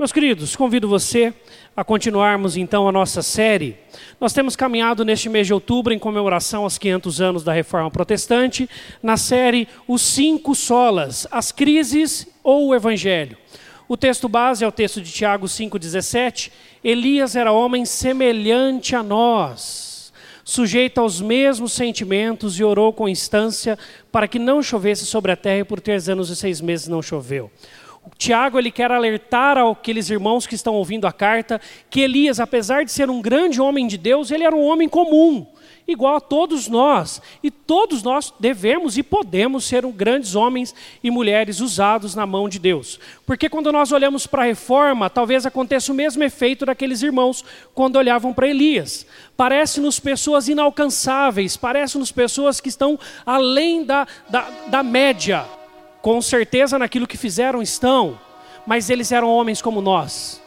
Meus 0.00 0.12
queridos, 0.12 0.56
convido 0.56 0.88
você 0.88 1.30
a 1.76 1.84
continuarmos 1.84 2.56
então 2.56 2.88
a 2.88 2.92
nossa 2.92 3.20
série. 3.20 3.76
Nós 4.18 4.32
temos 4.32 4.56
caminhado 4.56 5.04
neste 5.04 5.28
mês 5.28 5.46
de 5.46 5.52
outubro 5.52 5.92
em 5.92 5.98
comemoração 5.98 6.62
aos 6.62 6.78
500 6.78 7.20
anos 7.20 7.44
da 7.44 7.52
Reforma 7.52 7.90
Protestante, 7.90 8.66
na 9.02 9.18
série 9.18 9.68
Os 9.86 10.00
Cinco 10.00 10.54
Solas, 10.54 11.26
as 11.30 11.52
Crises 11.52 12.26
ou 12.42 12.68
o 12.68 12.74
Evangelho. 12.74 13.36
O 13.86 13.94
texto 13.94 14.26
base 14.26 14.64
é 14.64 14.66
o 14.66 14.72
texto 14.72 15.02
de 15.02 15.12
Tiago 15.12 15.44
5,17. 15.44 16.50
Elias 16.82 17.36
era 17.36 17.52
homem 17.52 17.84
semelhante 17.84 18.96
a 18.96 19.02
nós, 19.02 20.14
sujeito 20.42 20.98
aos 20.98 21.20
mesmos 21.20 21.72
sentimentos 21.74 22.58
e 22.58 22.64
orou 22.64 22.90
com 22.90 23.06
instância 23.06 23.78
para 24.10 24.26
que 24.26 24.38
não 24.38 24.62
chovesse 24.62 25.04
sobre 25.04 25.30
a 25.30 25.36
terra 25.36 25.58
e 25.58 25.64
por 25.64 25.78
três 25.78 26.08
anos 26.08 26.30
e 26.30 26.36
seis 26.36 26.58
meses 26.62 26.88
não 26.88 27.02
choveu. 27.02 27.50
O 28.04 28.10
Tiago 28.16 28.58
ele 28.58 28.70
quer 28.70 28.90
alertar 28.90 29.58
aqueles 29.58 30.08
irmãos 30.08 30.46
que 30.46 30.54
estão 30.54 30.74
ouvindo 30.74 31.06
a 31.06 31.12
carta 31.12 31.60
que 31.90 32.00
Elias, 32.00 32.40
apesar 32.40 32.84
de 32.84 32.92
ser 32.92 33.10
um 33.10 33.20
grande 33.20 33.60
homem 33.60 33.86
de 33.86 33.98
Deus, 33.98 34.30
ele 34.30 34.44
era 34.44 34.56
um 34.56 34.64
homem 34.64 34.88
comum, 34.88 35.46
igual 35.86 36.16
a 36.16 36.20
todos 36.20 36.66
nós. 36.66 37.20
E 37.42 37.50
todos 37.50 38.02
nós 38.02 38.32
devemos 38.40 38.96
e 38.96 39.02
podemos 39.02 39.66
ser 39.66 39.84
um 39.84 39.92
grandes 39.92 40.34
homens 40.34 40.74
e 41.04 41.10
mulheres 41.10 41.60
usados 41.60 42.14
na 42.14 42.24
mão 42.24 42.48
de 42.48 42.58
Deus. 42.58 42.98
Porque 43.26 43.50
quando 43.50 43.70
nós 43.70 43.92
olhamos 43.92 44.26
para 44.26 44.42
a 44.42 44.46
reforma, 44.46 45.10
talvez 45.10 45.44
aconteça 45.44 45.92
o 45.92 45.94
mesmo 45.94 46.24
efeito 46.24 46.64
daqueles 46.64 47.02
irmãos 47.02 47.44
quando 47.74 47.96
olhavam 47.96 48.32
para 48.32 48.48
Elias. 48.48 49.06
Parece-nos 49.36 50.00
pessoas 50.00 50.48
inalcançáveis, 50.48 51.54
parece-nos 51.54 52.10
pessoas 52.10 52.62
que 52.62 52.70
estão 52.70 52.98
além 53.26 53.84
da, 53.84 54.06
da, 54.30 54.48
da 54.68 54.82
média 54.82 55.59
com 56.02 56.20
certeza 56.22 56.78
naquilo 56.78 57.06
que 57.06 57.16
fizeram 57.16 57.60
estão, 57.60 58.18
mas 58.66 58.90
eles 58.90 59.12
eram 59.12 59.28
homens 59.28 59.60
como 59.60 59.80
nós. 59.80 60.40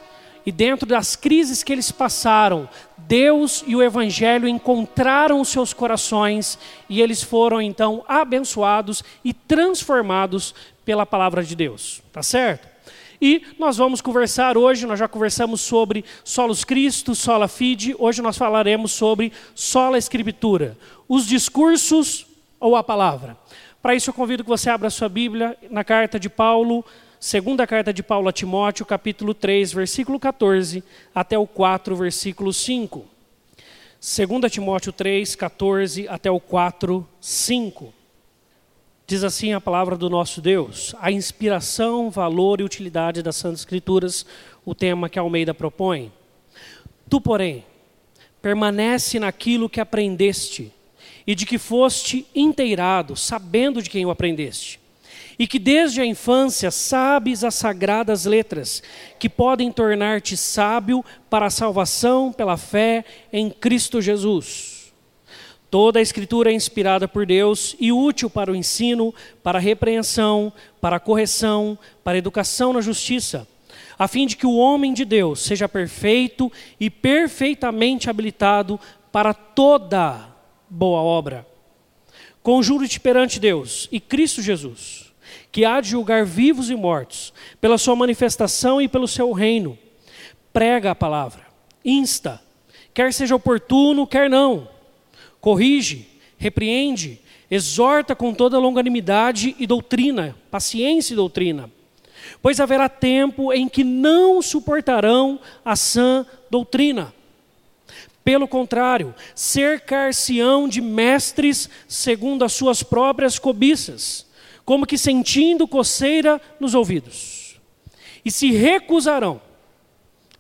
E 0.46 0.52
dentro 0.52 0.86
das 0.86 1.16
crises 1.16 1.64
que 1.64 1.72
eles 1.72 1.92
passaram, 1.92 2.68
Deus 2.98 3.64
e 3.66 3.76
o 3.76 3.82
Evangelho 3.82 4.48
encontraram 4.48 5.40
os 5.40 5.48
seus 5.48 5.74
corações 5.74 6.60
e 6.90 7.02
eles 7.02 7.24
foram 7.24 7.62
então 7.62 8.04
abençoados 8.08 9.04
e 9.24 9.34
transformados 9.34 10.54
pela 10.84 11.06
palavra 11.06 11.44
de 11.44 11.56
Deus. 11.56 12.02
Tá 12.12 12.22
certo? 12.22 12.68
E 13.22 13.42
nós 13.58 13.78
vamos 13.78 14.02
conversar 14.02 14.58
hoje, 14.58 14.86
nós 14.86 15.00
já 15.00 15.08
conversamos 15.08 15.62
sobre 15.62 16.04
solos 16.26 16.66
Cristo, 16.66 17.16
sola 17.16 17.48
fide, 17.48 17.96
hoje 17.98 18.22
nós 18.22 18.38
falaremos 18.38 18.92
sobre 18.92 19.32
sola 19.56 19.98
escritura, 19.98 20.78
os 21.08 21.26
discursos 21.26 22.26
ou 22.60 22.76
a 22.76 22.84
palavra. 22.84 23.38
Para 23.84 23.96
isso 23.96 24.12
eu 24.12 24.14
convido 24.14 24.46
que 24.46 24.50
você 24.50 24.70
abra 24.70 24.90
sua 24.90 25.10
Bíblia 25.10 25.58
na 25.70 25.84
carta 25.84 26.18
de 26.18 26.30
Paulo, 26.30 26.86
segunda 27.20 27.68
carta 27.68 27.92
de 27.92 28.02
Paulo 28.02 28.30
a 28.30 28.32
Timóteo, 28.32 28.86
capítulo 28.86 29.34
3, 29.34 29.74
versículo 29.74 30.18
14, 30.18 30.82
até 31.14 31.38
o 31.38 31.46
4, 31.46 31.94
versículo 31.94 32.54
5. 32.54 33.06
2 34.00 34.50
Timóteo 34.50 34.94
3, 34.94 35.36
14 35.36 36.08
até 36.08 36.32
o 36.32 36.40
4, 36.40 37.06
5. 37.20 37.94
Diz 39.06 39.22
assim 39.22 39.52
a 39.52 39.60
palavra 39.60 39.98
do 39.98 40.10
nosso 40.10 40.40
Deus: 40.40 40.96
a 40.98 41.12
inspiração, 41.12 42.10
valor 42.10 42.62
e 42.62 42.64
utilidade 42.64 43.22
das 43.22 43.36
Santas 43.36 43.60
Escrituras, 43.60 44.26
o 44.64 44.74
tema 44.74 45.10
que 45.10 45.20
Almeida 45.20 45.54
propõe. 45.54 46.10
Tu, 47.10 47.20
porém, 47.20 47.66
permanece 48.42 49.20
naquilo 49.20 49.70
que 49.70 49.82
aprendeste 49.82 50.72
e 51.26 51.34
de 51.34 51.46
que 51.46 51.58
foste 51.58 52.26
inteirado, 52.36 53.16
sabendo 53.16 53.82
de 53.82 53.90
quem 53.90 54.06
o 54.06 54.10
aprendeste. 54.12 54.80
E 55.38 55.48
que 55.48 55.58
desde 55.58 56.00
a 56.00 56.06
infância 56.06 56.70
sabes 56.70 57.44
as 57.44 57.56
sagradas 57.56 58.26
letras, 58.26 58.84
que 59.18 59.28
podem 59.28 59.72
tornar-te 59.72 60.38
sábio 60.38 61.04
para 61.30 61.48
a 61.48 61.50
salvação 61.50 62.32
pela 62.32 62.58
fé 62.58 63.04
em 63.32 63.50
Cristo 63.50 64.02
Jesus. 64.02 64.94
Toda 65.72 65.98
a 65.98 66.04
Escritura 66.04 66.52
é 66.52 66.54
inspirada 66.54 67.08
por 67.08 67.26
Deus 67.26 67.76
e 67.80 67.92
útil 67.92 68.30
para 68.30 68.52
o 68.52 68.56
ensino, 68.56 69.12
para 69.42 69.58
a 69.58 69.62
repreensão, 69.62 70.54
para 70.80 70.98
a 70.98 71.00
correção, 71.00 71.80
para 72.04 72.14
a 72.14 72.20
educação 72.20 72.74
na 72.74 72.80
justiça, 72.80 73.48
a 73.98 74.08
fim 74.08 74.28
de 74.28 74.38
que 74.38 74.46
o 74.46 74.56
homem 74.56 74.94
de 74.94 75.04
Deus 75.04 75.42
seja 75.42 75.68
perfeito 75.68 76.52
e 76.80 76.92
perfeitamente 76.92 78.08
habilitado 78.08 78.80
para 79.12 79.34
toda 79.34 80.33
boa 80.74 81.02
obra. 81.02 81.46
Conjuro-te 82.42 83.00
perante 83.00 83.40
Deus 83.40 83.88
e 83.92 84.00
Cristo 84.00 84.42
Jesus, 84.42 85.14
que 85.52 85.64
há 85.64 85.80
de 85.80 85.90
julgar 85.90 86.26
vivos 86.26 86.70
e 86.70 86.76
mortos, 86.76 87.32
pela 87.62 87.78
sua 87.78 87.96
manifestação 87.96 88.82
e 88.82 88.88
pelo 88.88 89.08
seu 89.08 89.32
reino. 89.32 89.78
Prega 90.52 90.92
a 90.92 90.96
palavra, 90.96 91.46
insta, 91.86 92.42
quer 92.94 93.14
seja 93.14 93.36
oportuno, 93.36 94.08
quer 94.08 94.30
não. 94.30 94.68
Corrige, 95.40 96.08
repreende, 96.38 97.20
exorta 97.50 98.16
com 98.16 98.34
toda 98.34 98.60
longanimidade 98.60 99.56
e 99.60 99.68
doutrina, 99.68 100.36
paciência 100.50 101.14
e 101.14 101.18
doutrina. 101.18 101.70
Pois 102.42 102.60
haverá 102.60 102.90
tempo 102.90 103.54
em 103.54 103.70
que 103.70 103.84
não 103.84 104.42
suportarão 104.42 105.40
a 105.64 105.76
sã 105.76 106.26
doutrina 106.50 107.14
pelo 108.24 108.48
contrário, 108.48 109.14
cercar-se-ão 109.36 110.68
de 110.68 110.82
mestres 110.82 111.70
segundo 111.88 112.46
as 112.46 112.54
suas 112.54 112.82
próprias 112.82 113.38
cobiças, 113.38 114.26
como 114.64 114.86
que 114.86 114.98
sentindo 114.98 115.68
coceira 115.68 116.42
nos 116.60 116.74
ouvidos. 116.74 117.60
E 118.24 118.32
se 118.32 118.52
recusarão 118.52 119.42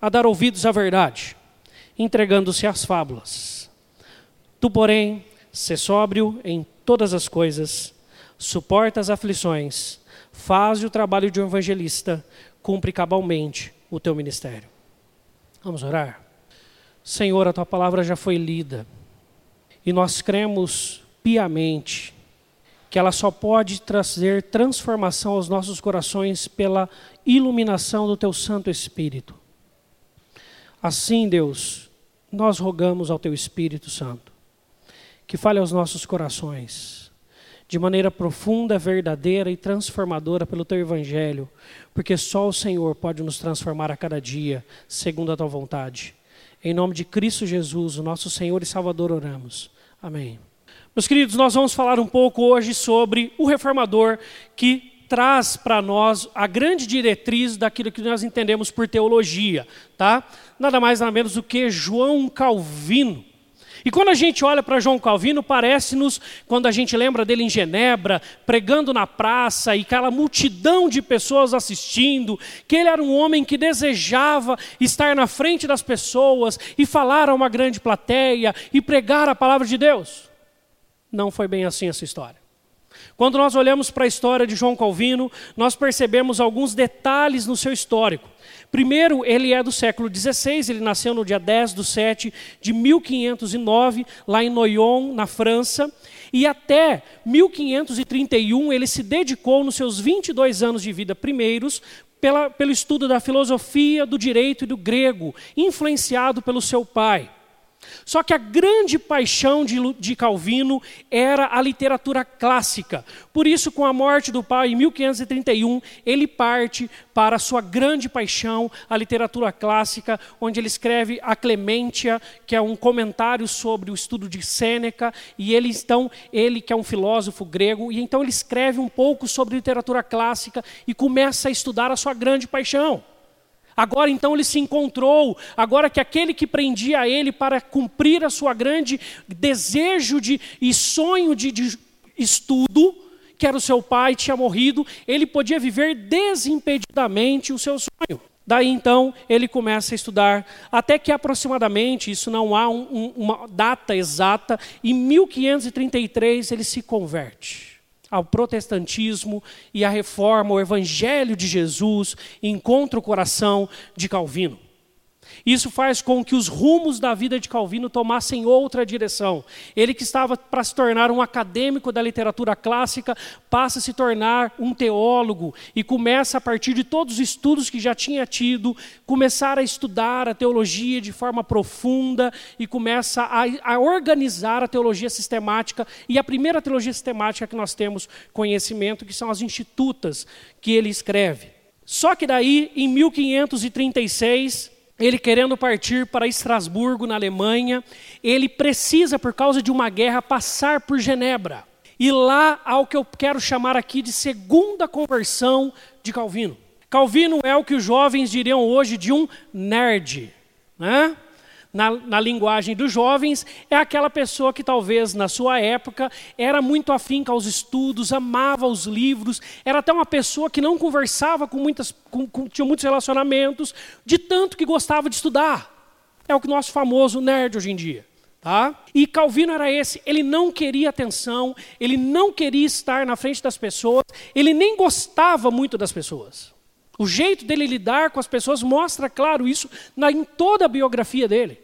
a 0.01 0.09
dar 0.09 0.25
ouvidos 0.25 0.65
à 0.65 0.71
verdade, 0.71 1.35
entregando-se 1.99 2.65
às 2.65 2.85
fábulas. 2.85 3.69
Tu, 4.59 4.69
porém, 4.69 5.25
sê 5.51 5.75
sóbrio 5.75 6.39
em 6.43 6.65
todas 6.85 7.13
as 7.13 7.27
coisas, 7.27 7.93
suporta 8.37 8.99
as 8.99 9.09
aflições, 9.09 9.99
faz 10.31 10.83
o 10.83 10.89
trabalho 10.89 11.29
de 11.29 11.41
um 11.41 11.45
evangelista, 11.45 12.25
cumpre 12.61 12.93
cabalmente 12.93 13.73
o 13.91 13.99
teu 13.99 14.15
ministério. 14.15 14.69
Vamos 15.61 15.83
orar? 15.83 16.22
Senhor, 17.03 17.47
a 17.47 17.53
tua 17.53 17.65
palavra 17.65 18.03
já 18.03 18.15
foi 18.15 18.37
lida 18.37 18.87
e 19.85 19.91
nós 19.91 20.21
cremos 20.21 21.03
piamente 21.21 22.13
que 22.89 22.99
ela 22.99 23.11
só 23.11 23.31
pode 23.31 23.81
trazer 23.81 24.43
transformação 24.43 25.33
aos 25.33 25.49
nossos 25.49 25.81
corações 25.81 26.47
pela 26.47 26.89
iluminação 27.25 28.07
do 28.07 28.15
teu 28.15 28.31
Santo 28.31 28.69
Espírito. 28.69 29.33
Assim, 30.81 31.27
Deus, 31.27 31.89
nós 32.31 32.59
rogamos 32.59 33.09
ao 33.09 33.17
teu 33.19 33.33
Espírito 33.33 33.89
Santo 33.89 34.31
que 35.25 35.37
fale 35.37 35.57
aos 35.57 35.71
nossos 35.71 36.05
corações 36.05 37.11
de 37.67 37.79
maneira 37.79 38.11
profunda, 38.11 38.77
verdadeira 38.77 39.49
e 39.49 39.57
transformadora 39.57 40.45
pelo 40.45 40.63
teu 40.63 40.77
evangelho, 40.77 41.49
porque 41.93 42.15
só 42.15 42.47
o 42.47 42.53
Senhor 42.53 42.93
pode 42.93 43.23
nos 43.23 43.39
transformar 43.39 43.89
a 43.89 43.97
cada 43.97 44.21
dia, 44.21 44.63
segundo 44.87 45.31
a 45.31 45.37
tua 45.37 45.47
vontade. 45.47 46.13
Em 46.63 46.73
nome 46.73 46.93
de 46.93 47.03
Cristo 47.03 47.45
Jesus, 47.45 47.97
o 47.97 48.03
nosso 48.03 48.29
Senhor 48.29 48.63
e 48.63 48.65
Salvador, 48.65 49.11
oramos. 49.11 49.69
Amém. 50.01 50.39
Meus 50.95 51.09
queridos, 51.09 51.35
nós 51.35 51.53
vamos 51.53 51.73
falar 51.73 51.99
um 51.99 52.07
pouco 52.07 52.41
hoje 52.41 52.73
sobre 52.73 53.33
o 53.37 53.45
reformador 53.45 54.17
que 54.55 54.93
traz 55.09 55.57
para 55.57 55.81
nós 55.81 56.29
a 56.33 56.47
grande 56.47 56.87
diretriz 56.87 57.57
daquilo 57.57 57.91
que 57.91 58.01
nós 58.01 58.23
entendemos 58.23 58.71
por 58.71 58.87
teologia, 58.87 59.67
tá? 59.97 60.23
Nada 60.57 60.79
mais 60.79 61.01
nada 61.01 61.11
menos 61.11 61.33
do 61.33 61.43
que 61.43 61.69
João 61.69 62.29
Calvino. 62.29 63.25
E 63.85 63.91
quando 63.91 64.09
a 64.09 64.13
gente 64.13 64.45
olha 64.45 64.63
para 64.63 64.79
João 64.79 64.99
Calvino, 64.99 65.43
parece-nos, 65.43 66.21
quando 66.47 66.67
a 66.67 66.71
gente 66.71 66.95
lembra 66.95 67.25
dele 67.25 67.43
em 67.43 67.49
Genebra, 67.49 68.21
pregando 68.45 68.93
na 68.93 69.05
praça 69.05 69.75
e 69.75 69.81
aquela 69.81 70.09
multidão 70.09 70.87
de 70.87 71.01
pessoas 71.01 71.53
assistindo, 71.53 72.39
que 72.67 72.75
ele 72.75 72.89
era 72.89 73.01
um 73.01 73.13
homem 73.13 73.43
que 73.43 73.57
desejava 73.57 74.57
estar 74.79 75.15
na 75.15 75.27
frente 75.27 75.67
das 75.67 75.81
pessoas 75.81 76.59
e 76.77 76.85
falar 76.85 77.29
a 77.29 77.33
uma 77.33 77.49
grande 77.49 77.79
plateia 77.79 78.55
e 78.73 78.81
pregar 78.81 79.27
a 79.27 79.35
palavra 79.35 79.67
de 79.67 79.77
Deus. 79.77 80.29
Não 81.11 81.29
foi 81.29 81.47
bem 81.47 81.65
assim 81.65 81.89
essa 81.89 82.03
história. 82.03 82.42
Quando 83.15 83.37
nós 83.37 83.55
olhamos 83.55 83.91
para 83.91 84.03
a 84.03 84.07
história 84.07 84.47
de 84.47 84.55
João 84.55 84.75
Calvino, 84.75 85.31
nós 85.55 85.75
percebemos 85.75 86.39
alguns 86.39 86.73
detalhes 86.73 87.45
no 87.45 87.55
seu 87.55 87.71
histórico. 87.71 88.29
Primeiro, 88.71 89.23
ele 89.23 89.53
é 89.53 89.61
do 89.61 89.71
século 89.71 90.09
XVI, 90.13 90.71
ele 90.71 90.79
nasceu 90.79 91.13
no 91.13 91.23
dia 91.23 91.39
10 91.39 91.75
de 91.75 91.85
7 91.85 92.33
de 92.59 92.73
1509, 92.73 94.05
lá 94.27 94.43
em 94.43 94.49
Noyon, 94.49 95.13
na 95.13 95.27
França, 95.27 95.93
e 96.31 96.47
até 96.47 97.03
1531 97.23 98.73
ele 98.73 98.87
se 98.87 99.03
dedicou, 99.03 99.63
nos 99.63 99.75
seus 99.75 99.99
22 99.99 100.63
anos 100.63 100.81
de 100.81 100.91
vida 100.91 101.13
primeiros, 101.13 101.81
pela, 102.19 102.49
pelo 102.49 102.71
estudo 102.71 103.07
da 103.07 103.19
filosofia, 103.19 104.05
do 104.05 104.17
direito 104.17 104.63
e 104.63 104.67
do 104.67 104.77
grego, 104.77 105.35
influenciado 105.55 106.41
pelo 106.41 106.61
seu 106.61 106.83
pai. 106.83 107.29
Só 108.05 108.23
que 108.23 108.33
a 108.33 108.37
grande 108.37 108.99
paixão 108.99 109.63
de, 109.65 109.77
de, 109.99 110.15
Calvino 110.15 110.81
era 111.09 111.47
a 111.51 111.61
literatura 111.61 112.25
clássica. 112.25 113.05
Por 113.31 113.47
isso, 113.47 113.71
com 113.71 113.85
a 113.85 113.93
morte 113.93 114.31
do 114.31 114.43
pai 114.43 114.69
em 114.69 114.75
1531, 114.75 115.81
ele 116.05 116.27
parte 116.27 116.89
para 117.13 117.35
a 117.35 117.39
sua 117.39 117.61
grande 117.61 118.09
paixão, 118.09 118.69
a 118.89 118.97
literatura 118.97 119.51
clássica, 119.51 120.19
onde 120.39 120.59
ele 120.59 120.67
escreve 120.67 121.19
a 121.21 121.35
Clementia, 121.35 122.21
que 122.45 122.55
é 122.55 122.61
um 122.61 122.75
comentário 122.75 123.47
sobre 123.47 123.91
o 123.91 123.93
estudo 123.93 124.27
de 124.27 124.41
Sêneca, 124.41 125.13
e 125.37 125.53
ele 125.53 125.69
então, 125.69 126.09
ele 126.31 126.61
que 126.61 126.73
é 126.73 126.75
um 126.75 126.83
filósofo 126.83 127.45
grego, 127.45 127.91
e 127.91 127.99
então 127.99 128.21
ele 128.21 128.29
escreve 128.29 128.79
um 128.79 128.89
pouco 128.89 129.27
sobre 129.27 129.55
literatura 129.55 130.03
clássica 130.03 130.63
e 130.87 130.93
começa 130.93 131.49
a 131.49 131.51
estudar 131.51 131.91
a 131.91 131.95
sua 131.95 132.13
grande 132.13 132.47
paixão. 132.47 133.03
Agora 133.75 134.09
então 134.09 134.33
ele 134.33 134.43
se 134.43 134.59
encontrou, 134.59 135.37
agora 135.57 135.89
que 135.89 135.99
aquele 135.99 136.33
que 136.33 136.47
prendia 136.47 137.07
ele 137.07 137.31
para 137.31 137.59
cumprir 137.59 138.23
a 138.23 138.29
sua 138.29 138.53
grande 138.53 138.99
desejo 139.27 140.21
de, 140.21 140.39
e 140.61 140.73
sonho 140.73 141.35
de, 141.35 141.51
de 141.51 141.77
estudo, 142.17 142.95
que 143.37 143.47
era 143.47 143.57
o 143.57 143.61
seu 143.61 143.81
pai, 143.81 144.15
tinha 144.15 144.37
morrido, 144.37 144.85
ele 145.07 145.25
podia 145.25 145.59
viver 145.59 145.95
desimpedidamente 145.95 147.51
o 147.51 147.59
seu 147.59 147.77
sonho. 147.79 148.21
Daí 148.45 148.67
então 148.67 149.13
ele 149.27 149.47
começa 149.47 149.93
a 149.93 149.95
estudar, 149.95 150.45
até 150.71 150.99
que 150.99 151.11
aproximadamente, 151.11 152.11
isso 152.11 152.29
não 152.29 152.55
há 152.55 152.69
um, 152.69 152.81
um, 152.91 153.13
uma 153.15 153.47
data 153.47 153.95
exata, 153.95 154.59
em 154.83 154.93
1533 154.93 156.51
ele 156.51 156.63
se 156.63 156.81
converte 156.81 157.72
ao 158.13 158.23
protestantismo 158.23 159.41
e 159.73 159.83
à 159.83 159.89
reforma, 159.89 160.53
o 160.53 160.59
evangelho 160.59 161.35
de 161.35 161.47
Jesus 161.47 162.15
encontra 162.43 162.99
o 162.99 163.01
coração 163.01 163.67
de 163.97 164.07
Calvino. 164.07 164.59
Isso 165.45 165.69
faz 165.69 166.01
com 166.01 166.23
que 166.23 166.35
os 166.35 166.47
rumos 166.47 166.99
da 166.99 167.13
vida 167.13 167.37
de 167.37 167.49
Calvino 167.49 167.89
tomassem 167.89 168.45
outra 168.45 168.85
direção. 168.85 169.43
Ele 169.75 169.93
que 169.93 170.03
estava 170.03 170.37
para 170.37 170.63
se 170.63 170.73
tornar 170.73 171.11
um 171.11 171.21
acadêmico 171.21 171.91
da 171.91 172.01
literatura 172.01 172.55
clássica, 172.55 173.15
passa 173.49 173.79
a 173.79 173.81
se 173.81 173.93
tornar 173.93 174.53
um 174.57 174.73
teólogo 174.73 175.53
e 175.75 175.83
começa, 175.83 176.37
a 176.37 176.41
partir 176.41 176.73
de 176.73 176.83
todos 176.85 177.15
os 177.15 177.19
estudos 177.19 177.69
que 177.69 177.79
já 177.79 177.93
tinha 177.93 178.25
tido, 178.25 178.75
começar 179.05 179.59
a 179.59 179.63
estudar 179.63 180.29
a 180.29 180.33
teologia 180.33 181.01
de 181.01 181.11
forma 181.11 181.43
profunda 181.43 182.31
e 182.57 182.65
começa 182.65 183.23
a, 183.23 183.43
a 183.63 183.79
organizar 183.79 184.63
a 184.63 184.67
teologia 184.67 185.09
sistemática. 185.09 185.85
E 186.07 186.17
a 186.17 186.23
primeira 186.23 186.61
teologia 186.61 186.93
sistemática 186.93 187.47
que 187.47 187.55
nós 187.55 187.73
temos 187.73 188.07
conhecimento, 188.31 189.05
que 189.05 189.13
são 189.13 189.29
as 189.29 189.41
institutas 189.41 190.25
que 190.61 190.71
ele 190.71 190.87
escreve. 190.87 191.51
Só 191.85 192.15
que 192.15 192.25
daí, 192.25 192.71
em 192.75 192.87
1536, 192.87 194.71
ele 195.03 195.19
querendo 195.19 195.57
partir 195.57 196.05
para 196.05 196.27
Estrasburgo, 196.27 197.05
na 197.05 197.15
Alemanha, 197.15 197.83
ele 198.23 198.47
precisa, 198.47 199.19
por 199.19 199.33
causa 199.33 199.61
de 199.61 199.69
uma 199.69 199.89
guerra, 199.89 200.21
passar 200.21 200.79
por 200.79 200.97
Genebra. 200.97 201.65
E 201.99 202.09
lá 202.09 202.61
há 202.63 202.79
o 202.79 202.87
que 202.87 202.95
eu 202.95 203.05
quero 203.05 203.39
chamar 203.39 203.75
aqui 203.75 204.01
de 204.01 204.13
segunda 204.13 204.87
conversão 204.87 205.73
de 206.01 206.13
Calvino. 206.13 206.57
Calvino 206.89 207.41
é 207.43 207.55
o 207.55 207.63
que 207.63 207.75
os 207.75 207.83
jovens 207.83 208.31
diriam 208.31 208.61
hoje 208.61 208.97
de 208.97 209.11
um 209.11 209.27
nerd. 209.53 210.33
Né? 210.79 211.17
Na, 211.73 211.89
na, 211.89 212.19
linguagem 212.19 212.75
dos 212.75 212.91
jovens, 212.91 213.45
é 213.67 213.75
aquela 213.75 214.07
pessoa 214.07 214.53
que 214.53 214.63
talvez 214.63 215.15
na 215.15 215.27
sua 215.27 215.59
época 215.59 216.11
era 216.37 216.61
muito 216.61 216.93
afinca 216.93 217.31
aos 217.31 217.47
estudos, 217.47 218.13
amava 218.13 218.67
os 218.67 218.85
livros, 218.85 219.41
era 219.65 219.79
até 219.79 219.91
uma 219.91 220.05
pessoa 220.05 220.51
que 220.51 220.61
não 220.61 220.77
conversava 220.77 221.47
com 221.47 221.57
muitas, 221.57 221.91
com, 222.11 222.27
com, 222.27 222.47
tinha 222.47 222.63
muitos 222.63 222.83
relacionamentos, 222.83 223.73
de 224.05 224.19
tanto 224.19 224.55
que 224.55 224.65
gostava 224.65 225.09
de 225.09 225.15
estudar. 225.15 225.71
É 226.27 226.35
o 226.35 226.39
que 226.39 226.47
nosso 226.47 226.71
famoso 226.71 227.19
nerd 227.19 227.57
hoje 227.57 227.71
em 227.71 227.75
dia. 227.75 228.05
Tá? 228.39 228.77
E 228.93 229.07
Calvino 229.07 229.53
era 229.53 229.71
esse, 229.71 230.01
ele 230.05 230.21
não 230.21 230.51
queria 230.51 230.89
atenção, 230.89 231.55
ele 231.79 231.97
não 231.97 232.31
queria 232.31 232.67
estar 232.67 233.05
na 233.05 233.15
frente 233.15 233.41
das 233.41 233.57
pessoas, 233.57 234.03
ele 234.35 234.53
nem 234.53 234.77
gostava 234.77 235.49
muito 235.49 235.77
das 235.77 235.91
pessoas. 235.91 236.53
O 236.99 237.07
jeito 237.07 237.45
dele 237.45 237.65
lidar 237.65 238.11
com 238.11 238.19
as 238.19 238.27
pessoas 238.27 238.61
mostra 238.61 239.09
claro 239.09 239.47
isso 239.47 239.69
na, 239.95 240.11
em 240.11 240.23
toda 240.23 240.65
a 240.65 240.67
biografia 240.67 241.27
dele. 241.27 241.62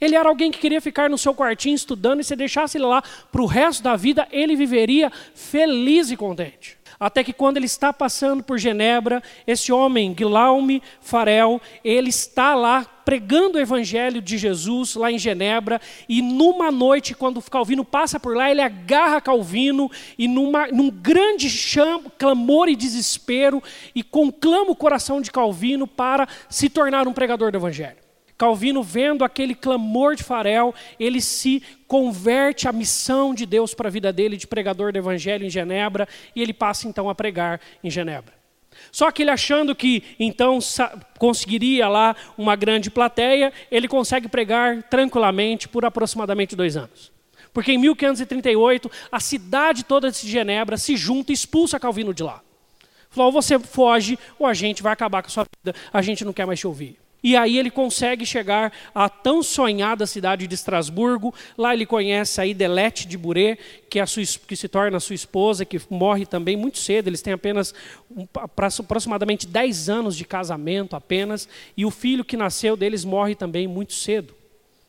Ele 0.00 0.14
era 0.14 0.28
alguém 0.28 0.50
que 0.50 0.58
queria 0.58 0.80
ficar 0.80 1.08
no 1.08 1.16
seu 1.16 1.34
quartinho 1.34 1.74
estudando, 1.74 2.20
e 2.20 2.24
se 2.24 2.36
deixasse 2.36 2.76
ele 2.76 2.84
lá 2.84 3.02
para 3.32 3.42
o 3.42 3.46
resto 3.46 3.82
da 3.82 3.96
vida, 3.96 4.28
ele 4.30 4.54
viveria 4.54 5.10
feliz 5.34 6.10
e 6.10 6.16
contente. 6.16 6.76
Até 6.98 7.22
que 7.22 7.32
quando 7.32 7.58
ele 7.58 7.66
está 7.66 7.92
passando 7.92 8.42
por 8.42 8.58
Genebra, 8.58 9.22
esse 9.46 9.70
homem, 9.70 10.14
Guilaume 10.14 10.82
Farel, 11.00 11.60
ele 11.84 12.08
está 12.08 12.54
lá 12.54 12.86
pregando 13.04 13.58
o 13.58 13.60
evangelho 13.60 14.20
de 14.20 14.36
Jesus 14.36 14.94
lá 14.94 15.12
em 15.12 15.18
Genebra, 15.18 15.80
e 16.08 16.22
numa 16.22 16.70
noite, 16.70 17.14
quando 17.14 17.42
Calvino 17.42 17.84
passa 17.84 18.18
por 18.18 18.34
lá, 18.34 18.50
ele 18.50 18.62
agarra 18.62 19.20
Calvino 19.20 19.90
e 20.18 20.26
numa, 20.26 20.68
num 20.68 20.90
grande 20.90 21.48
chamo, 21.50 22.10
clamor 22.18 22.68
e 22.68 22.74
desespero, 22.74 23.62
e 23.94 24.02
conclama 24.02 24.70
o 24.70 24.76
coração 24.76 25.20
de 25.20 25.30
Calvino 25.30 25.86
para 25.86 26.26
se 26.48 26.68
tornar 26.68 27.06
um 27.06 27.12
pregador 27.12 27.52
do 27.52 27.58
evangelho. 27.58 28.05
Calvino, 28.36 28.82
vendo 28.82 29.24
aquele 29.24 29.54
clamor 29.54 30.14
de 30.14 30.22
Farel, 30.22 30.74
ele 31.00 31.20
se 31.20 31.62
converte 31.88 32.68
à 32.68 32.72
missão 32.72 33.34
de 33.34 33.46
Deus 33.46 33.72
para 33.72 33.88
a 33.88 33.90
vida 33.90 34.12
dele, 34.12 34.36
de 34.36 34.46
pregador 34.46 34.92
do 34.92 34.98
evangelho 34.98 35.46
em 35.46 35.50
Genebra, 35.50 36.06
e 36.34 36.42
ele 36.42 36.52
passa 36.52 36.86
então 36.86 37.08
a 37.08 37.14
pregar 37.14 37.60
em 37.82 37.90
Genebra. 37.90 38.34
Só 38.92 39.10
que 39.10 39.22
ele 39.22 39.30
achando 39.30 39.74
que 39.74 40.02
então 40.18 40.58
conseguiria 41.18 41.88
lá 41.88 42.14
uma 42.36 42.54
grande 42.56 42.90
plateia, 42.90 43.52
ele 43.70 43.88
consegue 43.88 44.28
pregar 44.28 44.82
tranquilamente 44.84 45.66
por 45.66 45.84
aproximadamente 45.84 46.54
dois 46.54 46.76
anos. 46.76 47.10
Porque 47.54 47.72
em 47.72 47.78
1538, 47.78 48.90
a 49.10 49.18
cidade 49.18 49.82
toda 49.82 50.10
de 50.10 50.28
Genebra 50.28 50.76
se 50.76 50.94
junta 50.94 51.32
e 51.32 51.34
expulsa 51.34 51.80
Calvino 51.80 52.12
de 52.12 52.22
lá. 52.22 52.42
Falou, 53.08 53.28
ou 53.28 53.32
você 53.32 53.58
foge, 53.58 54.18
ou 54.38 54.46
a 54.46 54.52
gente 54.52 54.82
vai 54.82 54.92
acabar 54.92 55.22
com 55.22 55.28
a 55.28 55.30
sua 55.30 55.46
vida, 55.64 55.74
a 55.90 56.02
gente 56.02 56.22
não 56.22 56.34
quer 56.34 56.46
mais 56.46 56.60
te 56.60 56.66
ouvir. 56.66 56.98
E 57.26 57.36
aí 57.36 57.58
ele 57.58 57.72
consegue 57.72 58.24
chegar 58.24 58.72
à 58.94 59.08
tão 59.08 59.42
sonhada 59.42 60.06
cidade 60.06 60.46
de 60.46 60.54
Estrasburgo. 60.54 61.34
Lá 61.58 61.74
ele 61.74 61.84
conhece 61.84 62.40
a 62.40 62.46
Idelete 62.46 63.04
de 63.04 63.18
Buré, 63.18 63.58
que, 63.90 63.98
é 63.98 64.06
sua, 64.06 64.22
que 64.46 64.54
se 64.54 64.68
torna 64.68 65.00
sua 65.00 65.16
esposa, 65.16 65.64
que 65.64 65.80
morre 65.90 66.24
também 66.24 66.56
muito 66.56 66.78
cedo. 66.78 67.08
Eles 67.08 67.20
têm 67.20 67.32
apenas 67.32 67.74
um, 68.08 68.28
aproximadamente 68.32 69.44
10 69.44 69.88
anos 69.88 70.16
de 70.16 70.24
casamento 70.24 70.94
apenas. 70.94 71.48
E 71.76 71.84
o 71.84 71.90
filho 71.90 72.24
que 72.24 72.36
nasceu 72.36 72.76
deles 72.76 73.04
morre 73.04 73.34
também 73.34 73.66
muito 73.66 73.94
cedo. 73.94 74.32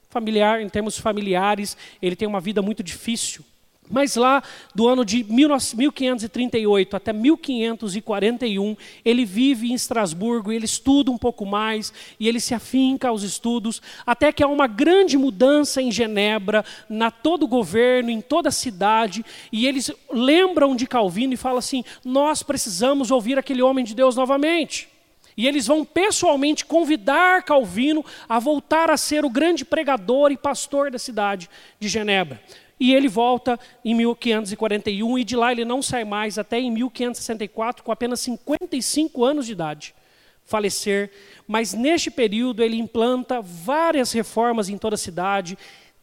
Familiar, 0.07 0.61
em 0.61 0.69
termos 0.69 0.95
familiares, 0.95 1.75
ele 1.99 2.15
tem 2.15 2.27
uma 2.27 2.39
vida 2.39 2.61
muito 2.61 2.83
difícil. 2.83 3.43
Mas 3.89 4.15
lá, 4.15 4.43
do 4.75 4.87
ano 4.87 5.05
de 5.05 5.23
1538 5.23 6.95
até 6.95 7.13
1541, 7.13 8.75
ele 9.03 9.23
vive 9.23 9.71
em 9.71 9.73
Estrasburgo, 9.73 10.51
ele 10.51 10.65
estuda 10.65 11.09
um 11.09 11.17
pouco 11.17 11.45
mais 11.45 11.93
e 12.19 12.27
ele 12.27 12.39
se 12.39 12.53
afinca 12.53 13.07
aos 13.07 13.23
estudos, 13.23 13.81
até 14.05 14.31
que 14.31 14.43
há 14.43 14.47
uma 14.47 14.67
grande 14.67 15.17
mudança 15.17 15.81
em 15.81 15.89
Genebra, 15.89 16.65
na 16.89 17.09
todo 17.09 17.43
o 17.43 17.47
governo, 17.47 18.09
em 18.09 18.19
toda 18.19 18.49
a 18.49 18.51
cidade, 18.51 19.25
e 19.51 19.65
eles 19.65 19.89
lembram 20.11 20.75
de 20.75 20.85
Calvino 20.85 21.33
e 21.33 21.37
falam 21.37 21.59
assim: 21.59 21.83
nós 22.03 22.43
precisamos 22.43 23.09
ouvir 23.09 23.39
aquele 23.39 23.61
homem 23.61 23.85
de 23.85 23.95
Deus 23.95 24.15
novamente. 24.15 24.89
E 25.37 25.47
eles 25.47 25.67
vão 25.67 25.85
pessoalmente 25.85 26.65
convidar 26.65 27.43
Calvino 27.43 28.03
a 28.27 28.39
voltar 28.39 28.89
a 28.89 28.97
ser 28.97 29.23
o 29.23 29.29
grande 29.29 29.63
pregador 29.63 30.31
e 30.31 30.37
pastor 30.37 30.89
da 30.89 30.97
cidade 30.97 31.47
de 31.79 31.87
Genebra. 31.87 32.41
E 32.79 32.93
ele 32.93 33.07
volta 33.07 33.59
em 33.83 33.95
1541 33.95 35.17
e 35.17 35.23
de 35.23 35.35
lá 35.35 35.51
ele 35.51 35.65
não 35.65 35.81
sai 35.81 36.03
mais 36.03 36.37
até 36.37 36.59
em 36.59 36.71
1564, 36.71 37.83
com 37.83 37.91
apenas 37.91 38.19
55 38.19 39.25
anos 39.25 39.45
de 39.45 39.51
idade, 39.53 39.95
falecer. 40.45 41.11
Mas 41.47 41.73
neste 41.73 42.11
período 42.11 42.63
ele 42.63 42.77
implanta 42.77 43.41
várias 43.41 44.11
reformas 44.11 44.69
em 44.69 44.77
toda 44.77 44.95
a 44.95 44.97
cidade, 44.97 45.57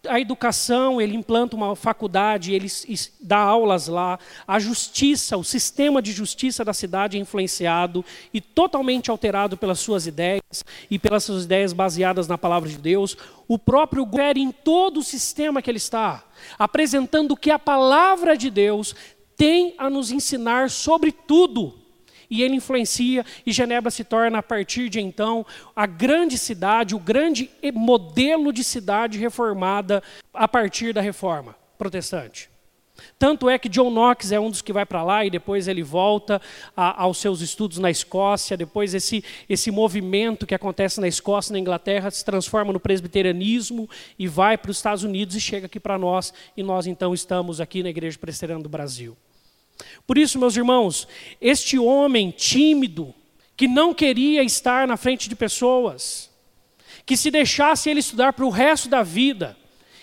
a 0.09 0.21
educação, 0.21 1.01
ele 1.01 1.17
implanta 1.17 1.57
uma 1.57 1.77
faculdade, 1.77 2.53
ele 2.53 2.69
dá 3.21 3.39
aulas 3.39 3.89
lá. 3.89 4.19
A 4.47 4.59
justiça, 4.59 5.37
o 5.37 5.45
sistema 5.45 6.01
de 6.01 6.13
justiça 6.13 6.65
da 6.65 6.73
cidade 6.73 7.17
é 7.17 7.21
influenciado 7.21 8.05
e 8.33 8.41
totalmente 8.41 9.11
alterado 9.11 9.57
pelas 9.57 9.81
suas 9.81 10.07
ideias 10.07 10.65
e 10.91 10.99
pelas 10.99 11.25
suas 11.25 11.45
ideias 11.45 11.73
baseadas 11.73 12.27
na 12.27 12.39
palavra 12.39 12.69
de 12.69 12.79
Deus. 12.79 13.17
O 13.47 13.59
próprio 13.59 14.05
governo 14.05 14.41
em 14.41 14.51
todo 14.51 15.01
o 15.01 15.03
sistema 15.03 15.61
que 15.61 15.71
ele 15.71 15.79
está, 15.79 16.25
apresentando 16.59 17.37
que 17.37 17.51
a 17.51 17.59
palavra 17.59 18.37
de 18.37 18.51
Deus 18.51 18.95
tem 19.37 19.75
a 19.77 19.91
nos 19.91 20.11
ensinar 20.11 20.71
sobre 20.71 21.13
tudo 21.13 21.84
e 22.35 22.43
ele 22.43 22.57
influencia, 22.57 23.25
e 23.47 23.53
Genebra 23.53 23.93
se 23.93 24.03
torna, 24.03 24.39
a 24.39 24.43
partir 24.43 24.89
de 24.89 25.01
então, 25.01 25.47
a 25.75 25.87
grande 25.87 26.37
cidade, 26.37 26.95
o 26.95 26.99
grande 26.99 27.49
modelo 27.73 28.53
de 28.53 28.65
cidade 28.65 29.19
reformada 29.19 30.03
a 30.33 30.49
partir 30.49 30.93
da 30.93 31.01
reforma 31.01 31.55
protestante. 31.79 32.51
Tanto 33.19 33.49
é 33.49 33.59
que 33.59 33.69
John 33.69 33.91
Knox 33.91 34.33
é 34.33 34.41
um 34.41 34.51
dos 34.51 34.63
que 34.63 34.73
vai 34.73 34.85
para 34.85 35.03
lá 35.03 35.25
e 35.25 35.31
depois 35.31 35.69
ele 35.69 35.83
volta 35.83 36.41
a, 36.77 37.03
aos 37.03 37.19
seus 37.19 37.41
estudos 37.41 37.79
na 37.79 37.91
Escócia. 37.91 38.57
Depois, 38.57 38.95
esse, 38.95 39.23
esse 39.49 39.71
movimento 39.71 40.47
que 40.47 40.55
acontece 40.55 41.01
na 41.01 41.09
Escócia 41.09 41.51
e 41.51 41.55
na 41.55 41.59
Inglaterra 41.59 42.11
se 42.11 42.25
transforma 42.25 42.73
no 42.73 42.81
presbiterianismo 42.81 43.89
e 44.19 44.27
vai 44.27 44.57
para 44.57 44.71
os 44.71 44.77
Estados 44.77 45.05
Unidos 45.05 45.35
e 45.37 45.41
chega 45.41 45.67
aqui 45.67 45.81
para 45.81 45.99
nós. 45.99 46.33
E 46.57 46.63
nós, 46.63 46.87
então, 46.87 47.15
estamos 47.15 47.61
aqui 47.61 47.83
na 47.83 47.91
Igreja 47.91 48.19
Presbiteriana 48.19 48.63
do 48.63 48.69
Brasil. 48.69 49.17
Por 50.07 50.19
isso, 50.19 50.39
meus 50.39 50.57
irmãos, 50.57 51.09
este 51.41 51.79
homem 51.79 52.31
tímido, 52.31 53.15
que 53.57 53.69
não 53.69 53.95
queria 53.95 54.43
estar 54.43 54.87
na 54.87 54.97
frente 54.97 55.29
de 55.29 55.37
pessoas, 55.37 56.31
que 57.07 57.17
se 57.17 57.31
deixasse 57.31 57.89
ele 57.89 58.01
estudar 58.01 58.33
para 58.33 58.45
o 58.45 58.51
resto 58.51 58.89
da 58.89 59.03
vida, 59.03 59.57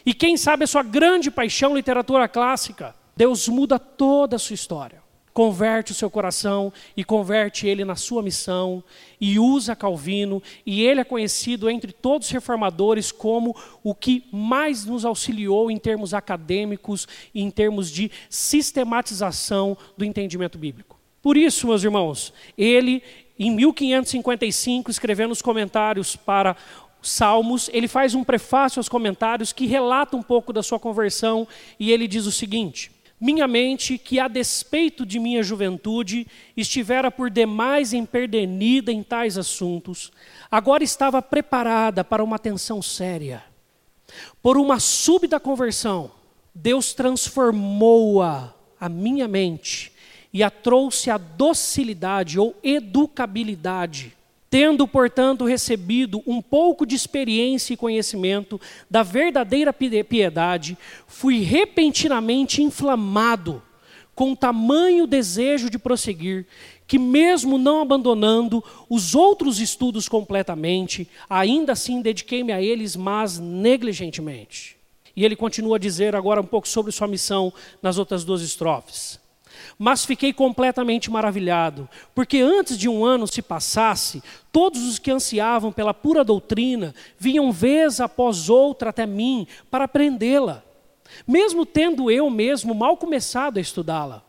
e 0.06 0.13
quem 0.13 0.38
sabe 0.38 0.63
a 0.63 0.68
sua 0.68 0.84
grande 0.84 1.30
paixão, 1.30 1.75
literatura 1.75 2.28
clássica, 2.28 2.96
Deus 3.16 3.48
muda 3.48 3.78
toda 3.78 4.36
a 4.36 4.40
sua 4.40 4.54
história. 4.54 5.01
Converte 5.33 5.91
o 5.91 5.95
seu 5.95 6.09
coração 6.09 6.73
e 6.95 7.03
converte 7.03 7.65
ele 7.65 7.85
na 7.85 7.95
sua 7.95 8.21
missão 8.21 8.83
e 9.19 9.39
usa 9.39 9.75
Calvino, 9.75 10.43
e 10.65 10.83
ele 10.83 11.00
é 11.00 11.05
conhecido 11.05 11.69
entre 11.69 11.93
todos 11.93 12.27
os 12.27 12.33
reformadores 12.33 13.11
como 13.11 13.55
o 13.83 13.95
que 13.95 14.25
mais 14.31 14.83
nos 14.85 15.05
auxiliou 15.05 15.71
em 15.71 15.77
termos 15.77 16.13
acadêmicos 16.13 17.07
e 17.33 17.41
em 17.41 17.50
termos 17.50 17.89
de 17.89 18.11
sistematização 18.29 19.77
do 19.97 20.03
entendimento 20.03 20.57
bíblico. 20.57 21.00
Por 21.21 21.38
isso, 21.38 21.67
meus 21.67 21.83
irmãos, 21.83 22.33
ele, 22.57 23.03
em 23.38 23.51
1555, 23.51 24.89
escrevendo 24.89 25.31
os 25.31 25.41
comentários 25.41 26.15
para 26.15 26.57
Salmos, 27.01 27.69
ele 27.73 27.88
faz 27.88 28.13
um 28.13 28.23
prefácio 28.23 28.79
aos 28.79 28.89
comentários 28.89 29.51
que 29.51 29.65
relata 29.65 30.15
um 30.15 30.21
pouco 30.21 30.53
da 30.53 30.61
sua 30.61 30.79
conversão 30.79 31.47
e 31.79 31.91
ele 31.91 32.07
diz 32.07 32.25
o 32.25 32.31
seguinte: 32.31 32.91
Minha 33.22 33.48
mente, 33.48 34.00
que 34.00 34.20
a 34.20 34.28
despeito 34.28 35.06
de 35.06 35.20
minha 35.20 35.44
juventude 35.44 36.25
estivera 36.58 37.12
por 37.12 37.30
demais 37.30 37.94
emperdenida 37.94 38.92
em 38.92 39.04
tais 39.04 39.38
assuntos, 39.38 40.12
agora 40.50 40.84
estava 40.84 41.22
preparada 41.22 42.04
para 42.04 42.24
uma 42.24 42.38
atenção 42.38 42.82
séria. 42.82 43.44
Por 44.42 44.58
uma 44.58 44.80
súbita 44.80 45.40
conversão, 45.40 46.10
Deus 46.54 46.96
transformou-a, 46.96 48.56
a 48.80 48.90
minha 48.90 49.28
mente, 49.28 49.92
e 50.34 50.42
a 50.42 50.50
trouxe 50.50 51.12
à 51.12 51.18
docilidade 51.20 52.40
ou 52.40 52.56
educabilidade 52.63 54.18
Tendo, 54.51 54.86
portanto, 54.86 55.46
recebido 55.46 56.22
um 56.27 56.41
pouco 56.41 56.86
de 56.86 56.93
experiência 56.93 57.74
e 57.74 57.77
conhecimento 57.77 58.60
da 58.89 59.01
verdadeira 59.01 59.72
piedade, 59.72 60.77
fui 61.08 61.39
repentinamente 61.39 62.62
inflamado 62.62 63.63
com 64.13 64.36
tamanho 64.36 65.08
desejo 65.08 65.70
de 65.70 65.79
prosseguir, 65.79 66.46
que, 66.86 67.00
mesmo 67.00 67.58
não 67.58 67.81
abandonando 67.81 68.62
os 68.89 69.15
outros 69.15 69.62
estudos 69.62 70.10
completamente, 70.10 71.08
ainda 71.29 71.72
assim 71.72 72.01
dediquei-me 72.01 72.51
a 72.51 72.62
eles, 72.62 72.98
mas 72.98 73.39
negligentemente. 73.39 74.75
E 75.15 75.24
ele 75.24 75.38
continua 75.38 75.77
a 75.77 75.79
dizer 75.79 76.13
agora 76.13 76.41
um 76.41 76.46
pouco 76.46 76.67
sobre 76.67 76.91
sua 76.91 77.08
missão 77.08 77.53
nas 77.81 77.98
outras 77.98 78.25
duas 78.25 78.41
estrofes 78.41 79.21
mas 79.83 80.05
fiquei 80.05 80.31
completamente 80.31 81.09
maravilhado, 81.09 81.89
porque 82.13 82.38
antes 82.38 82.77
de 82.77 82.88
um 82.88 83.03
ano 83.03 83.25
se 83.25 83.41
passasse, 83.41 84.21
todos 84.51 84.83
os 84.83 85.00
que 85.00 85.09
ansiavam 85.09 85.71
pela 85.71 85.91
pura 85.91 86.23
doutrina 86.23 86.93
vinham 87.17 87.51
vez 87.51 88.00
após 88.00 88.47
outra 88.47 88.91
até 88.91 89.07
mim 89.07 89.47
para 89.71 89.85
aprendê-la, 89.85 90.63
mesmo 91.27 91.65
tendo 91.65 92.11
eu 92.11 92.29
mesmo 92.29 92.75
mal 92.75 92.95
começado 92.95 93.57
a 93.57 93.59
estudá-la. 93.59 94.21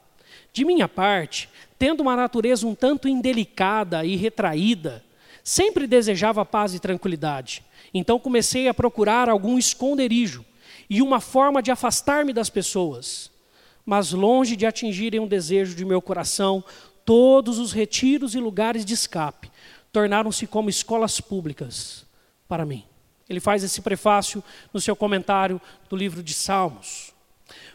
De 0.55 0.65
minha 0.65 0.89
parte, 0.89 1.51
tendo 1.79 2.01
uma 2.01 2.17
natureza 2.17 2.67
um 2.67 2.75
tanto 2.75 3.07
indelicada 3.07 4.07
e 4.07 4.17
retraída, 4.17 5.05
sempre 5.45 5.87
desejava 5.87 6.47
paz 6.47 6.73
e 6.73 6.81
tranquilidade. 6.81 7.63
Então 7.93 8.19
comecei 8.19 8.69
a 8.69 8.75
procurar 8.75 9.29
algum 9.29 9.59
esconderijo 9.59 10.47
e 10.89 11.03
uma 11.03 11.21
forma 11.21 11.63
de 11.63 11.71
afastar-me 11.71 12.33
das 12.33 12.49
pessoas 12.49 13.32
mas 13.85 14.13
longe 14.13 14.57
de 14.57 14.67
atingirem 14.67 15.21
um 15.21 15.27
desejo 15.27 15.75
de 15.75 15.85
meu 15.85 16.01
coração, 16.01 16.65
todos 17.05 17.59
os 17.59 17.73
retiros 17.73 18.35
e 18.35 18.39
lugares 18.39 18.85
de 18.85 18.95
escape 18.95 19.51
tornaram-se 19.93 20.47
como 20.47 20.71
escolas 20.71 21.21
públicas 21.21 22.07
para 22.49 22.65
mim. 22.65 22.85
Ele 23.29 23.41
faz 23.41 23.63
esse 23.63 23.81
prefácio 23.81 24.43
no 24.73 24.81
seu 24.81 24.97
comentário 24.97 25.61
do 25.89 25.97
livro 25.97 26.23
de 26.23 26.35
Salmos. 26.35 27.13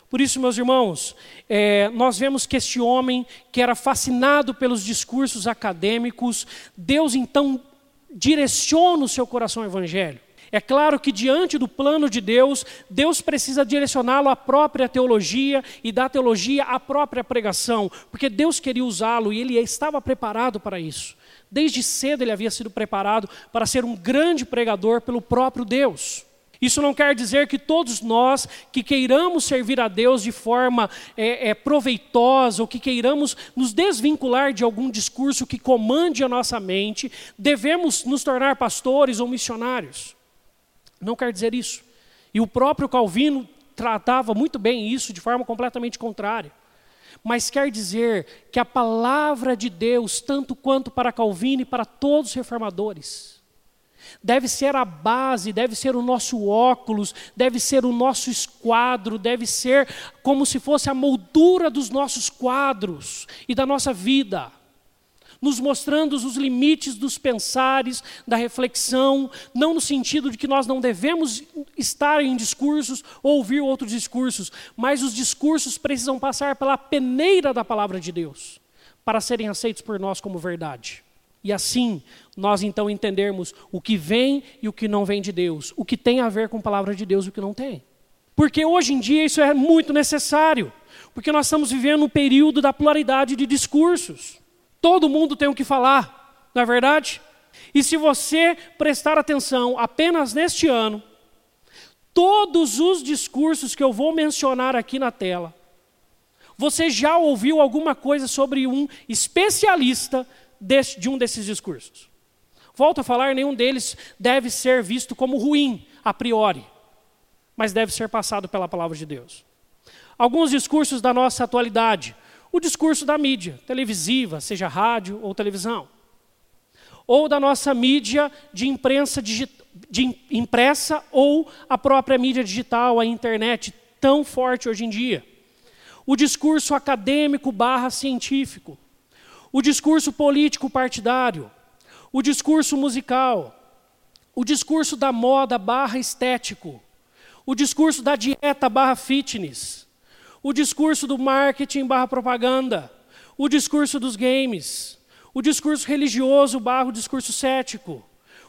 Por 0.09 0.21
isso, 0.21 0.39
meus 0.39 0.57
irmãos, 0.57 1.15
é, 1.49 1.89
nós 1.89 2.17
vemos 2.17 2.45
que 2.45 2.55
este 2.55 2.79
homem, 2.79 3.25
que 3.51 3.61
era 3.61 3.75
fascinado 3.75 4.53
pelos 4.53 4.83
discursos 4.83 5.47
acadêmicos, 5.47 6.47
Deus 6.75 7.13
então 7.13 7.61
direciona 8.09 9.03
o 9.03 9.09
seu 9.09 9.27
coração 9.27 9.63
ao 9.63 9.69
evangelho. 9.69 10.19
É 10.51 10.61
claro 10.61 10.99
que 10.99 11.11
diante 11.11 11.57
do 11.57 11.67
plano 11.67 12.09
de 12.09 12.21
Deus, 12.21 12.65
Deus 12.89 13.21
precisa 13.21 13.65
direcioná-lo 13.65 14.29
à 14.29 14.35
própria 14.35 14.87
teologia 14.87 15.63
e 15.83 15.91
da 15.91 16.07
teologia 16.07 16.63
à 16.63 16.79
própria 16.79 17.23
pregação, 17.23 17.91
porque 18.09 18.29
Deus 18.29 18.59
queria 18.59 18.85
usá-lo 18.85 19.33
e 19.33 19.41
ele 19.41 19.57
estava 19.59 20.01
preparado 20.01 20.59
para 20.59 20.79
isso. 20.79 21.15
Desde 21.51 21.83
cedo 21.83 22.21
ele 22.21 22.31
havia 22.31 22.51
sido 22.51 22.69
preparado 22.69 23.29
para 23.51 23.65
ser 23.65 23.83
um 23.83 23.95
grande 23.95 24.45
pregador 24.45 25.01
pelo 25.01 25.21
próprio 25.21 25.65
Deus. 25.65 26.25
Isso 26.61 26.81
não 26.81 26.93
quer 26.93 27.13
dizer 27.13 27.47
que 27.47 27.59
todos 27.59 28.01
nós 28.01 28.47
que 28.71 28.81
queiramos 28.81 29.43
servir 29.43 29.79
a 29.79 29.87
Deus 29.87 30.23
de 30.23 30.31
forma 30.31 30.89
é, 31.15 31.49
é, 31.49 31.53
proveitosa 31.53 32.63
ou 32.63 32.67
que 32.67 32.79
queiramos 32.79 33.37
nos 33.55 33.73
desvincular 33.73 34.51
de 34.53 34.63
algum 34.63 34.89
discurso 34.89 35.45
que 35.45 35.59
comande 35.59 36.23
a 36.23 36.29
nossa 36.29 36.59
mente, 36.59 37.11
devemos 37.37 38.03
nos 38.05 38.23
tornar 38.23 38.55
pastores 38.55 39.19
ou 39.19 39.27
missionários. 39.27 40.16
Não 40.99 41.15
quer 41.15 41.31
dizer 41.31 41.53
isso. 41.53 41.83
E 42.33 42.41
o 42.41 42.47
próprio 42.47 42.89
Calvino 42.89 43.47
tratava 43.75 44.33
muito 44.33 44.57
bem 44.57 44.89
isso 44.89 45.13
de 45.13 45.21
forma 45.21 45.45
completamente 45.45 45.99
contrária. 45.99 46.51
Mas 47.23 47.49
quer 47.49 47.71
dizer 47.71 48.49
que 48.51 48.59
a 48.59 48.65
palavra 48.65 49.55
de 49.55 49.69
Deus, 49.69 50.21
tanto 50.21 50.55
quanto 50.55 50.91
para 50.91 51.11
Calvino 51.11 51.61
e 51.61 51.65
para 51.65 51.85
todos 51.85 52.31
os 52.31 52.35
reformadores, 52.35 53.41
deve 54.23 54.47
ser 54.47 54.75
a 54.75 54.85
base, 54.85 55.53
deve 55.53 55.75
ser 55.75 55.95
o 55.95 56.01
nosso 56.01 56.47
óculos, 56.47 57.13
deve 57.35 57.59
ser 57.59 57.85
o 57.85 57.93
nosso 57.93 58.29
esquadro, 58.29 59.17
deve 59.17 59.45
ser 59.45 59.87
como 60.21 60.45
se 60.45 60.59
fosse 60.59 60.89
a 60.89 60.93
moldura 60.93 61.69
dos 61.69 61.89
nossos 61.89 62.29
quadros 62.29 63.27
e 63.47 63.55
da 63.55 63.65
nossa 63.65 63.93
vida 63.93 64.51
nos 65.41 65.59
mostrando 65.59 66.13
os 66.15 66.35
limites 66.35 66.95
dos 66.95 67.17
pensares, 67.17 68.03
da 68.27 68.35
reflexão, 68.35 69.29
não 69.53 69.73
no 69.73 69.81
sentido 69.81 70.31
de 70.31 70.37
que 70.37 70.47
nós 70.47 70.67
não 70.67 70.79
devemos 70.79 71.43
estar 71.77 72.23
em 72.23 72.35
discursos 72.35 73.03
ou 73.21 73.37
ouvir 73.37 73.61
outros 73.61 73.91
discursos, 73.91 74.51
mas 74.75 75.03
os 75.03 75.13
discursos 75.13 75.77
precisam 75.77 76.19
passar 76.19 76.55
pela 76.55 76.77
peneira 76.77 77.53
da 77.53 77.63
palavra 77.63 77.99
de 77.99 78.11
Deus 78.11 78.59
para 79.05 79.21
serem 79.21 79.47
aceitos 79.47 79.81
por 79.81 79.99
nós 79.99 80.19
como 80.19 80.37
verdade. 80.37 81.03
E 81.43 81.53
assim, 81.53 82.01
nós 82.35 82.61
então 82.61 82.89
entendermos 82.89 83.53
o 83.71 83.79
que 83.79 83.95
vem 83.95 84.43
e 84.61 84.67
o 84.67 84.73
que 84.73 84.87
não 84.87 85.05
vem 85.05 85.21
de 85.21 85.31
Deus, 85.31 85.73
o 85.77 85.85
que 85.85 85.95
tem 85.95 86.19
a 86.19 86.27
ver 86.27 86.49
com 86.49 86.57
a 86.57 86.61
palavra 86.61 86.93
de 86.93 87.05
Deus 87.05 87.25
e 87.25 87.29
o 87.29 87.31
que 87.31 87.39
não 87.39 87.53
tem. 87.53 87.81
Porque 88.35 88.65
hoje 88.65 88.93
em 88.93 88.99
dia 88.99 89.23
isso 89.23 89.39
é 89.39 89.53
muito 89.53 89.93
necessário, 89.93 90.71
porque 91.13 91.31
nós 91.31 91.45
estamos 91.45 91.71
vivendo 91.71 92.03
um 92.03 92.09
período 92.09 92.61
da 92.61 92.73
pluralidade 92.73 93.35
de 93.35 93.45
discursos. 93.45 94.39
Todo 94.81 95.09
mundo 95.09 95.35
tem 95.35 95.47
o 95.47 95.55
que 95.55 95.63
falar, 95.63 96.49
não 96.53 96.61
é 96.61 96.65
verdade? 96.65 97.21
E 97.73 97.83
se 97.83 97.97
você 97.97 98.55
prestar 98.77 99.17
atenção 99.17 99.77
apenas 99.77 100.33
neste 100.33 100.67
ano, 100.67 101.01
todos 102.13 102.79
os 102.79 103.03
discursos 103.03 103.75
que 103.75 103.83
eu 103.83 103.91
vou 103.91 104.13
mencionar 104.13 104.75
aqui 104.75 104.97
na 104.99 105.11
tela, 105.11 105.53
você 106.57 106.89
já 106.89 107.17
ouviu 107.17 107.61
alguma 107.61 107.93
coisa 107.93 108.27
sobre 108.27 108.65
um 108.65 108.87
especialista 109.07 110.27
desse, 110.59 110.99
de 110.99 111.07
um 111.07 111.17
desses 111.17 111.45
discursos? 111.45 112.09
Volto 112.73 113.01
a 113.01 113.03
falar, 113.03 113.35
nenhum 113.35 113.53
deles 113.53 113.95
deve 114.19 114.49
ser 114.49 114.81
visto 114.81 115.15
como 115.15 115.37
ruim, 115.37 115.85
a 116.03 116.13
priori, 116.13 116.65
mas 117.55 117.73
deve 117.73 117.91
ser 117.91 118.09
passado 118.09 118.47
pela 118.47 118.67
palavra 118.67 118.97
de 118.97 119.05
Deus. 119.05 119.45
Alguns 120.17 120.49
discursos 120.49 121.01
da 121.01 121.13
nossa 121.13 121.43
atualidade, 121.43 122.15
o 122.57 122.59
discurso 122.59 123.05
da 123.05 123.19
mídia 123.19 123.59
televisiva, 123.67 124.41
seja 124.41 124.67
rádio 124.67 125.19
ou 125.21 125.35
televisão. 125.35 125.87
Ou 127.05 127.29
da 127.29 127.39
nossa 127.39 127.71
mídia 127.71 128.31
de 128.51 128.67
imprensa 128.67 129.21
de 129.21 129.47
impressa 130.31 131.03
ou 131.11 131.47
a 131.69 131.77
própria 131.77 132.17
mídia 132.17 132.43
digital, 132.43 132.99
a 132.99 133.05
internet, 133.05 133.71
tão 134.01 134.23
forte 134.23 134.67
hoje 134.67 134.85
em 134.85 134.89
dia. 134.89 135.23
O 136.03 136.15
discurso 136.15 136.73
acadêmico 136.73 137.51
barra 137.51 137.91
científico. 137.91 138.75
O 139.51 139.61
discurso 139.61 140.11
político 140.11 140.67
partidário. 140.67 141.51
O 142.11 142.23
discurso 142.23 142.75
musical. 142.75 143.53
O 144.33 144.43
discurso 144.43 144.97
da 144.97 145.11
moda 145.11 145.59
barra 145.59 145.99
estético. 145.99 146.81
O 147.45 147.53
discurso 147.53 148.01
da 148.01 148.15
dieta 148.15 148.67
barra 148.67 148.95
fitness 148.95 149.86
o 150.47 150.53
discurso 150.53 151.05
do 151.05 151.17
marketing 151.17 151.85
barra 151.85 152.07
propaganda, 152.07 152.89
o 153.37 153.49
discurso 153.49 153.99
dos 153.99 154.15
games, 154.15 154.97
o 155.33 155.41
discurso 155.41 155.85
religioso 155.85 156.57
barra 156.57 156.87
o 156.87 156.91
discurso 156.93 157.33
cético, 157.33 158.01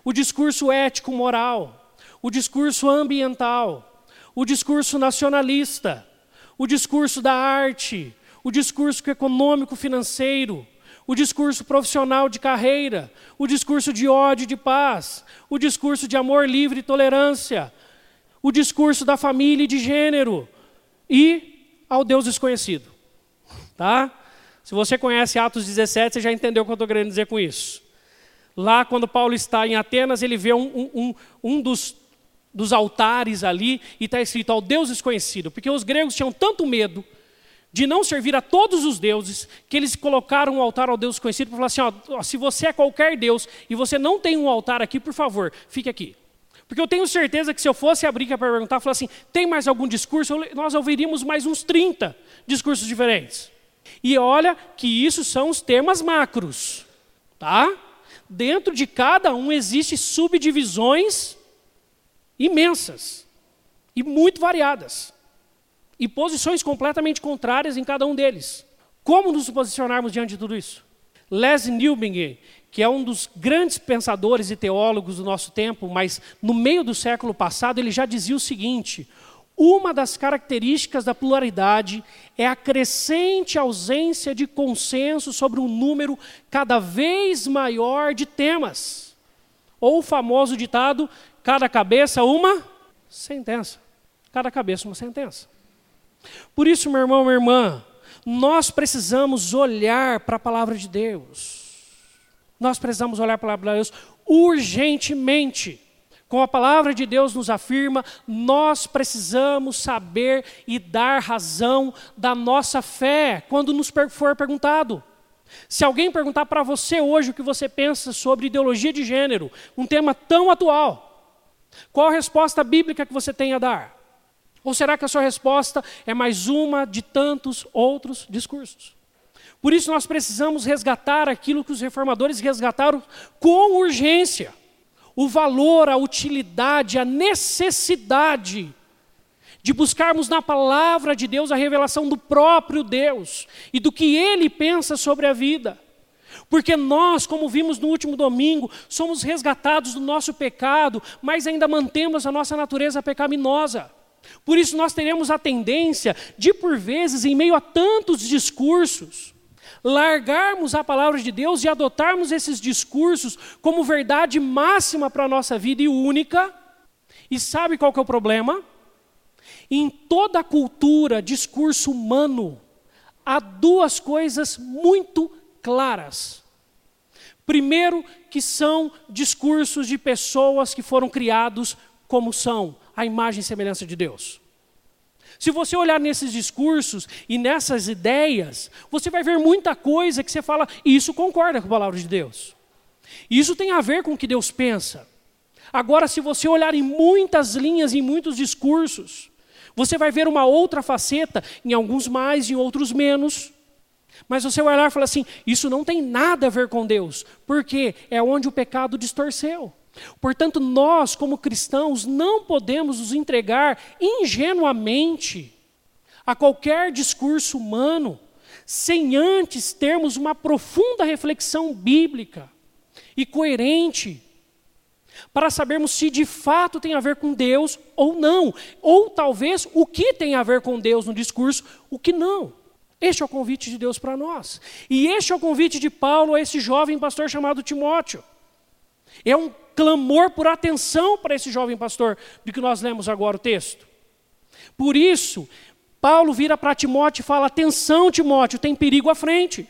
o 0.05 0.13
discurso 0.13 0.71
ético 0.71 1.11
moral, 1.11 1.97
o 2.23 2.31
discurso 2.31 2.89
ambiental, 2.89 4.07
o 4.33 4.45
discurso 4.45 4.97
nacionalista, 4.97 6.07
o 6.57 6.69
discurso 6.69 7.21
da 7.21 7.33
arte, 7.33 8.15
o 8.45 8.53
discurso 8.53 9.03
econômico 9.11 9.75
financeiro, 9.75 10.65
o 11.05 11.17
discurso 11.17 11.65
profissional 11.65 12.29
de 12.29 12.39
carreira, 12.39 13.13
o 13.37 13.45
discurso 13.45 13.93
de 13.93 14.07
ódio 14.07 14.45
e 14.45 14.47
de 14.47 14.57
paz, 14.57 15.25
o 15.51 15.59
discurso 15.59 16.07
de 16.07 16.17
amor 16.17 16.49
livre 16.49 16.79
e 16.79 16.83
tolerância, 16.85 17.75
o 18.41 18.53
discurso 18.53 19.05
da 19.05 19.17
família 19.17 19.65
e 19.65 19.67
de 19.67 19.81
gênero 19.81 20.49
e 21.11 21.58
ao 21.89 22.05
Deus 22.05 22.25
desconhecido. 22.25 22.91
Tá? 23.77 24.13
Se 24.63 24.75
você 24.75 24.99
conhece 24.99 25.39
Atos 25.39 25.65
17, 25.65 26.15
você 26.15 26.21
já 26.21 26.33
entendeu 26.33 26.63
o 26.63 26.67
que 26.67 26.73
eu 26.73 26.75
estou 26.75 26.87
querendo 26.87 27.09
dizer 27.09 27.27
com 27.27 27.41
isso. 27.41 27.83
Lá, 28.57 28.85
quando 28.85 29.07
Paulo 29.07 29.35
está 29.35 29.67
em 29.67 29.77
Atenas, 29.77 30.23
ele 30.23 30.37
vê 30.37 30.53
um, 30.53 30.91
um, 30.93 31.15
um 31.43 31.61
dos, 31.61 31.95
dos 32.53 32.73
altares 32.73 33.45
ali 33.45 33.81
e 34.01 34.07
está 34.07 34.21
escrito 34.21 34.51
ao 34.51 34.61
Deus 34.61 34.89
desconhecido, 34.89 35.51
porque 35.51 35.71
os 35.71 35.85
gregos 35.85 36.15
tinham 36.15 36.33
tanto 36.33 36.67
medo 36.67 37.05
de 37.73 37.87
não 37.87 38.03
servir 38.03 38.35
a 38.35 38.41
todos 38.41 38.85
os 38.85 38.99
deuses, 38.99 39.49
que 39.69 39.77
eles 39.77 39.95
colocaram 39.95 40.57
um 40.57 40.63
altar 40.63 40.89
ao 40.89 40.97
Deus 40.97 41.19
conhecido 41.19 41.49
para 41.51 41.57
falar 41.57 41.67
assim: 41.67 41.81
ó, 42.09 42.23
se 42.23 42.37
você 42.37 42.67
é 42.67 42.73
qualquer 42.73 43.17
Deus 43.17 43.49
e 43.71 43.75
você 43.75 43.99
não 43.99 44.19
tem 44.19 44.37
um 44.37 44.49
altar 44.49 44.83
aqui, 44.83 44.99
por 44.99 45.13
favor, 45.13 45.53
fique 45.69 45.89
aqui. 45.89 46.17
Porque 46.69 46.81
eu 46.81 46.87
tenho 46.87 47.07
certeza 47.07 47.55
que 47.55 47.63
se 47.63 47.69
eu 47.69 47.73
fosse 47.73 48.07
abrir 48.07 48.27
para 48.27 48.37
perguntar, 48.37 48.79
falar 48.79 48.93
assim: 48.93 49.09
tem 49.33 49.47
mais 49.47 49.67
algum 49.67 49.89
discurso? 49.89 50.37
Nós 50.55 50.75
ouviríamos 50.75 51.25
mais 51.25 51.47
uns 51.47 51.63
30 51.63 52.15
discursos 52.47 52.87
diferentes. 52.87 53.51
E 54.05 54.19
olha 54.19 54.55
que 54.77 54.87
isso 55.07 55.25
são 55.25 55.49
os 55.49 55.63
temas 55.63 56.03
macros, 56.03 56.85
tá? 57.39 57.75
Dentro 58.29 58.75
de 58.75 58.87
cada 58.87 59.35
um 59.35 59.51
existem 59.51 59.97
subdivisões 59.97 61.39
imensas 62.39 63.27
e 63.97 64.03
muito 64.03 64.39
variadas 64.39 65.13
e 65.99 66.07
posições 66.07 66.63
completamente 66.63 67.21
contrárias 67.21 67.79
em 67.79 67.83
cada 67.83 68.07
um 68.07 68.15
deles. 68.15 68.65
Como 69.03 69.33
nos 69.33 69.49
posicionarmos 69.49 70.13
diante 70.13 70.31
de 70.31 70.37
tudo 70.37 70.55
isso? 70.55 70.85
Les 71.31 71.67
Newbingen, 71.67 72.39
que 72.71 72.83
é 72.83 72.89
um 72.89 73.03
dos 73.03 73.29
grandes 73.35 73.79
pensadores 73.79 74.51
e 74.51 74.57
teólogos 74.57 75.17
do 75.17 75.25
nosso 75.25 75.51
tempo, 75.51 75.89
mas 75.89 76.21
no 76.43 76.55
meio 76.55 76.85
do 76.85 76.95
século 76.95 77.33
passado 77.33 77.79
ele 77.79 77.91
já 77.91 78.05
dizia 78.05 78.37
o 78.37 78.41
seguinte: 78.41 79.09
uma 79.57 79.93
das 79.93 80.17
características 80.17 81.05
da 81.05 81.13
pluralidade 81.13 82.05
é 82.37 82.47
a 82.47 82.55
crescente 82.55 83.59
ausência 83.59 84.33
de 84.33 84.47
consenso 84.47 85.33
sobre 85.33 85.59
um 85.59 85.67
número 85.67 86.17
cada 86.49 86.79
vez 86.79 87.49
maior 87.49 88.15
de 88.15 88.25
temas. 88.25 89.17
Ou 89.81 89.99
o 89.99 90.03
famoso 90.03 90.57
ditado: 90.57 91.11
cada 91.43 91.69
cabeça 91.69 92.23
uma 92.23 92.63
sentença. 93.09 93.81
Cada 94.31 94.49
cabeça 94.51 94.87
uma 94.87 94.95
sentença. 94.95 95.49
Por 96.55 96.69
isso, 96.69 96.89
meu 96.89 97.01
irmão, 97.01 97.25
minha 97.25 97.35
irmã, 97.35 97.85
nós 98.25 98.71
precisamos 98.71 99.55
olhar 99.55 100.21
para 100.21 100.37
a 100.37 100.41
palavra 100.41 100.77
de 100.77 100.89
Deus. 100.89 101.58
Nós 102.59 102.79
precisamos 102.79 103.21
olhar 103.21 103.39
para 103.39 103.55
a 103.55 103.59
palavra 103.59 103.83
de 103.83 103.91
Deus 103.91 103.93
urgentemente. 104.27 105.81
Como 106.29 106.43
a 106.43 106.49
palavra 106.49 106.93
de 106.93 107.07
Deus 107.07 107.35
nos 107.35 107.49
afirma, 107.49 108.05
nós 108.27 108.87
precisamos 108.87 109.77
saber 109.77 110.45
e 110.67 110.79
dar 110.79 111.23
razão 111.23 111.95
da 112.17 112.35
nossa 112.35 112.83
fé 112.83 113.43
quando 113.49 113.73
nos 113.73 113.91
for 114.11 114.37
perguntado. 114.37 115.03
Se 115.67 115.85
alguém 115.85 116.13
perguntar 116.13 116.45
para 116.45 116.63
você 116.63 117.01
hoje 117.01 117.31
o 117.31 117.35
que 117.35 117.41
você 117.41 117.67
pensa 117.67 118.13
sobre 118.13 118.49
ideologia 118.49 118.93
de 118.93 119.05
gênero, 119.05 119.51
um 119.75 119.87
tema 119.87 120.15
tão 120.15 120.51
atual, 120.51 121.09
qual 121.91 122.09
a 122.09 122.13
resposta 122.13 122.63
bíblica 122.63 123.07
que 123.07 123.13
você 123.13 123.33
tem 123.33 123.55
a 123.55 123.59
dar? 123.59 123.97
Ou 124.63 124.75
será 124.75 124.99
que 124.99 125.05
a 125.07 125.09
sua 125.09 125.23
resposta 125.23 125.83
é 126.07 126.13
mais 126.13 126.47
uma 126.47 126.85
de 126.85 127.01
tantos 127.01 127.67
outros 127.73 128.27
discursos? 128.29 128.98
Por 129.61 129.73
isso 129.73 129.91
nós 129.91 130.07
precisamos 130.07 130.65
resgatar 130.65 131.29
aquilo 131.29 131.65
que 131.65 131.73
os 131.73 131.81
reformadores 131.81 132.41
resgataram 132.41 133.03
com 133.41 133.79
urgência: 133.79 134.55
o 135.17 135.29
valor, 135.29 135.89
a 135.89 135.97
utilidade, 135.97 136.99
a 136.99 137.05
necessidade 137.05 138.75
de 139.63 139.73
buscarmos 139.73 140.29
na 140.29 140.41
palavra 140.41 141.15
de 141.15 141.27
Deus 141.27 141.51
a 141.51 141.57
revelação 141.57 142.09
do 142.09 142.17
próprio 142.17 142.83
Deus 142.83 143.47
e 143.73 143.81
do 143.81 143.91
que 143.91 144.17
ele 144.17 144.49
pensa 144.49 144.97
sobre 144.97 145.27
a 145.27 145.33
vida. 145.33 145.79
Porque 146.49 146.77
nós, 146.77 147.27
como 147.27 147.49
vimos 147.49 147.79
no 147.79 147.89
último 147.89 148.17
domingo, 148.17 148.71
somos 148.89 149.23
resgatados 149.23 149.95
do 149.95 150.01
nosso 150.01 150.33
pecado, 150.33 151.03
mas 151.21 151.47
ainda 151.47 151.67
mantemos 151.67 152.27
a 152.27 152.33
nossa 152.33 152.57
natureza 152.57 153.03
pecaminosa. 153.03 153.91
Por 154.45 154.57
isso 154.57 154.77
nós 154.77 154.93
teremos 154.93 155.31
a 155.31 155.39
tendência 155.39 156.15
de, 156.37 156.55
por 156.55 156.79
vezes, 156.79 157.25
em 157.25 157.35
meio 157.35 157.55
a 157.55 157.61
tantos 157.61 158.21
discursos, 158.21 159.35
largarmos 159.83 160.75
a 160.75 160.83
palavra 160.85 161.21
de 161.21 161.33
Deus 161.33 161.63
e 161.63 161.69
adotarmos 161.69 162.33
esses 162.33 162.61
discursos 162.61 163.39
como 163.61 163.85
verdade 163.85 164.39
máxima 164.41 165.11
para 165.11 165.25
a 165.25 165.29
nossa 165.29 165.59
vida 165.59 165.83
e 165.83 165.89
única. 165.89 166.55
E 167.31 167.39
sabe 167.39 167.79
qual 167.79 167.93
que 167.93 167.99
é 167.99 168.03
o 168.03 168.07
problema? 168.07 168.63
Em 169.71 169.91
toda 169.91 170.45
cultura, 170.45 171.23
discurso 171.23 171.91
humano, 171.91 172.61
há 173.25 173.39
duas 173.39 174.01
coisas 174.01 174.57
muito 174.57 175.31
claras. 175.63 176.43
Primeiro, 177.45 178.05
que 178.31 178.43
são 178.43 178.93
discursos 179.09 179.87
de 179.87 179.97
pessoas 179.97 180.75
que 180.75 180.83
foram 180.83 181.09
criados 181.09 181.77
como 182.07 182.33
são, 182.33 182.77
a 182.97 183.05
imagem 183.05 183.41
e 183.41 183.45
semelhança 183.45 183.87
de 183.87 183.95
Deus. 183.95 184.41
Se 185.39 185.51
você 185.51 185.77
olhar 185.77 186.01
nesses 186.01 186.33
discursos 186.33 187.07
e 187.29 187.39
nessas 187.39 187.89
ideias, 187.89 188.71
você 188.91 189.09
vai 189.09 189.23
ver 189.23 189.39
muita 189.39 189.77
coisa 189.77 190.25
que 190.25 190.33
você 190.33 190.43
fala, 190.43 190.67
isso 190.85 191.15
concorda 191.15 191.61
com 191.61 191.69
a 191.69 191.71
palavra 191.71 191.99
de 191.99 192.09
Deus. 192.09 192.57
Isso 193.31 193.55
tem 193.55 193.71
a 193.71 193.81
ver 193.81 194.03
com 194.03 194.15
o 194.15 194.19
que 194.19 194.27
Deus 194.27 194.51
pensa. 194.51 195.07
Agora, 195.73 196.09
se 196.09 196.21
você 196.21 196.49
olhar 196.49 196.75
em 196.75 196.83
muitas 196.83 197.55
linhas, 197.55 197.95
em 197.95 198.03
muitos 198.03 198.37
discursos, 198.37 199.31
você 199.77 199.97
vai 199.97 200.11
ver 200.11 200.27
uma 200.27 200.45
outra 200.45 200.83
faceta, 200.83 201.45
em 201.65 201.73
alguns 201.73 202.09
mais, 202.09 202.51
em 202.51 202.57
outros 202.57 202.93
menos. 202.93 203.53
Mas 204.29 204.43
você 204.43 204.61
vai 204.61 204.75
olhar 204.75 204.89
e 204.89 204.91
falar 204.91 205.05
assim: 205.05 205.25
isso 205.47 205.71
não 205.71 205.85
tem 205.85 206.03
nada 206.03 206.49
a 206.49 206.51
ver 206.51 206.69
com 206.69 206.85
Deus, 206.85 207.25
porque 207.47 207.95
é 208.11 208.21
onde 208.21 208.49
o 208.49 208.53
pecado 208.53 208.99
distorceu. 208.99 209.73
Portanto, 210.21 210.61
nós, 210.61 211.17
como 211.17 211.39
cristãos, 211.39 212.05
não 212.05 212.45
podemos 212.45 212.99
nos 212.99 213.13
entregar 213.13 213.79
ingenuamente 214.01 215.55
a 216.27 216.37
qualquer 216.37 216.93
discurso 216.93 217.57
humano, 217.57 218.19
sem 218.67 219.17
antes 219.17 219.73
termos 219.73 220.17
uma 220.17 220.35
profunda 220.35 221.05
reflexão 221.05 221.73
bíblica 221.73 222.51
e 223.17 223.25
coerente, 223.25 224.23
para 225.33 225.51
sabermos 225.51 225.91
se 225.91 226.11
de 226.11 226.25
fato 226.25 226.79
tem 226.79 226.95
a 226.95 227.01
ver 227.01 227.17
com 227.17 227.33
Deus 227.33 227.79
ou 227.97 228.15
não, 228.15 228.55
ou 228.81 229.11
talvez 229.11 229.67
o 229.75 229.87
que 229.87 230.13
tem 230.13 230.35
a 230.35 230.43
ver 230.43 230.61
com 230.61 230.79
Deus 230.79 231.07
no 231.07 231.15
discurso, 231.15 231.65
o 231.91 231.99
que 231.99 232.13
não. 232.13 232.53
Este 233.01 233.23
é 233.23 233.25
o 233.25 233.29
convite 233.29 233.71
de 233.71 233.79
Deus 233.79 233.99
para 233.99 234.17
nós. 234.17 234.61
E 234.91 235.07
este 235.07 235.33
é 235.33 235.37
o 235.37 235.41
convite 235.41 235.79
de 235.79 235.89
Paulo 235.89 236.35
a 236.35 236.41
esse 236.41 236.61
jovem 236.61 236.99
pastor 236.99 237.31
chamado 237.31 237.63
Timóteo. 237.63 238.23
É 239.25 239.37
um 239.37 239.51
clamor 239.79 240.31
por 240.31 240.49
atenção 240.49 241.17
para 241.17 241.37
esse 241.37 241.53
jovem 241.53 241.77
pastor, 241.77 242.19
do 242.45 242.53
que 242.53 242.61
nós 242.61 242.83
lemos 242.83 243.09
agora 243.09 243.37
o 243.37 243.41
texto. 243.41 243.87
Por 244.77 244.97
isso, 244.97 245.49
Paulo 246.01 246.33
vira 246.33 246.59
para 246.59 246.75
Timóteo 246.75 247.23
e 247.23 247.25
fala: 247.25 247.47
Atenção, 247.47 248.11
Timóteo, 248.11 248.59
tem 248.59 248.75
perigo 248.75 249.09
à 249.09 249.15
frente. 249.15 249.69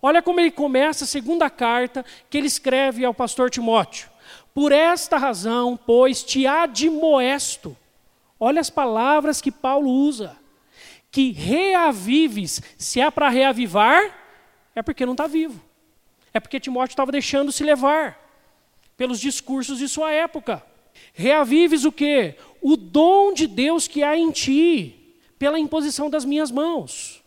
Olha 0.00 0.22
como 0.22 0.38
ele 0.38 0.52
começa 0.52 1.04
a 1.04 1.08
segunda 1.08 1.50
carta 1.50 2.04
que 2.30 2.38
ele 2.38 2.46
escreve 2.46 3.04
ao 3.04 3.12
pastor 3.12 3.50
Timóteo. 3.50 4.08
Por 4.54 4.70
esta 4.70 5.16
razão, 5.16 5.76
pois, 5.76 6.22
te 6.22 6.46
admoesto. 6.46 7.76
Olha 8.38 8.60
as 8.60 8.70
palavras 8.70 9.40
que 9.40 9.50
Paulo 9.50 9.90
usa. 9.90 10.36
Que 11.10 11.32
reavives. 11.32 12.62
Se 12.78 13.00
é 13.00 13.10
para 13.10 13.28
reavivar, 13.28 14.02
é 14.74 14.82
porque 14.82 15.04
não 15.04 15.14
está 15.14 15.26
vivo. 15.26 15.60
É 16.32 16.38
porque 16.38 16.60
Timóteo 16.60 16.92
estava 16.92 17.10
deixando 17.10 17.50
se 17.50 17.64
levar 17.64 18.21
pelos 18.96 19.20
discursos 19.20 19.78
de 19.78 19.88
sua 19.88 20.12
época. 20.12 20.62
Reavives 21.12 21.84
o 21.84 21.92
que? 21.92 22.34
O 22.60 22.76
dom 22.76 23.32
de 23.32 23.46
Deus 23.46 23.88
que 23.88 24.02
há 24.02 24.16
em 24.16 24.30
ti, 24.30 25.16
pela 25.38 25.58
imposição 25.58 26.08
das 26.08 26.24
minhas 26.24 26.50
mãos. 26.50 27.22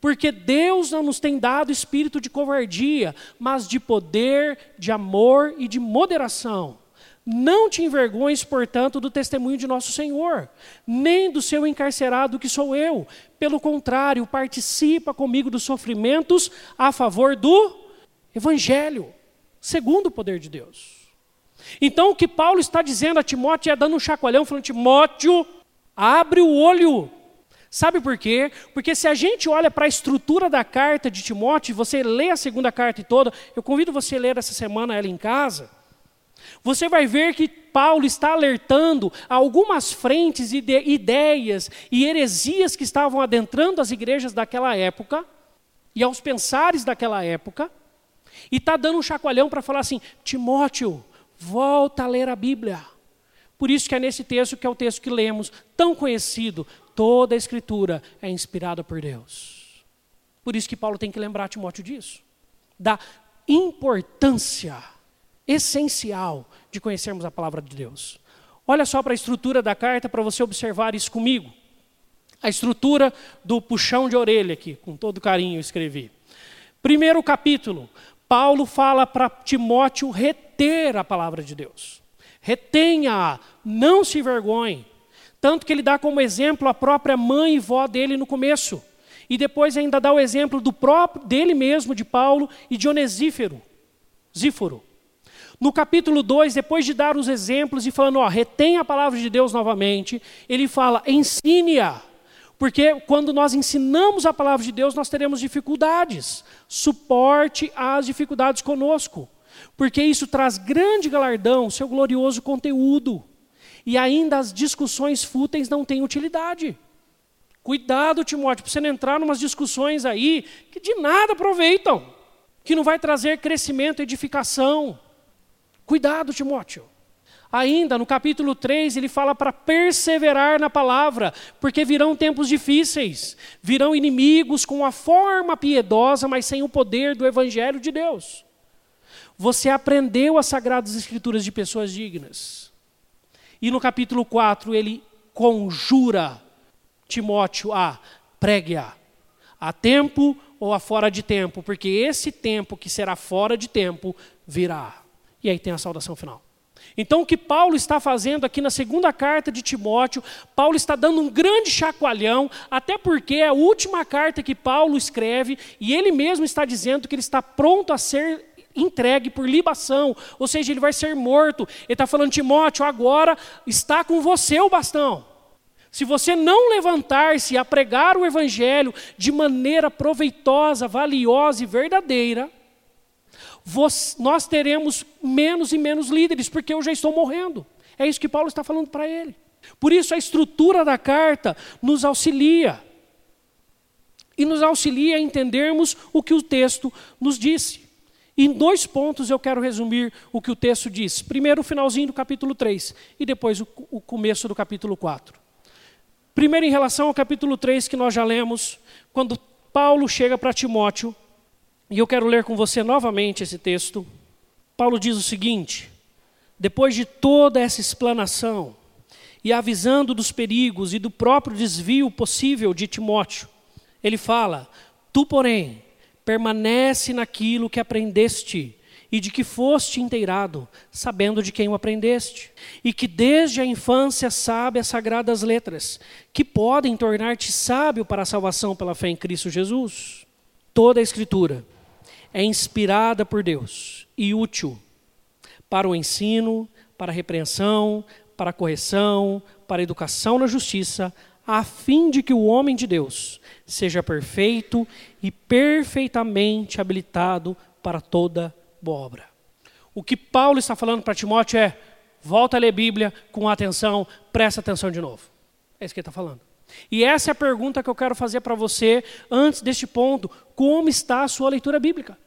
Porque 0.00 0.30
Deus 0.30 0.90
não 0.90 1.02
nos 1.02 1.20
tem 1.20 1.38
dado 1.38 1.72
espírito 1.72 2.20
de 2.20 2.30
covardia, 2.30 3.14
mas 3.38 3.66
de 3.66 3.78
poder, 3.78 4.58
de 4.78 4.90
amor 4.92 5.54
e 5.58 5.68
de 5.68 5.78
moderação. 5.78 6.78
Não 7.24 7.68
te 7.68 7.82
envergonhes, 7.82 8.44
portanto, 8.44 9.00
do 9.00 9.10
testemunho 9.10 9.56
de 9.56 9.66
nosso 9.66 9.90
Senhor, 9.90 10.48
nem 10.86 11.30
do 11.30 11.42
seu 11.42 11.66
encarcerado 11.66 12.38
que 12.38 12.48
sou 12.48 12.76
eu. 12.76 13.04
Pelo 13.36 13.58
contrário, 13.58 14.24
participa 14.26 15.12
comigo 15.12 15.50
dos 15.50 15.64
sofrimentos 15.64 16.50
a 16.78 16.92
favor 16.92 17.34
do 17.34 17.84
Evangelho, 18.32 19.12
segundo 19.60 20.06
o 20.06 20.10
poder 20.10 20.38
de 20.38 20.48
Deus. 20.48 20.95
Então, 21.80 22.10
o 22.10 22.16
que 22.16 22.28
Paulo 22.28 22.60
está 22.60 22.82
dizendo 22.82 23.18
a 23.18 23.22
Timóteo 23.22 23.72
é 23.72 23.76
dando 23.76 23.96
um 23.96 24.00
chacoalhão, 24.00 24.44
falando: 24.44 24.64
Timóteo, 24.64 25.46
abre 25.96 26.40
o 26.40 26.54
olho. 26.54 27.10
Sabe 27.70 28.00
por 28.00 28.16
quê? 28.16 28.50
Porque 28.72 28.94
se 28.94 29.06
a 29.06 29.14
gente 29.14 29.48
olha 29.48 29.70
para 29.70 29.84
a 29.84 29.88
estrutura 29.88 30.48
da 30.48 30.64
carta 30.64 31.10
de 31.10 31.22
Timóteo, 31.22 31.74
você 31.74 32.02
lê 32.02 32.30
a 32.30 32.36
segunda 32.36 32.72
carta 32.72 33.02
toda, 33.02 33.32
eu 33.54 33.62
convido 33.62 33.92
você 33.92 34.16
a 34.16 34.20
ler 34.20 34.38
essa 34.38 34.54
semana 34.54 34.96
ela 34.96 35.08
em 35.08 35.16
casa. 35.16 35.68
Você 36.62 36.88
vai 36.88 37.06
ver 37.06 37.34
que 37.34 37.48
Paulo 37.48 38.06
está 38.06 38.32
alertando 38.32 39.12
algumas 39.28 39.92
frentes 39.92 40.52
e 40.52 40.58
ideias 40.86 41.70
e 41.90 42.06
heresias 42.06 42.76
que 42.76 42.84
estavam 42.84 43.20
adentrando 43.20 43.80
as 43.80 43.90
igrejas 43.90 44.32
daquela 44.32 44.74
época 44.76 45.24
e 45.94 46.02
aos 46.02 46.20
pensares 46.20 46.84
daquela 46.84 47.24
época, 47.24 47.70
e 48.52 48.56
está 48.56 48.76
dando 48.76 48.98
um 48.98 49.02
chacoalhão 49.02 49.48
para 49.48 49.62
falar 49.62 49.80
assim: 49.80 50.00
Timóteo, 50.22 51.02
volta 51.38 52.04
a 52.04 52.06
ler 52.06 52.28
a 52.28 52.36
Bíblia. 52.36 52.84
Por 53.58 53.70
isso 53.70 53.88
que 53.88 53.94
é 53.94 53.98
nesse 53.98 54.24
texto 54.24 54.56
que 54.56 54.66
é 54.66 54.70
o 54.70 54.74
texto 54.74 55.00
que 55.00 55.10
lemos, 55.10 55.52
tão 55.76 55.94
conhecido, 55.94 56.66
toda 56.94 57.34
a 57.34 57.38
escritura 57.38 58.02
é 58.20 58.28
inspirada 58.28 58.84
por 58.84 59.00
Deus. 59.00 59.84
Por 60.44 60.54
isso 60.54 60.68
que 60.68 60.76
Paulo 60.76 60.98
tem 60.98 61.10
que 61.10 61.18
lembrar 61.18 61.48
Timóteo 61.48 61.82
disso, 61.82 62.22
da 62.78 62.98
importância 63.48 64.76
essencial 65.46 66.48
de 66.70 66.80
conhecermos 66.80 67.24
a 67.24 67.30
palavra 67.30 67.62
de 67.62 67.74
Deus. 67.74 68.18
Olha 68.66 68.84
só 68.84 69.02
para 69.02 69.12
a 69.12 69.14
estrutura 69.14 69.62
da 69.62 69.74
carta 69.74 70.08
para 70.08 70.22
você 70.22 70.42
observar 70.42 70.94
isso 70.94 71.10
comigo. 71.10 71.52
A 72.42 72.48
estrutura 72.48 73.12
do 73.44 73.62
puxão 73.62 74.08
de 74.08 74.16
orelha 74.16 74.52
aqui, 74.52 74.76
com 74.76 74.96
todo 74.96 75.20
carinho 75.20 75.56
eu 75.56 75.60
escrevi. 75.60 76.10
Primeiro 76.82 77.22
capítulo, 77.22 77.88
Paulo 78.28 78.66
fala 78.66 79.06
para 79.06 79.30
Timóteo 79.30 80.10
reter 80.10 80.96
a 80.96 81.04
palavra 81.04 81.42
de 81.42 81.54
Deus. 81.54 82.02
Retenha-a, 82.40 83.38
não 83.64 84.04
se 84.04 84.18
envergonhe. 84.18 84.86
Tanto 85.40 85.66
que 85.66 85.72
ele 85.72 85.82
dá 85.82 85.98
como 85.98 86.20
exemplo 86.20 86.68
a 86.68 86.74
própria 86.74 87.16
mãe 87.16 87.56
e 87.56 87.58
vó 87.58 87.86
dele 87.86 88.16
no 88.16 88.26
começo. 88.26 88.82
E 89.28 89.36
depois 89.36 89.76
ainda 89.76 90.00
dá 90.00 90.12
o 90.12 90.20
exemplo 90.20 90.60
do 90.60 90.72
próprio 90.72 91.24
dele 91.24 91.54
mesmo, 91.54 91.94
de 91.94 92.04
Paulo 92.04 92.48
e 92.70 92.76
de 92.76 92.88
Onesífero, 92.88 93.60
Zíforo. 94.36 94.82
No 95.58 95.72
capítulo 95.72 96.22
2, 96.22 96.54
depois 96.54 96.84
de 96.84 96.92
dar 96.92 97.16
os 97.16 97.28
exemplos 97.28 97.86
e 97.86 97.90
falando, 97.90 98.18
ó, 98.18 98.28
retém 98.28 98.76
a 98.76 98.84
palavra 98.84 99.18
de 99.18 99.30
Deus 99.30 99.52
novamente, 99.52 100.20
ele 100.48 100.68
fala, 100.68 101.02
ensine-a. 101.06 102.02
Porque 102.58 103.00
quando 103.00 103.32
nós 103.32 103.52
ensinamos 103.52 104.24
a 104.24 104.32
palavra 104.32 104.64
de 104.64 104.72
Deus, 104.72 104.94
nós 104.94 105.08
teremos 105.08 105.40
dificuldades. 105.40 106.44
Suporte 106.66 107.70
as 107.76 108.06
dificuldades 108.06 108.62
conosco. 108.62 109.28
Porque 109.76 110.02
isso 110.02 110.26
traz 110.26 110.56
grande 110.58 111.08
galardão, 111.08 111.70
seu 111.70 111.86
glorioso 111.86 112.40
conteúdo. 112.40 113.22
E 113.84 113.98
ainda 113.98 114.38
as 114.38 114.52
discussões 114.52 115.22
fúteis 115.22 115.68
não 115.68 115.84
têm 115.84 116.02
utilidade. 116.02 116.76
Cuidado, 117.62 118.24
Timóteo, 118.24 118.64
para 118.64 118.72
você 118.72 118.80
não 118.80 118.90
entrar 118.90 119.20
em 119.20 119.24
umas 119.24 119.40
discussões 119.40 120.04
aí 120.04 120.44
que 120.70 120.80
de 120.80 120.94
nada 120.94 121.32
aproveitam, 121.32 122.14
que 122.64 122.74
não 122.74 122.84
vai 122.84 122.98
trazer 122.98 123.38
crescimento, 123.38 124.00
edificação. 124.00 124.98
Cuidado, 125.84 126.32
Timóteo. 126.32 126.84
Ainda 127.56 127.96
no 127.96 128.04
capítulo 128.04 128.54
3, 128.54 128.98
ele 128.98 129.08
fala 129.08 129.34
para 129.34 129.50
perseverar 129.50 130.60
na 130.60 130.68
palavra, 130.68 131.32
porque 131.58 131.86
virão 131.86 132.14
tempos 132.14 132.48
difíceis, 132.48 133.34
virão 133.62 133.96
inimigos 133.96 134.66
com 134.66 134.84
a 134.84 134.92
forma 134.92 135.56
piedosa, 135.56 136.28
mas 136.28 136.44
sem 136.44 136.62
o 136.62 136.68
poder 136.68 137.16
do 137.16 137.26
evangelho 137.26 137.80
de 137.80 137.90
Deus. 137.90 138.44
Você 139.38 139.70
aprendeu 139.70 140.36
as 140.36 140.44
sagradas 140.44 140.94
escrituras 140.94 141.42
de 141.42 141.50
pessoas 141.50 141.90
dignas. 141.92 142.70
E 143.60 143.70
no 143.70 143.80
capítulo 143.80 144.22
4, 144.22 144.74
ele 144.74 145.02
conjura 145.32 146.42
Timóteo 147.08 147.72
a 147.72 147.98
pregue-a, 148.38 148.92
a 149.58 149.72
tempo 149.72 150.36
ou 150.60 150.74
a 150.74 150.78
fora 150.78 151.10
de 151.10 151.22
tempo, 151.22 151.62
porque 151.62 151.88
esse 151.88 152.30
tempo 152.30 152.76
que 152.76 152.90
será 152.90 153.16
fora 153.16 153.56
de 153.56 153.66
tempo 153.66 154.14
virá. 154.46 155.02
E 155.42 155.48
aí 155.48 155.58
tem 155.58 155.72
a 155.72 155.78
saudação 155.78 156.14
final. 156.14 156.45
Então, 156.96 157.22
o 157.22 157.26
que 157.26 157.36
Paulo 157.36 157.76
está 157.76 158.00
fazendo 158.00 158.44
aqui 158.44 158.60
na 158.60 158.70
segunda 158.70 159.12
carta 159.12 159.52
de 159.52 159.60
Timóteo, 159.60 160.24
Paulo 160.54 160.76
está 160.76 160.96
dando 160.96 161.20
um 161.20 161.28
grande 161.28 161.70
chacoalhão, 161.70 162.50
até 162.70 162.96
porque 162.96 163.36
é 163.36 163.48
a 163.48 163.52
última 163.52 164.04
carta 164.04 164.42
que 164.42 164.54
Paulo 164.54 164.96
escreve, 164.96 165.58
e 165.78 165.94
ele 165.94 166.10
mesmo 166.10 166.44
está 166.44 166.64
dizendo 166.64 167.06
que 167.06 167.14
ele 167.14 167.20
está 167.20 167.42
pronto 167.42 167.92
a 167.92 167.98
ser 167.98 168.44
entregue 168.74 169.30
por 169.30 169.48
libação, 169.48 170.14
ou 170.38 170.46
seja, 170.46 170.72
ele 170.72 170.80
vai 170.80 170.92
ser 170.92 171.14
morto. 171.14 171.66
Ele 171.84 171.94
está 171.94 172.06
falando, 172.06 172.30
Timóteo, 172.30 172.84
agora 172.84 173.36
está 173.66 174.04
com 174.04 174.20
você 174.20 174.60
o 174.60 174.68
bastão. 174.68 175.24
Se 175.90 176.04
você 176.04 176.36
não 176.36 176.70
levantar-se 176.70 177.56
a 177.56 177.64
pregar 177.64 178.18
o 178.18 178.26
evangelho 178.26 178.92
de 179.16 179.32
maneira 179.32 179.90
proveitosa, 179.90 180.86
valiosa 180.86 181.62
e 181.62 181.66
verdadeira, 181.66 182.50
nós 184.18 184.46
teremos 184.46 185.04
menos 185.22 185.72
e 185.72 185.78
menos 185.78 186.08
líderes, 186.08 186.48
porque 186.48 186.72
eu 186.72 186.82
já 186.82 186.92
estou 186.92 187.12
morrendo. 187.12 187.66
É 187.98 188.06
isso 188.06 188.20
que 188.20 188.28
Paulo 188.28 188.48
está 188.48 188.62
falando 188.62 188.88
para 188.88 189.08
ele. 189.08 189.34
Por 189.80 189.92
isso 189.92 190.14
a 190.14 190.18
estrutura 190.18 190.84
da 190.84 190.96
carta 190.96 191.56
nos 191.82 192.04
auxilia. 192.04 192.80
E 194.38 194.44
nos 194.44 194.62
auxilia 194.62 195.16
a 195.16 195.20
entendermos 195.20 195.96
o 196.12 196.22
que 196.22 196.34
o 196.34 196.42
texto 196.42 196.92
nos 197.20 197.38
disse. 197.38 197.86
Em 198.38 198.52
dois 198.52 198.86
pontos 198.86 199.30
eu 199.30 199.38
quero 199.38 199.62
resumir 199.62 200.12
o 200.30 200.42
que 200.42 200.50
o 200.50 200.56
texto 200.56 200.90
diz. 200.90 201.22
Primeiro 201.22 201.62
o 201.62 201.64
finalzinho 201.64 202.08
do 202.08 202.12
capítulo 202.12 202.54
3 202.54 202.94
e 203.18 203.24
depois 203.24 203.60
o, 203.60 203.68
o 203.90 204.00
começo 204.00 204.46
do 204.46 204.54
capítulo 204.54 204.96
4. 204.96 205.34
Primeiro 206.34 206.66
em 206.66 206.70
relação 206.70 207.08
ao 207.08 207.14
capítulo 207.14 207.56
3 207.56 207.88
que 207.88 207.96
nós 207.96 208.12
já 208.12 208.22
lemos, 208.22 208.78
quando 209.10 209.38
Paulo 209.72 210.06
chega 210.06 210.36
para 210.36 210.52
Timóteo 210.52 211.16
e 211.88 211.98
eu 211.98 212.06
quero 212.06 212.26
ler 212.26 212.42
com 212.42 212.56
você 212.56 212.82
novamente 212.82 213.42
esse 213.42 213.58
texto. 213.58 214.04
Paulo 214.76 214.98
diz 214.98 215.16
o 215.16 215.22
seguinte: 215.22 215.90
depois 216.58 216.94
de 216.94 217.04
toda 217.04 217.60
essa 217.60 217.80
explanação, 217.80 218.76
e 219.44 219.52
avisando 219.52 220.12
dos 220.12 220.32
perigos 220.32 220.92
e 220.92 220.98
do 220.98 221.10
próprio 221.10 221.56
desvio 221.56 222.10
possível 222.10 222.74
de 222.74 222.88
Timóteo, 222.88 223.48
ele 224.02 224.16
fala: 224.16 224.68
Tu, 225.12 225.24
porém, 225.24 225.82
permanece 226.24 227.12
naquilo 227.12 227.70
que 227.70 227.78
aprendeste 227.78 228.74
e 229.12 229.20
de 229.20 229.30
que 229.30 229.44
foste 229.44 230.00
inteirado, 230.00 230.66
sabendo 230.90 231.40
de 231.40 231.52
quem 231.52 231.68
o 231.68 231.74
aprendeste, 231.74 232.50
e 232.82 232.92
que 232.92 233.06
desde 233.06 233.60
a 233.60 233.64
infância 233.64 234.28
sabe 234.32 234.80
as 234.80 234.88
sagradas 234.88 235.42
letras, 235.42 236.00
que 236.32 236.44
podem 236.44 236.96
tornar-te 236.96 237.52
sábio 237.52 238.04
para 238.04 238.22
a 238.22 238.26
salvação 238.26 238.74
pela 238.74 238.96
fé 238.96 239.08
em 239.08 239.16
Cristo 239.16 239.48
Jesus. 239.48 240.26
Toda 240.74 240.98
a 240.98 241.02
Escritura 241.02 241.64
é 242.36 242.44
inspirada 242.44 243.24
por 243.24 243.42
Deus 243.42 244.06
e 244.14 244.34
útil 244.34 244.78
para 245.70 245.88
o 245.88 245.96
ensino, 245.96 246.68
para 246.98 247.10
a 247.10 247.14
repreensão, 247.14 248.04
para 248.36 248.50
a 248.50 248.52
correção, 248.52 249.42
para 249.66 249.80
a 249.80 249.82
educação 249.82 250.38
na 250.38 250.46
justiça, 250.46 251.10
a 251.46 251.64
fim 251.64 252.10
de 252.10 252.22
que 252.22 252.34
o 252.34 252.44
homem 252.44 252.76
de 252.76 252.86
Deus 252.86 253.40
seja 253.64 254.02
perfeito 254.02 254.86
e 255.22 255.30
perfeitamente 255.30 256.78
habilitado 256.78 257.56
para 257.82 258.02
toda 258.02 258.54
boa 258.82 258.98
obra. 258.98 259.24
O 259.94 260.02
que 260.02 260.14
Paulo 260.14 260.58
está 260.58 260.76
falando 260.76 261.00
para 261.00 261.14
Timóteo 261.14 261.58
é: 261.58 261.74
volta 262.20 262.58
a 262.58 262.60
ler 262.60 262.72
Bíblia 262.72 263.14
com 263.32 263.48
atenção, 263.48 264.06
presta 264.30 264.60
atenção 264.60 264.90
de 264.90 265.00
novo. 265.00 265.22
É 265.80 265.86
isso 265.86 265.94
que 265.94 266.00
ele 266.00 266.02
está 266.02 266.12
falando. 266.12 266.42
E 266.90 267.02
essa 267.02 267.30
é 267.30 267.32
a 267.32 267.34
pergunta 267.34 267.82
que 267.82 267.88
eu 267.88 267.94
quero 267.94 268.14
fazer 268.14 268.42
para 268.42 268.54
você 268.54 269.02
antes 269.30 269.62
deste 269.62 269.86
ponto: 269.86 270.30
como 270.54 270.90
está 270.90 271.22
a 271.22 271.28
sua 271.28 271.48
leitura 271.48 271.80
bíblica? 271.80 272.25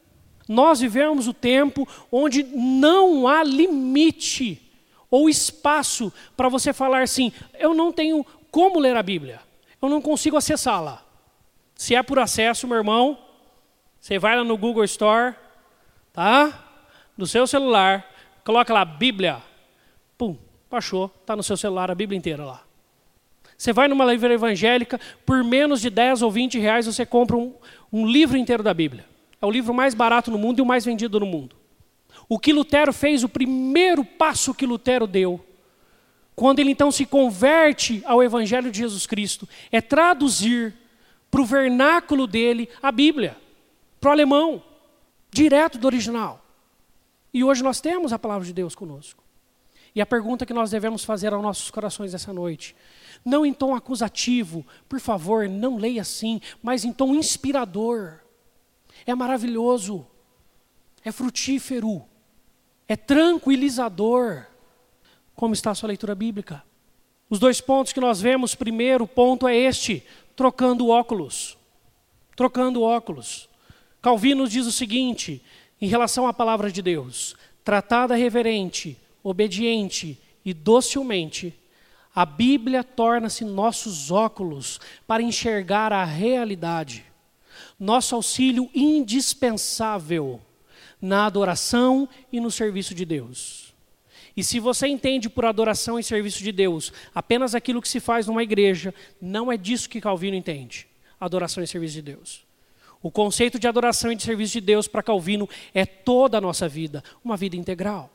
Nós 0.50 0.80
vivemos 0.80 1.28
o 1.28 1.32
tempo 1.32 1.86
onde 2.10 2.42
não 2.42 3.28
há 3.28 3.44
limite 3.44 4.60
ou 5.08 5.28
espaço 5.28 6.12
para 6.36 6.48
você 6.48 6.72
falar 6.72 7.02
assim: 7.02 7.32
eu 7.56 7.72
não 7.72 7.92
tenho 7.92 8.26
como 8.50 8.80
ler 8.80 8.96
a 8.96 9.02
Bíblia, 9.02 9.38
eu 9.80 9.88
não 9.88 10.02
consigo 10.02 10.36
acessá-la. 10.36 11.04
Se 11.76 11.94
é 11.94 12.02
por 12.02 12.18
acesso, 12.18 12.66
meu 12.66 12.78
irmão, 12.78 13.16
você 14.00 14.18
vai 14.18 14.36
lá 14.36 14.42
no 14.42 14.58
Google 14.58 14.82
Store, 14.82 15.36
tá? 16.12 16.66
No 17.16 17.28
seu 17.28 17.46
celular, 17.46 18.04
coloca 18.44 18.74
lá 18.74 18.84
Bíblia, 18.84 19.40
pum, 20.18 20.36
baixou, 20.68 21.14
está 21.20 21.36
no 21.36 21.44
seu 21.44 21.56
celular 21.56 21.92
a 21.92 21.94
Bíblia 21.94 22.18
inteira 22.18 22.44
lá. 22.44 22.64
Você 23.56 23.72
vai 23.72 23.86
numa 23.86 24.04
livraria 24.04 24.34
evangélica, 24.34 25.00
por 25.24 25.44
menos 25.44 25.80
de 25.80 25.90
10 25.90 26.22
ou 26.22 26.30
20 26.32 26.58
reais 26.58 26.86
você 26.86 27.06
compra 27.06 27.36
um, 27.36 27.54
um 27.92 28.04
livro 28.04 28.36
inteiro 28.36 28.64
da 28.64 28.74
Bíblia. 28.74 29.09
É 29.40 29.46
o 29.46 29.50
livro 29.50 29.72
mais 29.72 29.94
barato 29.94 30.30
no 30.30 30.38
mundo 30.38 30.58
e 30.58 30.62
o 30.62 30.66
mais 30.66 30.84
vendido 30.84 31.20
no 31.20 31.26
mundo. 31.26 31.56
O 32.28 32.38
que 32.38 32.52
Lutero 32.52 32.92
fez, 32.92 33.24
o 33.24 33.28
primeiro 33.28 34.04
passo 34.04 34.54
que 34.54 34.66
Lutero 34.66 35.06
deu, 35.06 35.44
quando 36.36 36.58
ele 36.58 36.70
então 36.70 36.90
se 36.90 37.04
converte 37.04 38.02
ao 38.06 38.22
Evangelho 38.22 38.70
de 38.70 38.78
Jesus 38.78 39.06
Cristo, 39.06 39.48
é 39.70 39.80
traduzir 39.80 40.74
para 41.30 41.40
o 41.40 41.44
vernáculo 41.44 42.26
dele 42.26 42.68
a 42.82 42.90
Bíblia, 42.90 43.36
para 44.00 44.10
o 44.10 44.12
alemão, 44.12 44.62
direto 45.30 45.78
do 45.78 45.86
original. 45.86 46.44
E 47.32 47.44
hoje 47.44 47.62
nós 47.62 47.80
temos 47.80 48.12
a 48.12 48.18
palavra 48.18 48.46
de 48.46 48.52
Deus 48.52 48.74
conosco. 48.74 49.22
E 49.94 50.00
a 50.00 50.06
pergunta 50.06 50.46
que 50.46 50.54
nós 50.54 50.70
devemos 50.70 51.04
fazer 51.04 51.32
aos 51.32 51.42
nossos 51.42 51.70
corações 51.70 52.14
essa 52.14 52.32
noite, 52.32 52.76
não 53.24 53.44
em 53.44 53.52
tom 53.52 53.74
acusativo, 53.74 54.64
por 54.88 55.00
favor, 55.00 55.48
não 55.48 55.76
leia 55.76 56.02
assim, 56.02 56.40
mas 56.62 56.84
em 56.84 56.92
tom 56.92 57.14
inspirador. 57.14 58.20
É 59.06 59.14
maravilhoso, 59.14 60.06
é 61.04 61.10
frutífero, 61.10 62.04
é 62.88 62.96
tranquilizador. 62.96 64.46
Como 65.34 65.54
está 65.54 65.70
a 65.70 65.74
sua 65.74 65.88
leitura 65.88 66.14
bíblica? 66.14 66.62
Os 67.28 67.38
dois 67.38 67.60
pontos 67.60 67.92
que 67.92 68.00
nós 68.00 68.20
vemos, 68.20 68.54
primeiro 68.54 69.06
ponto 69.06 69.46
é 69.46 69.56
este: 69.56 70.04
trocando 70.34 70.88
óculos. 70.88 71.56
Trocando 72.34 72.82
óculos. 72.82 73.48
Calvino 74.02 74.48
diz 74.48 74.66
o 74.66 74.72
seguinte, 74.72 75.42
em 75.80 75.86
relação 75.86 76.26
à 76.26 76.32
palavra 76.32 76.70
de 76.70 76.82
Deus: 76.82 77.36
tratada 77.64 78.14
reverente, 78.14 78.98
obediente 79.22 80.18
e 80.44 80.52
docilmente, 80.52 81.54
a 82.14 82.26
Bíblia 82.26 82.82
torna-se 82.82 83.44
nossos 83.44 84.10
óculos 84.10 84.80
para 85.06 85.22
enxergar 85.22 85.92
a 85.92 86.04
realidade, 86.04 87.04
nosso 87.80 88.14
auxílio 88.14 88.68
indispensável 88.74 90.38
na 91.00 91.24
adoração 91.24 92.06
e 92.30 92.38
no 92.38 92.50
serviço 92.50 92.94
de 92.94 93.06
Deus. 93.06 93.74
E 94.36 94.44
se 94.44 94.60
você 94.60 94.86
entende 94.86 95.28
por 95.28 95.46
adoração 95.46 95.98
e 95.98 96.04
serviço 96.04 96.42
de 96.42 96.52
Deus 96.52 96.92
apenas 97.14 97.54
aquilo 97.54 97.80
que 97.80 97.88
se 97.88 97.98
faz 97.98 98.26
numa 98.26 98.42
igreja, 98.42 98.94
não 99.20 99.50
é 99.50 99.56
disso 99.56 99.88
que 99.88 100.00
Calvino 100.00 100.36
entende, 100.36 100.86
adoração 101.18 101.64
e 101.64 101.66
serviço 101.66 101.94
de 101.94 102.02
Deus. 102.02 102.44
O 103.02 103.10
conceito 103.10 103.58
de 103.58 103.66
adoração 103.66 104.12
e 104.12 104.16
de 104.16 104.22
serviço 104.22 104.52
de 104.52 104.60
Deus 104.60 104.86
para 104.86 105.02
Calvino 105.02 105.48
é 105.72 105.86
toda 105.86 106.36
a 106.36 106.40
nossa 106.40 106.68
vida, 106.68 107.02
uma 107.24 107.36
vida 107.36 107.56
integral. 107.56 108.10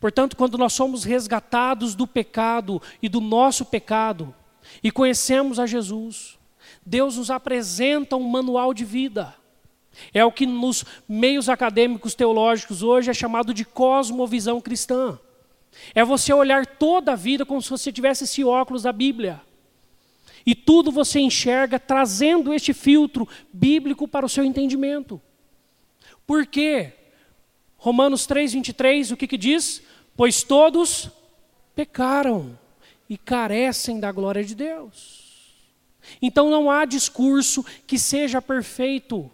Portanto, 0.00 0.34
quando 0.34 0.56
nós 0.56 0.72
somos 0.72 1.04
resgatados 1.04 1.94
do 1.94 2.06
pecado 2.06 2.80
e 3.02 3.08
do 3.08 3.20
nosso 3.20 3.66
pecado 3.66 4.34
e 4.82 4.90
conhecemos 4.90 5.58
a 5.58 5.66
Jesus, 5.66 6.39
Deus 6.84 7.16
nos 7.16 7.30
apresenta 7.30 8.16
um 8.16 8.28
manual 8.28 8.72
de 8.72 8.84
vida. 8.84 9.34
É 10.14 10.24
o 10.24 10.32
que 10.32 10.46
nos 10.46 10.84
meios 11.08 11.48
acadêmicos 11.48 12.14
teológicos 12.14 12.82
hoje 12.82 13.10
é 13.10 13.14
chamado 13.14 13.52
de 13.52 13.64
cosmovisão 13.64 14.60
cristã. 14.60 15.18
É 15.94 16.04
você 16.04 16.32
olhar 16.32 16.66
toda 16.66 17.12
a 17.12 17.16
vida 17.16 17.44
como 17.44 17.60
se 17.62 17.70
você 17.70 17.92
tivesse 17.92 18.24
esse 18.24 18.44
óculos 18.44 18.82
da 18.82 18.92
Bíblia. 18.92 19.40
E 20.44 20.54
tudo 20.54 20.90
você 20.90 21.20
enxerga 21.20 21.78
trazendo 21.78 22.52
este 22.52 22.72
filtro 22.72 23.28
bíblico 23.52 24.08
para 24.08 24.24
o 24.24 24.28
seu 24.28 24.44
entendimento. 24.44 25.20
Por 26.26 26.46
quê? 26.46 26.92
Romanos 27.76 28.26
3, 28.26 28.54
23, 28.54 29.10
o 29.10 29.16
que, 29.16 29.26
que 29.26 29.38
diz? 29.38 29.82
Pois 30.16 30.42
todos 30.42 31.10
pecaram 31.74 32.58
e 33.08 33.16
carecem 33.18 33.98
da 33.98 34.12
glória 34.12 34.44
de 34.44 34.54
Deus. 34.54 35.19
Então 36.20 36.50
não 36.50 36.70
há 36.70 36.84
discurso 36.84 37.64
que 37.86 37.98
seja 37.98 38.40
perfeito. 38.40 39.30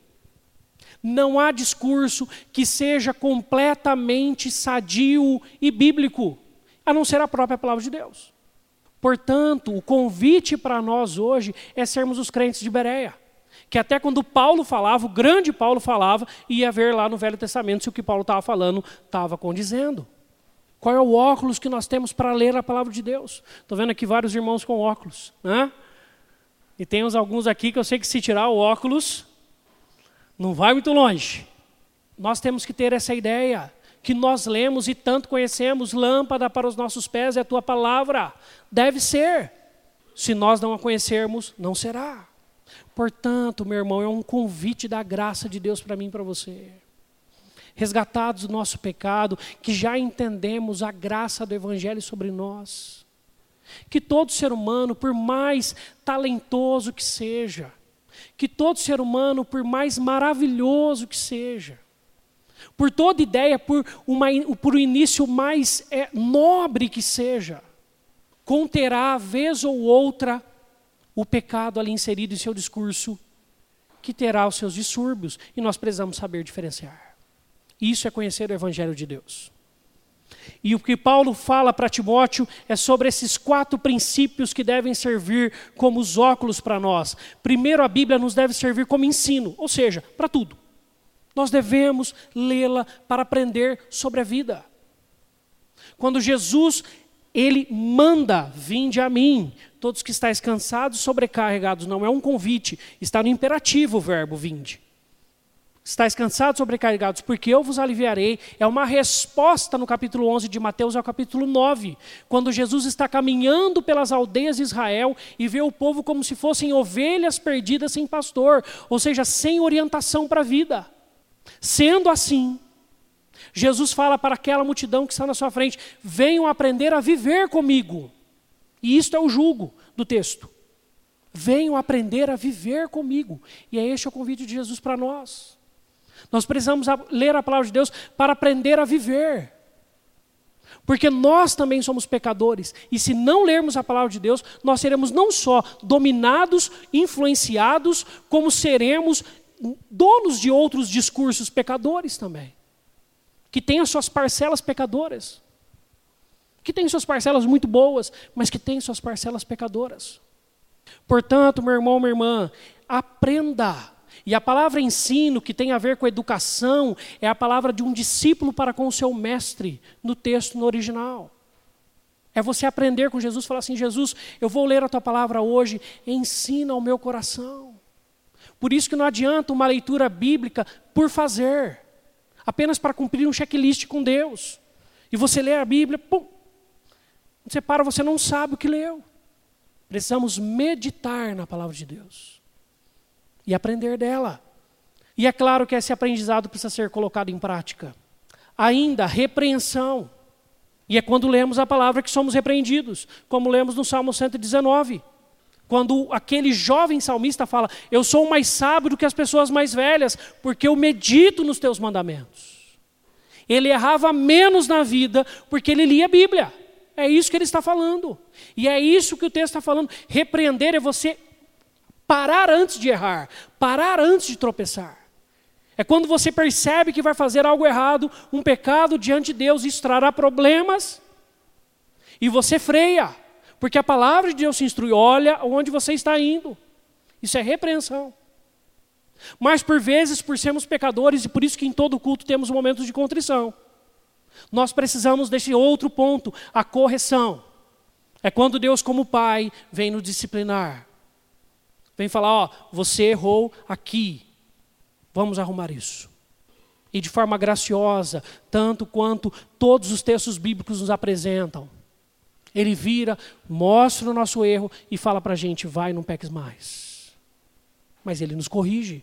Não 1.02 1.38
há 1.38 1.50
discurso 1.52 2.28
que 2.52 2.66
seja 2.66 3.14
completamente 3.14 4.50
sadio 4.50 5.40
e 5.60 5.70
bíblico, 5.70 6.38
a 6.84 6.92
não 6.92 7.04
ser 7.04 7.20
a 7.20 7.28
própria 7.28 7.58
palavra 7.58 7.82
de 7.82 7.90
Deus. 7.90 8.32
Portanto, 9.00 9.76
o 9.76 9.82
convite 9.82 10.56
para 10.56 10.82
nós 10.82 11.18
hoje 11.18 11.54
é 11.74 11.86
sermos 11.86 12.18
os 12.18 12.30
crentes 12.30 12.60
de 12.60 12.70
Bereia. 12.70 13.14
Que 13.70 13.78
até 13.78 13.98
quando 13.98 14.22
Paulo 14.22 14.64
falava, 14.64 15.06
o 15.06 15.08
grande 15.08 15.52
Paulo 15.52 15.80
falava, 15.80 16.26
ia 16.48 16.72
ver 16.72 16.94
lá 16.94 17.08
no 17.08 17.16
Velho 17.16 17.36
Testamento 17.36 17.84
se 17.84 17.88
o 17.88 17.92
que 17.92 18.02
Paulo 18.02 18.22
estava 18.22 18.42
falando 18.42 18.84
estava 19.04 19.36
condizendo. 19.36 20.06
Qual 20.78 20.94
é 20.94 21.00
o 21.00 21.14
óculos 21.14 21.58
que 21.58 21.68
nós 21.68 21.86
temos 21.86 22.12
para 22.12 22.32
ler 22.32 22.56
a 22.56 22.62
palavra 22.62 22.92
de 22.92 23.02
Deus? 23.02 23.42
Estou 23.60 23.76
vendo 23.76 23.90
aqui 23.90 24.06
vários 24.06 24.34
irmãos 24.34 24.64
com 24.64 24.78
óculos. 24.78 25.32
Né? 25.42 25.70
E 26.78 26.84
temos 26.84 27.14
alguns 27.14 27.46
aqui 27.46 27.72
que 27.72 27.78
eu 27.78 27.84
sei 27.84 27.98
que 27.98 28.06
se 28.06 28.20
tirar 28.20 28.48
o 28.48 28.58
óculos, 28.58 29.24
não 30.38 30.52
vai 30.52 30.72
muito 30.72 30.92
longe. 30.92 31.46
Nós 32.18 32.40
temos 32.40 32.66
que 32.66 32.72
ter 32.72 32.92
essa 32.92 33.14
ideia 33.14 33.72
que 34.02 34.14
nós 34.14 34.46
lemos 34.46 34.86
e 34.86 34.94
tanto 34.94 35.28
conhecemos, 35.28 35.92
lâmpada 35.92 36.48
para 36.48 36.66
os 36.68 36.76
nossos 36.76 37.08
pés 37.08 37.36
é 37.36 37.40
a 37.40 37.44
tua 37.44 37.62
palavra. 37.62 38.32
Deve 38.70 39.00
ser. 39.00 39.50
Se 40.14 40.34
nós 40.34 40.60
não 40.60 40.72
a 40.72 40.78
conhecermos, 40.78 41.52
não 41.58 41.74
será. 41.74 42.26
Portanto, 42.94 43.64
meu 43.64 43.78
irmão, 43.78 44.00
é 44.00 44.08
um 44.08 44.22
convite 44.22 44.88
da 44.88 45.02
graça 45.02 45.48
de 45.48 45.60
Deus 45.60 45.80
para 45.80 45.96
mim 45.96 46.06
e 46.06 46.10
para 46.10 46.22
você. 46.22 46.72
Resgatados 47.74 48.46
do 48.46 48.52
nosso 48.52 48.78
pecado, 48.78 49.38
que 49.60 49.74
já 49.74 49.98
entendemos 49.98 50.82
a 50.82 50.90
graça 50.90 51.44
do 51.44 51.54
Evangelho 51.54 52.00
sobre 52.00 52.30
nós. 52.30 53.05
Que 53.88 54.00
todo 54.00 54.32
ser 54.32 54.52
humano, 54.52 54.94
por 54.94 55.12
mais 55.12 55.74
talentoso 56.04 56.92
que 56.92 57.04
seja, 57.04 57.72
que 58.36 58.48
todo 58.48 58.78
ser 58.78 59.00
humano, 59.00 59.44
por 59.44 59.64
mais 59.64 59.98
maravilhoso 59.98 61.06
que 61.06 61.16
seja, 61.16 61.78
por 62.76 62.90
toda 62.90 63.22
ideia, 63.22 63.58
por, 63.58 63.84
uma, 64.06 64.26
por 64.60 64.74
o 64.74 64.78
início 64.78 65.26
mais 65.26 65.86
é, 65.90 66.08
nobre 66.12 66.88
que 66.88 67.02
seja, 67.02 67.62
conterá, 68.44 69.18
vez 69.18 69.64
ou 69.64 69.80
outra, 69.80 70.42
o 71.14 71.24
pecado 71.24 71.80
ali 71.80 71.90
inserido 71.90 72.34
em 72.34 72.38
seu 72.38 72.52
discurso, 72.52 73.18
que 74.02 74.12
terá 74.12 74.46
os 74.46 74.56
seus 74.56 74.74
distúrbios, 74.74 75.38
e 75.56 75.60
nós 75.60 75.76
precisamos 75.76 76.16
saber 76.16 76.44
diferenciar. 76.44 77.16
Isso 77.80 78.06
é 78.06 78.10
conhecer 78.10 78.50
o 78.50 78.54
Evangelho 78.54 78.94
de 78.94 79.06
Deus. 79.06 79.50
E 80.62 80.74
o 80.74 80.80
que 80.80 80.96
Paulo 80.96 81.32
fala 81.34 81.72
para 81.72 81.88
Timóteo 81.88 82.46
é 82.68 82.74
sobre 82.74 83.08
esses 83.08 83.36
quatro 83.36 83.78
princípios 83.78 84.52
que 84.52 84.64
devem 84.64 84.94
servir 84.94 85.52
como 85.76 86.00
os 86.00 86.18
óculos 86.18 86.60
para 86.60 86.80
nós. 86.80 87.16
Primeiro, 87.42 87.82
a 87.82 87.88
Bíblia 87.88 88.18
nos 88.18 88.34
deve 88.34 88.52
servir 88.52 88.86
como 88.86 89.04
ensino, 89.04 89.54
ou 89.56 89.68
seja, 89.68 90.02
para 90.16 90.28
tudo. 90.28 90.56
Nós 91.34 91.50
devemos 91.50 92.14
lê-la 92.34 92.86
para 93.06 93.22
aprender 93.22 93.78
sobre 93.90 94.20
a 94.20 94.24
vida. 94.24 94.64
Quando 95.98 96.20
Jesus, 96.20 96.82
ele 97.34 97.66
manda, 97.70 98.50
vinde 98.54 99.00
a 99.00 99.10
mim, 99.10 99.52
todos 99.78 100.02
que 100.02 100.10
estáis 100.10 100.40
cansados, 100.40 101.00
sobrecarregados, 101.00 101.86
não 101.86 102.04
é 102.04 102.08
um 102.08 102.20
convite, 102.20 102.78
está 103.00 103.22
no 103.22 103.28
imperativo 103.28 103.98
o 103.98 104.00
verbo 104.00 104.34
vinde. 104.36 104.80
Estais 105.86 106.16
cansados, 106.16 106.58
sobrecarregados, 106.58 107.20
porque 107.20 107.48
eu 107.48 107.62
vos 107.62 107.78
aliviarei. 107.78 108.40
É 108.58 108.66
uma 108.66 108.84
resposta 108.84 109.78
no 109.78 109.86
capítulo 109.86 110.26
11 110.26 110.48
de 110.48 110.58
Mateus 110.58 110.96
ao 110.96 111.02
capítulo 111.02 111.46
9, 111.46 111.96
quando 112.28 112.50
Jesus 112.50 112.86
está 112.86 113.06
caminhando 113.06 113.80
pelas 113.80 114.10
aldeias 114.10 114.56
de 114.56 114.64
Israel 114.64 115.16
e 115.38 115.46
vê 115.46 115.60
o 115.60 115.70
povo 115.70 116.02
como 116.02 116.24
se 116.24 116.34
fossem 116.34 116.72
ovelhas 116.72 117.38
perdidas 117.38 117.92
sem 117.92 118.04
pastor, 118.04 118.64
ou 118.90 118.98
seja, 118.98 119.24
sem 119.24 119.60
orientação 119.60 120.26
para 120.26 120.40
a 120.40 120.44
vida. 120.44 120.90
Sendo 121.60 122.10
assim, 122.10 122.58
Jesus 123.52 123.92
fala 123.92 124.18
para 124.18 124.34
aquela 124.34 124.64
multidão 124.64 125.06
que 125.06 125.12
está 125.12 125.24
na 125.24 125.34
sua 125.34 125.52
frente: 125.52 125.78
venham 126.02 126.48
aprender 126.48 126.92
a 126.92 127.00
viver 127.00 127.48
comigo. 127.48 128.10
E 128.82 128.96
isto 128.96 129.14
é 129.14 129.20
o 129.20 129.28
julgo 129.28 129.72
do 129.96 130.04
texto. 130.04 130.50
Venham 131.32 131.76
aprender 131.76 132.28
a 132.28 132.34
viver 132.34 132.88
comigo. 132.88 133.40
E 133.70 133.78
é 133.78 133.86
este 133.86 134.08
o 134.08 134.10
convite 134.10 134.44
de 134.44 134.54
Jesus 134.54 134.80
para 134.80 134.96
nós. 134.96 135.55
Nós 136.30 136.46
precisamos 136.46 136.86
ler 137.10 137.34
a 137.36 137.42
palavra 137.42 137.66
de 137.66 137.72
Deus 137.72 137.90
para 138.16 138.32
aprender 138.32 138.78
a 138.78 138.84
viver. 138.84 139.52
Porque 140.84 141.10
nós 141.10 141.54
também 141.54 141.82
somos 141.82 142.06
pecadores. 142.06 142.74
E 142.90 142.98
se 142.98 143.14
não 143.14 143.44
lermos 143.44 143.76
a 143.76 143.84
palavra 143.84 144.10
de 144.10 144.20
Deus, 144.20 144.42
nós 144.62 144.80
seremos 144.80 145.10
não 145.10 145.32
só 145.32 145.62
dominados, 145.82 146.70
influenciados, 146.92 148.04
como 148.28 148.50
seremos 148.50 149.24
donos 149.90 150.40
de 150.40 150.50
outros 150.50 150.88
discursos 150.88 151.50
pecadores 151.50 152.16
também. 152.16 152.54
Que 153.50 153.60
têm 153.60 153.80
as 153.80 153.90
suas 153.90 154.08
parcelas 154.08 154.60
pecadoras. 154.60 155.42
Que 156.62 156.72
têm 156.72 156.88
suas 156.88 157.04
parcelas 157.04 157.46
muito 157.46 157.66
boas, 157.66 158.12
mas 158.34 158.50
que 158.50 158.58
têm 158.58 158.80
suas 158.80 159.00
parcelas 159.00 159.44
pecadoras. 159.44 160.20
Portanto, 161.06 161.62
meu 161.62 161.74
irmão, 161.74 161.98
minha 161.98 162.10
irmã, 162.10 162.50
aprenda 162.88 163.92
e 164.24 164.34
a 164.34 164.40
palavra 164.40 164.80
ensino, 164.80 165.40
que 165.40 165.52
tem 165.52 165.72
a 165.72 165.78
ver 165.78 165.96
com 165.96 166.06
educação, 166.06 166.96
é 167.20 167.28
a 167.28 167.34
palavra 167.34 167.72
de 167.72 167.82
um 167.82 167.92
discípulo 167.92 168.52
para 168.52 168.72
com 168.72 168.86
o 168.86 168.92
seu 168.92 169.12
mestre, 169.12 169.80
no 170.02 170.14
texto, 170.14 170.56
no 170.56 170.64
original. 170.64 171.30
É 172.34 172.42
você 172.42 172.66
aprender 172.66 173.10
com 173.10 173.20
Jesus, 173.20 173.44
falar 173.44 173.58
assim: 173.58 173.76
Jesus, 173.76 174.14
eu 174.40 174.48
vou 174.48 174.64
ler 174.64 174.82
a 174.82 174.88
tua 174.88 175.00
palavra 175.00 175.40
hoje, 175.40 175.80
ensina 176.06 176.72
ao 176.72 176.80
meu 176.80 176.98
coração. 176.98 177.74
Por 178.60 178.72
isso 178.72 178.88
que 178.88 178.96
não 178.96 179.04
adianta 179.04 179.52
uma 179.52 179.66
leitura 179.66 180.08
bíblica 180.08 180.66
por 180.94 181.10
fazer. 181.10 181.80
apenas 182.44 182.78
para 182.78 182.94
cumprir 182.94 183.26
um 183.26 183.32
checklist 183.32 183.86
com 183.86 184.02
Deus. 184.02 184.60
E 185.10 185.16
você 185.16 185.42
lê 185.42 185.56
a 185.56 185.64
Bíblia, 185.64 185.98
pum, 185.98 186.26
você 187.46 187.60
para, 187.60 187.82
você 187.82 188.02
não 188.02 188.18
sabe 188.18 188.54
o 188.54 188.56
que 188.56 188.68
leu. 188.68 189.02
Precisamos 189.88 190.38
meditar 190.38 191.34
na 191.34 191.46
palavra 191.46 191.74
de 191.74 191.86
Deus 191.86 192.35
e 193.46 193.54
aprender 193.54 193.96
dela. 193.96 194.42
E 195.16 195.26
é 195.26 195.32
claro 195.32 195.66
que 195.66 195.74
esse 195.74 195.92
aprendizado 195.92 196.48
precisa 196.48 196.68
ser 196.68 196.90
colocado 196.90 197.30
em 197.30 197.38
prática. 197.38 197.94
Ainda, 198.56 199.06
repreensão. 199.06 200.10
E 200.88 200.96
é 200.98 201.02
quando 201.02 201.28
lemos 201.28 201.58
a 201.58 201.66
palavra 201.66 202.02
que 202.02 202.10
somos 202.10 202.34
repreendidos, 202.34 203.08
como 203.28 203.48
lemos 203.48 203.74
no 203.74 203.84
Salmo 203.84 204.12
119. 204.12 205.02
Quando 205.68 206.08
aquele 206.12 206.52
jovem 206.52 207.00
salmista 207.00 207.46
fala: 207.46 207.68
Eu 207.90 208.04
sou 208.04 208.28
mais 208.28 208.46
sábio 208.46 208.90
do 208.90 208.96
que 208.96 209.06
as 209.06 209.14
pessoas 209.14 209.50
mais 209.50 209.74
velhas, 209.74 210.16
porque 210.42 210.68
eu 210.68 210.76
medito 210.76 211.42
nos 211.42 211.58
teus 211.58 211.78
mandamentos. 211.78 212.78
Ele 213.48 213.68
errava 213.68 214.12
menos 214.12 214.66
na 214.66 214.82
vida 214.82 215.24
porque 215.48 215.70
ele 215.70 215.86
lia 215.86 216.06
a 216.06 216.08
Bíblia. 216.08 216.52
É 216.96 217.08
isso 217.08 217.30
que 217.30 217.36
ele 217.36 217.44
está 217.44 217.60
falando. 217.60 218.18
E 218.56 218.66
é 218.66 218.80
isso 218.80 219.16
que 219.16 219.26
o 219.26 219.30
texto 219.30 219.56
está 219.56 219.60
falando. 219.60 219.90
Repreender 220.08 220.74
é 220.74 220.80
você 220.80 221.18
parar 222.06 222.50
antes 222.50 222.78
de 222.78 222.88
errar, 222.88 223.28
parar 223.58 224.00
antes 224.00 224.26
de 224.26 224.36
tropeçar. 224.36 224.98
É 225.76 225.84
quando 225.84 226.08
você 226.08 226.32
percebe 226.32 226.92
que 226.92 227.02
vai 227.02 227.14
fazer 227.14 227.44
algo 227.44 227.66
errado, 227.66 228.10
um 228.32 228.42
pecado 228.42 228.98
diante 228.98 229.26
de 229.26 229.34
Deus, 229.34 229.64
isso 229.64 229.82
trará 229.82 230.10
problemas, 230.10 231.02
e 232.20 232.28
você 232.28 232.58
freia. 232.58 233.14
Porque 233.58 233.78
a 233.78 233.84
palavra 233.84 234.30
de 234.30 234.36
Deus 234.36 234.56
se 234.56 234.64
instrui, 234.64 234.92
olha 234.92 235.40
onde 235.42 235.70
você 235.70 235.92
está 235.92 236.18
indo. 236.18 236.56
Isso 237.22 237.38
é 237.38 237.42
repreensão. 237.42 238.12
Mas 239.38 239.62
por 239.62 239.80
vezes, 239.80 240.20
por 240.20 240.38
sermos 240.38 240.66
pecadores, 240.66 241.24
e 241.24 241.28
por 241.28 241.42
isso 241.42 241.58
que 241.58 241.66
em 241.66 241.72
todo 241.72 241.98
culto 241.98 242.26
temos 242.26 242.50
momentos 242.50 242.84
de 242.84 242.92
contrição, 242.92 243.52
nós 244.52 244.72
precisamos 244.72 245.30
desse 245.30 245.54
outro 245.54 245.88
ponto, 245.88 246.32
a 246.52 246.62
correção. 246.62 247.42
É 248.22 248.30
quando 248.30 248.58
Deus, 248.58 248.82
como 248.82 249.04
Pai, 249.04 249.50
vem 249.72 249.90
nos 249.90 250.02
disciplinar. 250.02 250.86
Vem 251.96 252.08
falar, 252.08 252.32
ó, 252.32 252.50
você 252.72 253.04
errou 253.04 253.52
aqui. 253.68 254.22
Vamos 255.14 255.38
arrumar 255.38 255.70
isso. 255.70 256.10
E 256.92 257.00
de 257.00 257.08
forma 257.08 257.38
graciosa, 257.38 258.22
tanto 258.50 258.84
quanto 258.84 259.32
todos 259.58 259.90
os 259.90 260.02
textos 260.02 260.38
bíblicos 260.38 260.80
nos 260.80 260.90
apresentam. 260.90 261.68
Ele 262.54 262.74
vira, 262.74 263.18
mostra 263.48 264.10
o 264.10 264.14
nosso 264.14 264.44
erro 264.44 264.70
e 264.90 264.96
fala 264.96 265.20
para 265.20 265.34
a 265.34 265.36
gente: 265.36 265.66
vai, 265.66 265.92
não 265.92 266.02
peques 266.02 266.30
mais. 266.30 267.12
Mas 268.04 268.20
ele 268.20 268.34
nos 268.34 268.48
corrige. 268.48 269.02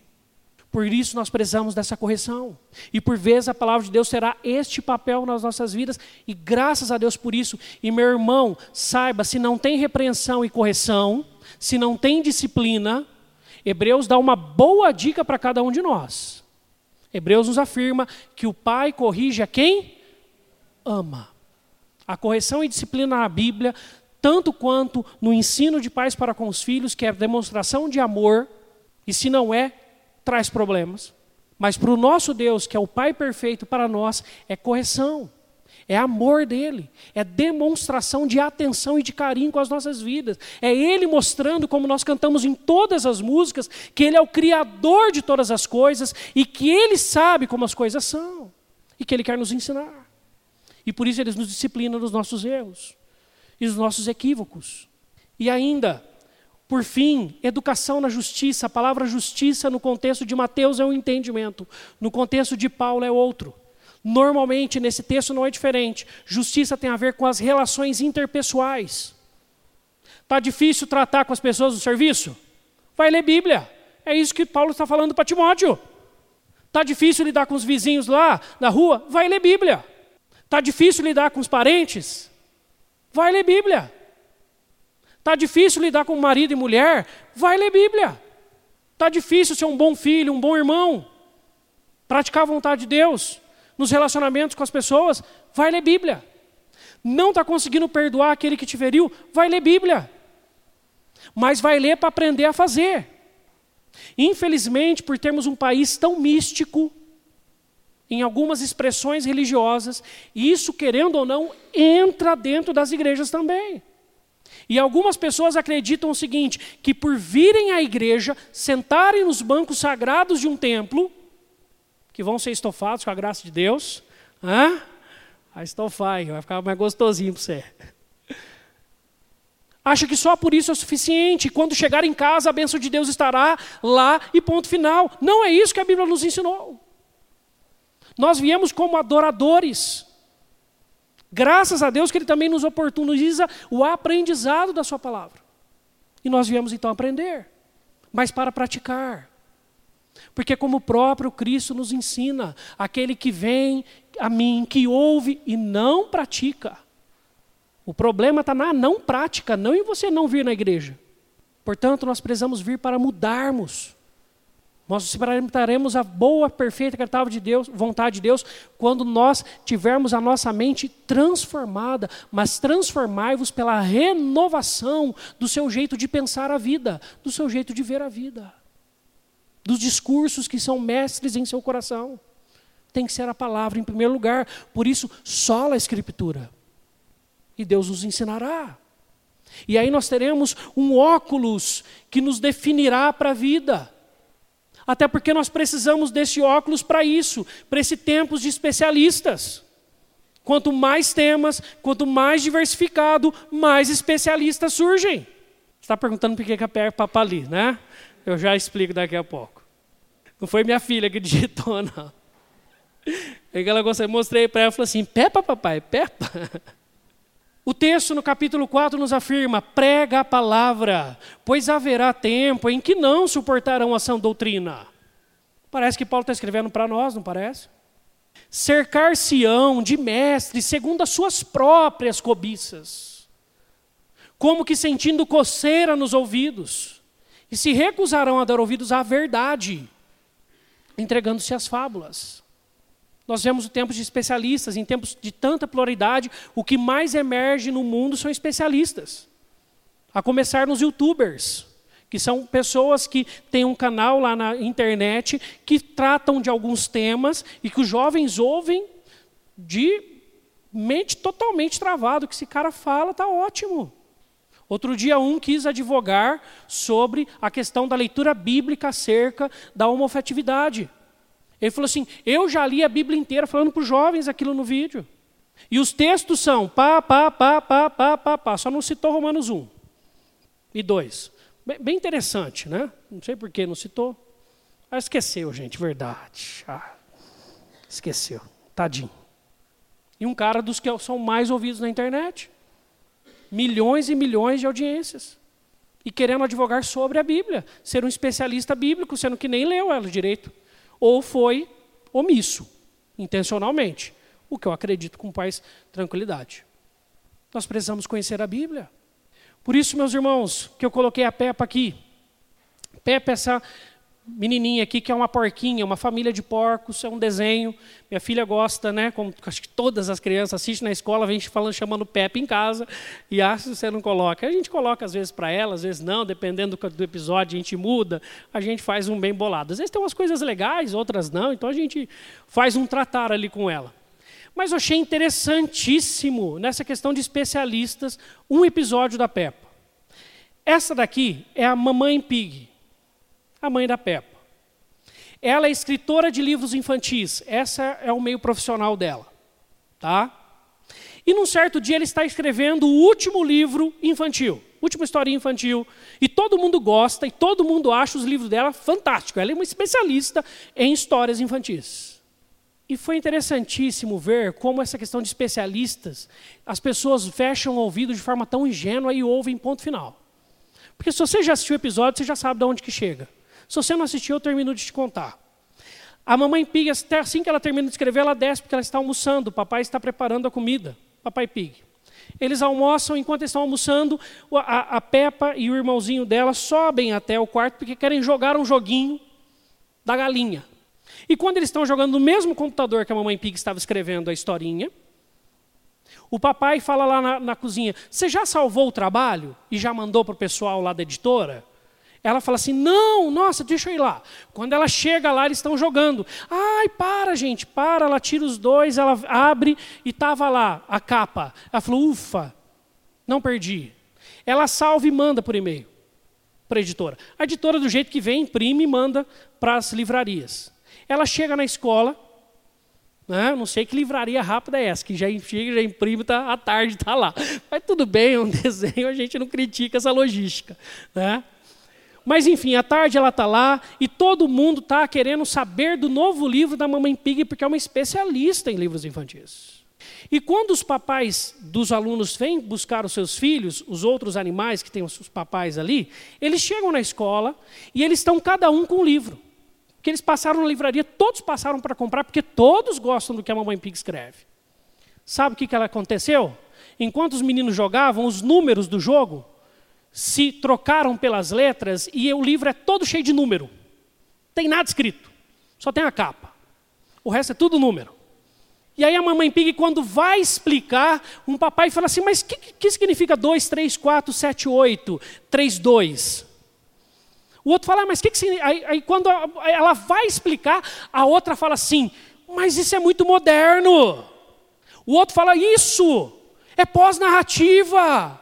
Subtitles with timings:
[0.72, 2.58] Por isso nós precisamos dessa correção.
[2.92, 6.92] E por vezes a palavra de Deus terá este papel nas nossas vidas, e graças
[6.92, 7.60] a Deus por isso.
[7.82, 11.24] E meu irmão, saiba: se não tem repreensão e correção,
[11.60, 13.06] se não tem disciplina,
[13.66, 16.44] Hebreus dá uma boa dica para cada um de nós.
[17.14, 19.98] Hebreus nos afirma que o pai corrige a quem
[20.84, 21.30] ama.
[22.08, 23.74] A correção e disciplina na Bíblia,
[24.22, 28.48] tanto quanto no ensino de pais para com os filhos, que é demonstração de amor,
[29.06, 29.72] e se não é,
[30.26, 31.14] traz problemas.
[31.58, 35.30] Mas para o nosso Deus, que é o Pai perfeito para nós, é correção,
[35.88, 40.40] é amor dele, é demonstração de atenção e de carinho com as nossas vidas.
[40.62, 45.12] É ele mostrando, como nós cantamos em todas as músicas, que ele é o Criador
[45.12, 48.52] de todas as coisas e que ele sabe como as coisas são
[49.00, 50.10] e que ele quer nos ensinar.
[50.86, 52.96] E por isso eles nos disciplinam nos nossos erros
[53.60, 54.88] e nos nossos equívocos.
[55.40, 56.04] E ainda,
[56.68, 58.68] por fim, educação na justiça.
[58.68, 61.68] A palavra justiça no contexto de Mateus é um entendimento,
[62.00, 63.54] no contexto de Paulo é outro.
[64.04, 66.06] Normalmente, nesse texto não é diferente.
[66.26, 69.16] Justiça tem a ver com as relações interpessoais.
[70.22, 72.36] Está difícil tratar com as pessoas do serviço?
[72.98, 73.70] Vai ler Bíblia.
[74.06, 75.80] É isso que Paulo está falando para Timóteo.
[76.68, 79.06] Está difícil lidar com os vizinhos lá na rua?
[79.10, 79.84] Vai ler Bíblia.
[80.44, 82.30] Está difícil lidar com os parentes?
[83.14, 83.92] Vai ler Bíblia.
[85.20, 87.08] Está difícil lidar com marido e mulher?
[87.34, 88.20] Vai ler Bíblia.
[88.92, 91.06] Está difícil ser um bom filho, um bom irmão,
[92.08, 93.43] praticar a vontade de Deus
[93.78, 95.24] nos relacionamentos com as pessoas?
[95.54, 96.24] Vai ler Bíblia.
[97.04, 99.12] Não está conseguindo perdoar aquele que te feriu?
[99.34, 100.10] Vai ler Bíblia.
[101.36, 103.08] Mas vai ler para aprender a fazer.
[104.18, 106.92] Infelizmente, por termos um país tão místico,
[108.10, 110.04] em algumas expressões religiosas,
[110.36, 113.82] e isso, querendo ou não, entra dentro das igrejas também.
[114.70, 120.40] E algumas pessoas acreditam o seguinte: que por virem à igreja, sentarem nos bancos sagrados
[120.40, 121.12] de um templo,
[122.14, 124.04] que vão ser estofados com a graça de Deus,
[124.42, 124.80] hã?
[125.56, 127.64] a estofar, vai ficar mais gostosinho para você.
[129.86, 131.50] Acha que só por isso é suficiente.
[131.50, 135.12] Quando chegar em casa, a bênção de Deus estará lá e ponto final.
[135.20, 136.80] Não é isso que a Bíblia nos ensinou.
[138.18, 140.06] Nós viemos como adoradores.
[141.32, 145.42] Graças a Deus que Ele também nos oportuniza o aprendizado da Sua palavra.
[146.24, 147.50] E nós viemos então aprender,
[148.12, 149.33] mas para praticar.
[150.34, 153.84] Porque, como o próprio Cristo nos ensina, aquele que vem
[154.20, 156.78] a mim, que ouve e não pratica.
[157.86, 160.98] O problema está na não prática, não em você não vir na igreja.
[161.66, 163.96] Portanto, nós precisamos vir para mudarmos.
[164.88, 168.46] Nós experimentaremos a boa, perfeita, agradável de Deus, vontade de Deus,
[168.78, 176.08] quando nós tivermos a nossa mente transformada, mas transformai-vos pela renovação do seu jeito de
[176.08, 178.54] pensar a vida, do seu jeito de ver a vida,
[179.64, 182.20] dos discursos que são mestres em seu coração.
[182.92, 186.50] Tem que ser a palavra em primeiro lugar, por isso, só a Escritura.
[187.58, 188.78] E Deus nos ensinará.
[189.68, 193.92] E aí nós teremos um óculos que nos definirá para a vida.
[194.86, 199.64] Até porque nós precisamos desse óculos para isso, para esse tempos de especialistas.
[200.44, 205.22] Quanto mais temas, quanto mais diversificado, mais especialistas surgem.
[205.22, 207.80] Você está perguntando por que é papa ali, né?
[208.26, 209.53] Eu já explico daqui a pouco.
[210.40, 212.12] Não foi minha filha que digitou, não.
[213.54, 216.32] Aí ela gostei, mostrei para ela e falou assim: Pepa, papai, Pepa.
[217.66, 222.94] O texto no capítulo 4 nos afirma: prega a palavra, pois haverá tempo em que
[222.94, 224.88] não suportarão a sã doutrina.
[225.72, 227.70] Parece que Paulo está escrevendo para nós, não parece?
[228.50, 233.30] Cercar-se-ão de mestres segundo as suas próprias cobiças,
[234.38, 237.02] como que sentindo coceira nos ouvidos,
[237.50, 239.90] e se recusarão a dar ouvidos à verdade,
[240.98, 242.44] entregando-se às fábulas.
[243.28, 247.72] Nós vemos o tempo de especialistas, em tempos de tanta pluralidade, o que mais emerge
[247.72, 249.30] no mundo são especialistas.
[250.14, 251.66] A começar nos youtubers,
[252.10, 257.44] que são pessoas que têm um canal lá na internet que tratam de alguns temas
[257.64, 258.86] e que os jovens ouvem
[259.58, 260.04] de
[260.72, 263.92] mente totalmente travado, que esse cara fala está ótimo.
[264.74, 270.90] Outro dia um quis advogar sobre a questão da leitura bíblica acerca da homofetividade.
[271.62, 274.64] Ele falou assim: Eu já li a Bíblia inteira falando para os jovens aquilo no
[274.64, 275.06] vídeo.
[275.70, 278.58] E os textos são pá, pá, pá, pá, pá, pá, pá.
[278.58, 279.68] Só não citou Romanos 1
[280.74, 281.32] e 2.
[281.80, 282.92] Bem interessante, né?
[283.12, 284.18] Não sei por que não citou.
[284.90, 286.66] Ah, esqueceu, gente, verdade.
[286.68, 286.96] Ah,
[287.88, 288.42] esqueceu.
[288.74, 289.12] Tadinho.
[290.20, 292.50] E um cara dos que são mais ouvidos na internet.
[293.54, 295.38] Milhões e milhões de audiências.
[296.04, 297.64] E querendo advogar sobre a Bíblia.
[297.84, 300.52] Ser um especialista bíblico, sendo que nem leu ela direito
[301.00, 301.70] ou foi
[302.12, 302.66] omisso,
[303.18, 304.14] intencionalmente,
[304.50, 306.66] o que eu acredito com mais tranquilidade.
[307.54, 308.90] Nós precisamos conhecer a Bíblia.
[309.64, 311.94] Por isso, meus irmãos, que eu coloquei a Peppa aqui.
[313.04, 313.62] Peppa é essa
[314.26, 317.76] menininha aqui que é uma porquinha, uma família de porcos, é um desenho.
[318.10, 319.12] Minha filha gosta, né?
[319.12, 322.88] Como acho que todas as crianças assistem na escola, vem falando, chamando Pepe em casa
[323.30, 324.48] e acha que você não coloca.
[324.48, 327.58] A gente coloca às vezes para ela, às vezes não, dependendo do, do, episódio, a
[327.58, 328.22] gente muda,
[328.54, 329.74] a gente faz um bem bolado.
[329.74, 332.08] Às vezes tem umas coisas legais, outras não, então a gente
[332.48, 333.94] faz um tratar ali com ela.
[334.56, 338.18] Mas eu achei interessantíssimo nessa questão de especialistas
[338.50, 339.68] um episódio da Peppa.
[340.66, 342.73] Essa daqui é a Mamãe Pig
[343.64, 344.38] a mãe da Peppa.
[345.42, 349.26] Ela é escritora de livros infantis, essa é o meio profissional dela,
[350.00, 350.40] tá?
[351.26, 355.88] E num certo dia ele está escrevendo o último livro infantil, última historinha infantil,
[356.20, 359.42] e todo mundo gosta e todo mundo acha os livros dela fantásticos.
[359.42, 360.44] Ela é uma especialista
[360.76, 362.22] em histórias infantis.
[362.88, 366.28] E foi interessantíssimo ver como essa questão de especialistas,
[366.66, 370.22] as pessoas fecham o ouvido de forma tão ingênua e ouvem ponto final.
[370.98, 373.28] Porque se você já assistiu o episódio, você já sabe de onde que chega.
[373.68, 375.40] Se você não assistiu, eu termino de te contar.
[376.26, 379.50] A mamãe Pig, assim que ela termina de escrever, ela desce porque ela está almoçando.
[379.50, 380.98] O papai está preparando a comida.
[381.22, 381.84] Papai Pig.
[382.40, 384.20] Eles almoçam, enquanto estão almoçando,
[384.54, 388.64] a, a Peppa e o irmãozinho dela sobem até o quarto porque querem jogar um
[388.64, 389.20] joguinho
[390.06, 390.64] da galinha.
[391.28, 394.34] E quando eles estão jogando no mesmo computador que a mamãe Pig estava escrevendo a
[394.34, 394.90] historinha,
[396.30, 400.24] o papai fala lá na, na cozinha: Você já salvou o trabalho e já mandou
[400.24, 401.64] para o pessoal lá da editora?
[402.24, 404.22] Ela fala assim: não, nossa, deixa eu ir lá.
[404.54, 406.26] Quando ela chega lá, eles estão jogando.
[406.50, 408.06] Ai, para, gente, para.
[408.06, 411.54] Ela tira os dois, ela abre e estava lá a capa.
[411.72, 412.56] Ela falou: ufa,
[413.28, 413.92] não perdi.
[414.46, 415.86] Ela salva e manda por e-mail
[416.68, 417.18] para a editora.
[417.38, 419.26] A editora, do jeito que vem, imprime e manda
[419.60, 420.74] para as livrarias.
[421.08, 422.16] Ela chega na escola,
[423.28, 423.54] né?
[423.56, 426.96] não sei que livraria rápida é essa, que já chega, já imprime, tá, à tarde
[426.96, 427.34] está lá.
[427.70, 430.78] Mas tudo bem, é um desenho, a gente não critica essa logística.
[431.14, 431.44] Né?
[432.26, 436.48] Mas enfim, à tarde ela está lá e todo mundo está querendo saber do novo
[436.48, 439.84] livro da Mamãe Pig, porque é uma especialista em livros infantis.
[440.32, 444.92] E quando os papais dos alunos vêm buscar os seus filhos, os outros animais que
[444.92, 446.10] têm os papais ali,
[446.40, 447.56] eles chegam na escola
[447.94, 449.40] e eles estão cada um com um livro.
[450.02, 453.56] Que eles passaram na livraria, todos passaram para comprar, porque todos gostam do que a
[453.56, 454.38] Mamãe Pig escreve.
[455.26, 456.58] Sabe o que, que aconteceu?
[457.00, 459.46] Enquanto os meninos jogavam, os números do jogo
[460.14, 463.68] se trocaram pelas letras e o livro é todo cheio de número.
[464.54, 465.32] Tem nada escrito,
[465.80, 466.54] só tem a capa.
[467.24, 468.14] O resto é tudo número.
[468.96, 472.56] E aí a mamãe Pig, quando vai explicar, um papai fala assim, mas o que,
[472.56, 476.46] que significa 2, 3, 4, 7, 8, 3, 2?
[477.66, 478.68] O outro fala, ah, mas o que, que significa?
[478.68, 482.12] Aí, aí quando ela vai explicar, a outra fala assim,
[482.48, 484.24] mas isso é muito moderno.
[485.08, 486.32] O outro fala, isso
[486.78, 488.40] é pós-narrativa.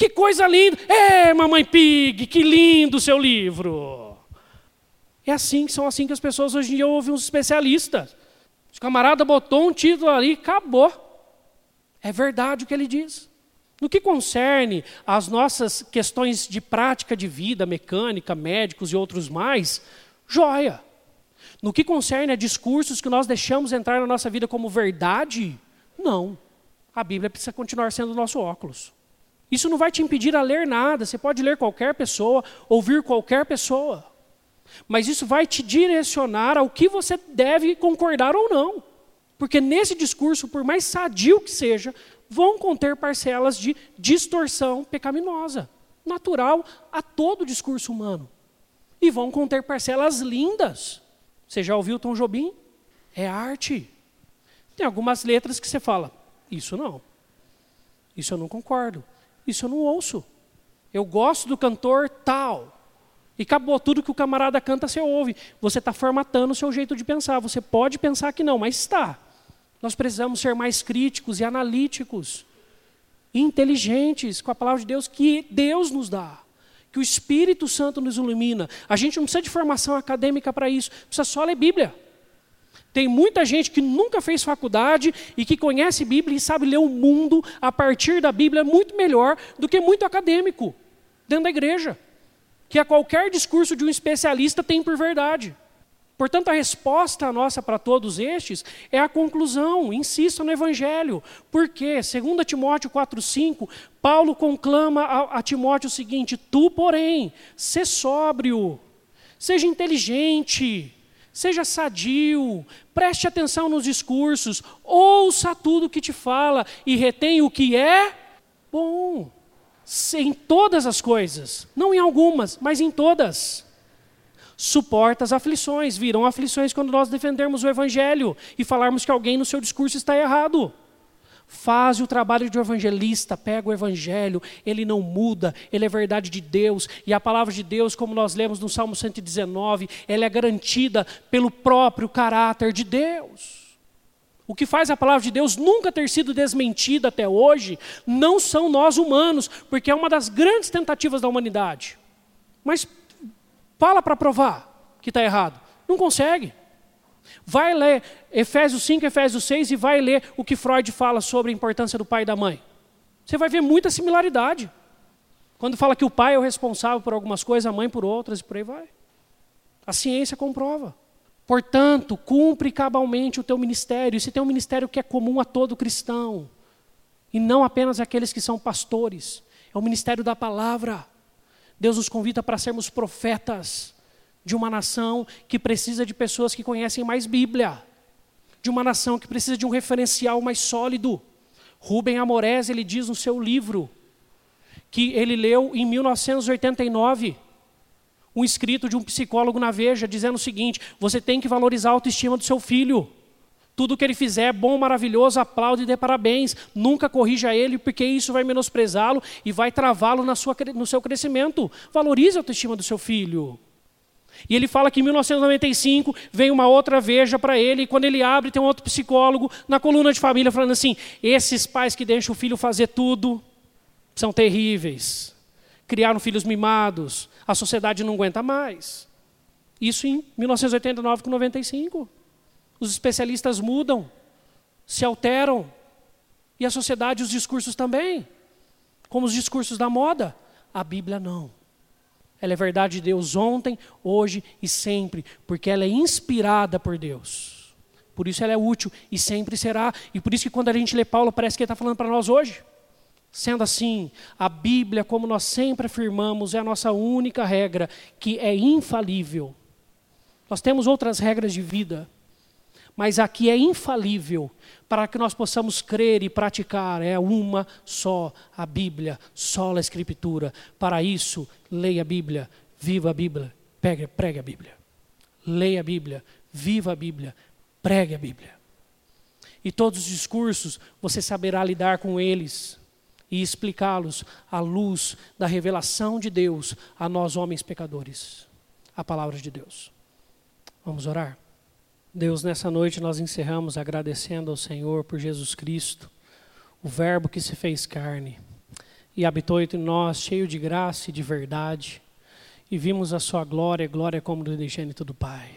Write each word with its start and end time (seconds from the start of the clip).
Que 0.00 0.08
coisa 0.08 0.48
linda! 0.48 0.78
É, 0.88 1.34
mamãe 1.34 1.62
Pig, 1.62 2.26
que 2.26 2.42
lindo 2.42 2.96
o 2.96 3.00
seu 3.00 3.18
livro! 3.18 4.16
É 5.26 5.32
assim, 5.32 5.68
são 5.68 5.86
assim 5.86 6.06
que 6.06 6.12
as 6.14 6.18
pessoas 6.18 6.54
hoje 6.54 6.72
em 6.72 6.76
dia 6.76 6.86
ouvem 6.86 7.12
os 7.12 7.24
especialistas. 7.24 8.16
O 8.74 8.80
camarada 8.80 9.26
botou 9.26 9.68
um 9.68 9.74
título 9.74 10.10
ali, 10.10 10.32
acabou. 10.32 10.90
É 12.00 12.10
verdade 12.10 12.64
o 12.64 12.66
que 12.66 12.72
ele 12.72 12.86
diz. 12.86 13.28
No 13.78 13.90
que 13.90 14.00
concerne 14.00 14.82
às 15.06 15.28
nossas 15.28 15.82
questões 15.82 16.48
de 16.48 16.62
prática 16.62 17.14
de 17.14 17.28
vida, 17.28 17.66
mecânica, 17.66 18.34
médicos 18.34 18.94
e 18.94 18.96
outros 18.96 19.28
mais, 19.28 19.82
joia. 20.26 20.82
No 21.62 21.74
que 21.74 21.84
concerne 21.84 22.32
a 22.32 22.36
discursos 22.36 23.02
que 23.02 23.10
nós 23.10 23.26
deixamos 23.26 23.70
entrar 23.70 24.00
na 24.00 24.06
nossa 24.06 24.30
vida 24.30 24.48
como 24.48 24.66
verdade, 24.66 25.60
não. 25.98 26.38
A 26.94 27.04
Bíblia 27.04 27.28
precisa 27.28 27.52
continuar 27.52 27.92
sendo 27.92 28.12
o 28.12 28.16
nosso 28.16 28.40
óculos. 28.40 28.98
Isso 29.50 29.68
não 29.68 29.76
vai 29.76 29.90
te 29.90 30.02
impedir 30.02 30.36
a 30.36 30.42
ler 30.42 30.66
nada. 30.66 31.04
Você 31.04 31.18
pode 31.18 31.42
ler 31.42 31.56
qualquer 31.56 31.94
pessoa, 31.94 32.44
ouvir 32.68 33.02
qualquer 33.02 33.44
pessoa. 33.44 34.04
Mas 34.86 35.08
isso 35.08 35.26
vai 35.26 35.46
te 35.46 35.62
direcionar 35.62 36.56
ao 36.56 36.70
que 36.70 36.88
você 36.88 37.16
deve 37.16 37.74
concordar 37.74 38.36
ou 38.36 38.48
não. 38.48 38.82
Porque 39.36 39.60
nesse 39.60 39.94
discurso, 39.94 40.46
por 40.46 40.62
mais 40.62 40.84
sadio 40.84 41.40
que 41.40 41.50
seja, 41.50 41.94
vão 42.28 42.58
conter 42.58 42.94
parcelas 42.94 43.58
de 43.58 43.76
distorção 43.98 44.84
pecaminosa, 44.84 45.68
natural 46.06 46.64
a 46.92 47.02
todo 47.02 47.44
discurso 47.46 47.90
humano. 47.90 48.28
E 49.00 49.10
vão 49.10 49.30
conter 49.30 49.62
parcelas 49.62 50.20
lindas. 50.20 51.00
Você 51.48 51.62
já 51.62 51.74
ouviu 51.74 51.98
Tom 51.98 52.14
Jobim? 52.14 52.52
É 53.16 53.26
arte. 53.26 53.90
Tem 54.76 54.86
algumas 54.86 55.24
letras 55.24 55.58
que 55.58 55.66
você 55.66 55.80
fala, 55.80 56.12
isso 56.50 56.76
não. 56.76 57.00
Isso 58.16 58.34
eu 58.34 58.38
não 58.38 58.46
concordo. 58.46 59.02
Isso 59.46 59.66
eu 59.66 59.70
não 59.70 59.78
ouço. 59.78 60.24
Eu 60.92 61.04
gosto 61.04 61.48
do 61.48 61.56
cantor 61.56 62.08
tal. 62.08 62.76
E 63.38 63.42
acabou 63.42 63.80
tudo 63.80 64.02
que 64.02 64.10
o 64.10 64.14
camarada 64.14 64.60
canta, 64.60 64.86
você 64.86 65.00
ouve. 65.00 65.34
Você 65.60 65.78
está 65.78 65.92
formatando 65.92 66.52
o 66.52 66.54
seu 66.54 66.70
jeito 66.70 66.94
de 66.94 67.04
pensar. 67.04 67.38
Você 67.40 67.60
pode 67.60 67.98
pensar 67.98 68.32
que 68.32 68.44
não, 68.44 68.58
mas 68.58 68.76
está. 68.76 69.18
Nós 69.80 69.94
precisamos 69.94 70.40
ser 70.40 70.54
mais 70.54 70.82
críticos 70.82 71.40
e 71.40 71.44
analíticos, 71.44 72.44
inteligentes 73.32 74.42
com 74.42 74.50
a 74.50 74.54
palavra 74.54 74.80
de 74.80 74.86
Deus 74.86 75.08
que 75.08 75.46
Deus 75.50 75.90
nos 75.90 76.10
dá, 76.10 76.38
que 76.92 76.98
o 76.98 77.02
Espírito 77.02 77.66
Santo 77.66 78.00
nos 78.00 78.18
ilumina. 78.18 78.68
A 78.88 78.96
gente 78.96 79.16
não 79.16 79.24
precisa 79.24 79.40
de 79.40 79.48
formação 79.48 79.94
acadêmica 79.94 80.52
para 80.52 80.68
isso, 80.68 80.90
precisa 81.06 81.24
só 81.24 81.44
ler 81.44 81.54
Bíblia. 81.54 81.94
Tem 82.92 83.06
muita 83.06 83.44
gente 83.44 83.70
que 83.70 83.80
nunca 83.80 84.20
fez 84.20 84.42
faculdade 84.42 85.14
e 85.36 85.44
que 85.44 85.56
conhece 85.56 86.04
Bíblia 86.04 86.36
e 86.36 86.40
sabe 86.40 86.66
ler 86.66 86.78
o 86.78 86.88
mundo 86.88 87.42
a 87.60 87.70
partir 87.70 88.20
da 88.20 88.32
Bíblia 88.32 88.64
muito 88.64 88.96
melhor 88.96 89.36
do 89.58 89.68
que 89.68 89.80
muito 89.80 90.04
acadêmico 90.04 90.74
dentro 91.28 91.44
da 91.44 91.50
igreja, 91.50 91.96
que 92.68 92.78
a 92.78 92.84
qualquer 92.84 93.30
discurso 93.30 93.76
de 93.76 93.84
um 93.84 93.88
especialista 93.88 94.64
tem 94.64 94.82
por 94.82 94.96
verdade. 94.96 95.54
Portanto, 96.18 96.48
a 96.48 96.52
resposta 96.52 97.32
nossa 97.32 97.62
para 97.62 97.78
todos 97.78 98.18
estes 98.18 98.62
é 98.92 98.98
a 98.98 99.08
conclusão, 99.08 99.90
insista 99.90 100.44
no 100.44 100.52
Evangelho. 100.52 101.22
Por 101.50 101.66
quê? 101.66 101.94
2 101.94 102.44
Timóteo 102.44 102.90
4,5, 102.90 103.66
Paulo 104.02 104.34
conclama 104.34 105.02
a, 105.02 105.38
a 105.38 105.42
Timóteo 105.42 105.86
o 105.86 105.90
seguinte: 105.90 106.36
Tu, 106.36 106.70
porém, 106.72 107.32
sê 107.56 107.86
sóbrio, 107.86 108.78
seja 109.38 109.66
inteligente, 109.66 110.92
Seja 111.32 111.64
sadio, 111.64 112.66
preste 112.92 113.26
atenção 113.26 113.68
nos 113.68 113.84
discursos, 113.84 114.62
ouça 114.82 115.54
tudo 115.54 115.86
o 115.86 115.90
que 115.90 116.00
te 116.00 116.12
fala 116.12 116.66
e 116.84 116.96
retém 116.96 117.40
o 117.40 117.50
que 117.50 117.76
é 117.76 118.12
bom. 118.70 119.30
Em 120.14 120.32
todas 120.32 120.86
as 120.86 121.00
coisas, 121.00 121.68
não 121.74 121.94
em 121.94 121.98
algumas, 121.98 122.58
mas 122.60 122.80
em 122.80 122.90
todas. 122.90 123.64
Suporta 124.56 125.24
as 125.24 125.32
aflições, 125.32 125.96
virão 125.96 126.26
aflições 126.26 126.72
quando 126.72 126.92
nós 126.92 127.08
defendermos 127.08 127.64
o 127.64 127.68
Evangelho 127.68 128.36
e 128.58 128.64
falarmos 128.64 129.04
que 129.04 129.10
alguém 129.10 129.36
no 129.36 129.44
seu 129.44 129.60
discurso 129.60 129.96
está 129.96 130.16
errado. 130.16 130.72
Faz 131.52 132.00
o 132.00 132.06
trabalho 132.06 132.48
de 132.48 132.56
evangelista, 132.60 133.36
pega 133.36 133.68
o 133.68 133.72
evangelho, 133.72 134.40
ele 134.64 134.84
não 134.84 135.02
muda, 135.02 135.52
ele 135.72 135.84
é 135.84 135.88
verdade 135.88 136.30
de 136.30 136.40
Deus, 136.40 136.88
e 137.04 137.12
a 137.12 137.18
palavra 137.18 137.52
de 137.52 137.64
Deus, 137.64 137.96
como 137.96 138.14
nós 138.14 138.36
lemos 138.36 138.60
no 138.60 138.68
Salmo 138.68 138.94
119, 138.94 139.88
ela 140.06 140.24
é 140.24 140.28
garantida 140.28 141.04
pelo 141.28 141.50
próprio 141.50 142.08
caráter 142.08 142.72
de 142.72 142.84
Deus. 142.84 143.76
O 144.46 144.54
que 144.54 144.64
faz 144.64 144.90
a 144.90 144.96
palavra 144.96 145.22
de 145.22 145.32
Deus 145.32 145.56
nunca 145.56 145.90
ter 145.90 146.08
sido 146.08 146.32
desmentida 146.32 147.08
até 147.08 147.26
hoje, 147.26 147.76
não 148.06 148.38
são 148.38 148.70
nós 148.70 148.96
humanos, 148.96 149.48
porque 149.68 149.90
é 149.90 149.94
uma 149.94 150.08
das 150.08 150.28
grandes 150.28 150.70
tentativas 150.70 151.20
da 151.20 151.26
humanidade. 151.26 151.98
Mas 152.62 152.86
fala 153.76 154.00
para 154.00 154.14
provar 154.14 154.96
que 155.02 155.10
está 155.10 155.20
errado. 155.20 155.60
Não 155.88 155.98
consegue. 155.98 156.54
Vai 157.50 157.74
ler 157.74 158.00
Efésios 158.30 158.80
5, 158.84 159.04
Efésios 159.04 159.42
6 159.42 159.72
e 159.72 159.76
vai 159.76 160.00
ler 160.00 160.22
o 160.36 160.44
que 160.44 160.54
Freud 160.54 160.92
fala 160.92 161.20
sobre 161.20 161.50
a 161.50 161.54
importância 161.54 161.98
do 161.98 162.04
pai 162.04 162.22
e 162.22 162.24
da 162.24 162.36
mãe. 162.36 162.62
Você 163.26 163.36
vai 163.36 163.48
ver 163.48 163.60
muita 163.60 163.90
similaridade. 163.90 164.70
Quando 165.58 165.76
fala 165.76 165.96
que 165.96 166.04
o 166.04 166.10
pai 166.10 166.36
é 166.36 166.38
o 166.38 166.42
responsável 166.42 167.00
por 167.00 167.12
algumas 167.12 167.42
coisas, 167.42 167.66
a 167.66 167.72
mãe 167.72 167.90
por 167.90 168.04
outras 168.04 168.38
e 168.38 168.44
por 168.44 168.56
aí 168.56 168.62
vai. 168.62 168.88
A 169.84 169.92
ciência 169.92 170.36
comprova. 170.36 170.94
Portanto, 171.44 172.16
cumpre 172.16 172.70
cabalmente 172.70 173.40
o 173.40 173.42
teu 173.42 173.58
ministério. 173.58 174.16
E 174.16 174.20
se 174.20 174.30
tem 174.30 174.40
um 174.40 174.46
ministério 174.46 174.88
que 174.88 175.00
é 175.00 175.02
comum 175.02 175.40
a 175.40 175.44
todo 175.44 175.74
cristão, 175.74 176.48
e 177.32 177.40
não 177.40 177.64
apenas 177.64 177.98
aqueles 177.98 178.32
que 178.32 178.40
são 178.40 178.60
pastores, 178.60 179.42
é 179.74 179.76
o 179.76 179.82
ministério 179.82 180.22
da 180.22 180.36
palavra. 180.36 181.04
Deus 181.80 181.96
nos 181.96 182.08
convida 182.08 182.44
para 182.44 182.58
sermos 182.58 182.88
profetas 182.88 183.92
de 184.44 184.56
uma 184.56 184.70
nação 184.70 185.26
que 185.48 185.58
precisa 185.58 186.04
de 186.04 186.14
pessoas 186.14 186.54
que 186.54 186.64
conhecem 186.64 187.04
mais 187.04 187.26
Bíblia, 187.26 187.82
de 188.62 188.70
uma 188.70 188.84
nação 188.84 189.18
que 189.18 189.28
precisa 189.28 189.56
de 189.56 189.66
um 189.66 189.70
referencial 189.70 190.40
mais 190.40 190.58
sólido. 190.58 191.20
Rubem 191.78 192.18
Amorés, 192.18 192.68
ele 192.68 192.84
diz 192.84 193.08
no 193.08 193.14
seu 193.14 193.40
livro, 193.40 193.88
que 194.90 195.12
ele 195.12 195.36
leu 195.36 195.70
em 195.74 195.86
1989, 195.86 197.36
um 198.34 198.44
escrito 198.44 198.88
de 198.88 198.96
um 198.96 199.02
psicólogo 199.02 199.58
na 199.58 199.70
Veja, 199.70 200.06
dizendo 200.06 200.34
o 200.34 200.38
seguinte: 200.38 200.80
você 200.98 201.20
tem 201.20 201.40
que 201.40 201.48
valorizar 201.48 201.90
a 201.90 201.92
autoestima 201.92 202.36
do 202.36 202.44
seu 202.44 202.60
filho. 202.60 203.08
Tudo 203.74 203.96
que 203.96 204.04
ele 204.04 204.14
fizer 204.14 204.52
bom, 204.52 204.76
maravilhoso, 204.76 205.40
aplaude 205.40 205.84
e 205.84 205.86
dê 205.86 205.96
parabéns. 205.96 206.54
Nunca 206.74 207.08
corrija 207.08 207.54
ele, 207.54 207.78
porque 207.78 208.04
isso 208.04 208.32
vai 208.32 208.44
menosprezá-lo 208.44 209.22
e 209.42 209.52
vai 209.52 209.72
travá-lo 209.72 210.22
no 210.22 210.86
seu 210.86 211.00
crescimento. 211.00 211.70
Valorize 211.92 212.36
a 212.36 212.40
autoestima 212.40 212.76
do 212.76 212.82
seu 212.82 212.98
filho. 212.98 213.58
E 214.48 214.56
ele 214.56 214.66
fala 214.66 214.90
que 214.90 215.00
em 215.00 215.02
1995 215.02 216.14
vem 216.32 216.50
uma 216.50 216.66
outra 216.66 217.00
veja 217.00 217.38
para 217.38 217.58
ele, 217.58 217.82
e 217.82 217.86
quando 217.86 218.04
ele 218.04 218.22
abre, 218.22 218.50
tem 218.50 218.60
um 218.60 218.64
outro 218.64 218.82
psicólogo 218.82 219.50
na 219.68 219.78
coluna 219.78 220.12
de 220.12 220.20
família 220.20 220.50
falando 220.50 220.72
assim: 220.72 220.96
esses 221.22 221.66
pais 221.66 221.94
que 221.94 222.04
deixam 222.04 222.32
o 222.32 222.36
filho 222.36 222.56
fazer 222.56 222.88
tudo 222.88 223.42
são 224.14 224.32
terríveis. 224.32 225.34
Criaram 225.86 226.20
filhos 226.20 226.44
mimados, 226.44 227.28
a 227.46 227.54
sociedade 227.54 228.04
não 228.04 228.14
aguenta 228.14 228.42
mais. 228.42 229.08
Isso 229.80 230.06
em 230.06 230.24
1989 230.36 231.22
com 231.22 231.30
95. 231.30 232.08
Os 232.78 232.90
especialistas 232.90 233.60
mudam, 233.60 234.10
se 234.86 235.04
alteram, 235.04 235.70
e 236.58 236.66
a 236.66 236.70
sociedade, 236.70 237.22
os 237.22 237.30
discursos 237.30 237.74
também, 237.74 238.28
como 239.08 239.24
os 239.24 239.32
discursos 239.32 239.78
da 239.78 239.88
moda. 239.88 240.36
A 240.72 240.84
Bíblia 240.84 241.18
não. 241.18 241.50
Ela 242.40 242.54
é 242.54 242.56
verdade 242.56 242.96
de 242.96 243.02
Deus 243.02 243.36
ontem, 243.36 243.78
hoje 244.02 244.42
e 244.62 244.68
sempre, 244.68 245.24
porque 245.46 245.70
ela 245.70 245.84
é 245.84 245.88
inspirada 245.88 246.80
por 246.80 246.96
Deus. 246.96 247.74
Por 248.14 248.28
isso 248.28 248.42
ela 248.44 248.52
é 248.52 248.56
útil 248.56 248.90
e 249.10 249.18
sempre 249.18 249.56
será. 249.56 249.92
E 250.12 250.20
por 250.20 250.34
isso 250.34 250.44
que 250.44 250.50
quando 250.50 250.68
a 250.68 250.72
gente 250.72 250.96
lê 250.96 251.04
Paulo, 251.04 251.32
parece 251.32 251.56
que 251.56 251.62
ele 251.62 251.66
está 251.66 251.76
falando 251.76 251.96
para 251.96 252.08
nós 252.08 252.28
hoje. 252.28 252.62
Sendo 253.32 253.62
assim, 253.62 254.10
a 254.38 254.48
Bíblia, 254.48 255.04
como 255.04 255.26
nós 255.26 255.44
sempre 255.44 255.86
afirmamos, 255.86 256.54
é 256.54 256.58
a 256.58 256.64
nossa 256.64 256.90
única 256.90 257.44
regra, 257.44 257.88
que 258.18 258.38
é 258.38 258.54
infalível. 258.54 259.54
Nós 260.48 260.60
temos 260.60 260.86
outras 260.86 261.20
regras 261.20 261.52
de 261.52 261.62
vida, 261.62 262.10
mas 263.00 263.18
aqui 263.18 263.48
é 263.48 263.56
infalível 263.56 264.50
para 264.86 265.08
que 265.08 265.16
nós 265.16 265.32
possamos 265.32 265.80
crer 265.80 266.22
e 266.22 266.28
praticar. 266.28 267.00
É 267.00 267.18
uma 267.18 267.66
só 267.82 268.30
a 268.54 268.66
Bíblia, 268.66 269.18
só 269.34 269.74
a 269.74 269.80
Escritura. 269.80 270.52
Para 270.78 271.02
isso, 271.02 271.48
leia 271.70 272.02
a 272.02 272.04
Bíblia, 272.04 272.46
viva 272.78 273.08
a 273.08 273.14
Bíblia, 273.14 273.54
pregue, 273.80 274.06
pregue 274.06 274.38
a 274.38 274.42
Bíblia. 274.42 274.76
Leia 275.46 275.80
a 275.80 275.82
Bíblia, 275.82 276.22
viva 276.52 276.92
a 276.92 276.94
Bíblia, 276.94 277.34
pregue 277.82 278.14
a 278.14 278.18
Bíblia. 278.18 278.52
E 279.64 279.72
todos 279.72 280.00
os 280.00 280.04
discursos, 280.04 280.78
você 281.00 281.22
saberá 281.22 281.64
lidar 281.64 281.96
com 281.96 282.20
eles 282.20 282.78
e 283.30 283.40
explicá-los 283.40 284.26
à 284.52 284.60
luz 284.60 285.16
da 285.38 285.46
revelação 285.46 286.20
de 286.20 286.28
Deus 286.28 286.76
a 286.98 287.08
nós, 287.08 287.34
homens 287.34 287.62
pecadores. 287.62 288.46
A 288.94 289.02
palavra 289.02 289.38
de 289.38 289.50
Deus. 289.50 289.90
Vamos 290.84 291.06
orar? 291.06 291.38
Deus, 292.12 292.42
nessa 292.42 292.68
noite 292.72 293.00
nós 293.00 293.20
encerramos 293.20 293.78
agradecendo 293.78 294.50
ao 294.50 294.56
Senhor 294.56 295.04
por 295.04 295.16
Jesus 295.16 295.54
Cristo, 295.54 296.10
o 296.82 296.88
Verbo 296.88 297.28
que 297.28 297.40
se 297.40 297.54
fez 297.54 297.86
carne 297.86 298.36
e 299.16 299.24
habitou 299.24 299.60
entre 299.60 299.78
nós, 299.78 300.20
cheio 300.20 300.48
de 300.48 300.58
graça 300.58 301.10
e 301.10 301.12
de 301.12 301.22
verdade, 301.22 302.02
e 302.68 302.76
vimos 302.76 303.12
a 303.12 303.20
Sua 303.20 303.44
glória, 303.44 303.86
glória 303.86 304.20
como 304.20 304.42
do 304.42 304.50
unigênito 304.50 305.04
do 305.04 305.14
Pai. 305.14 305.52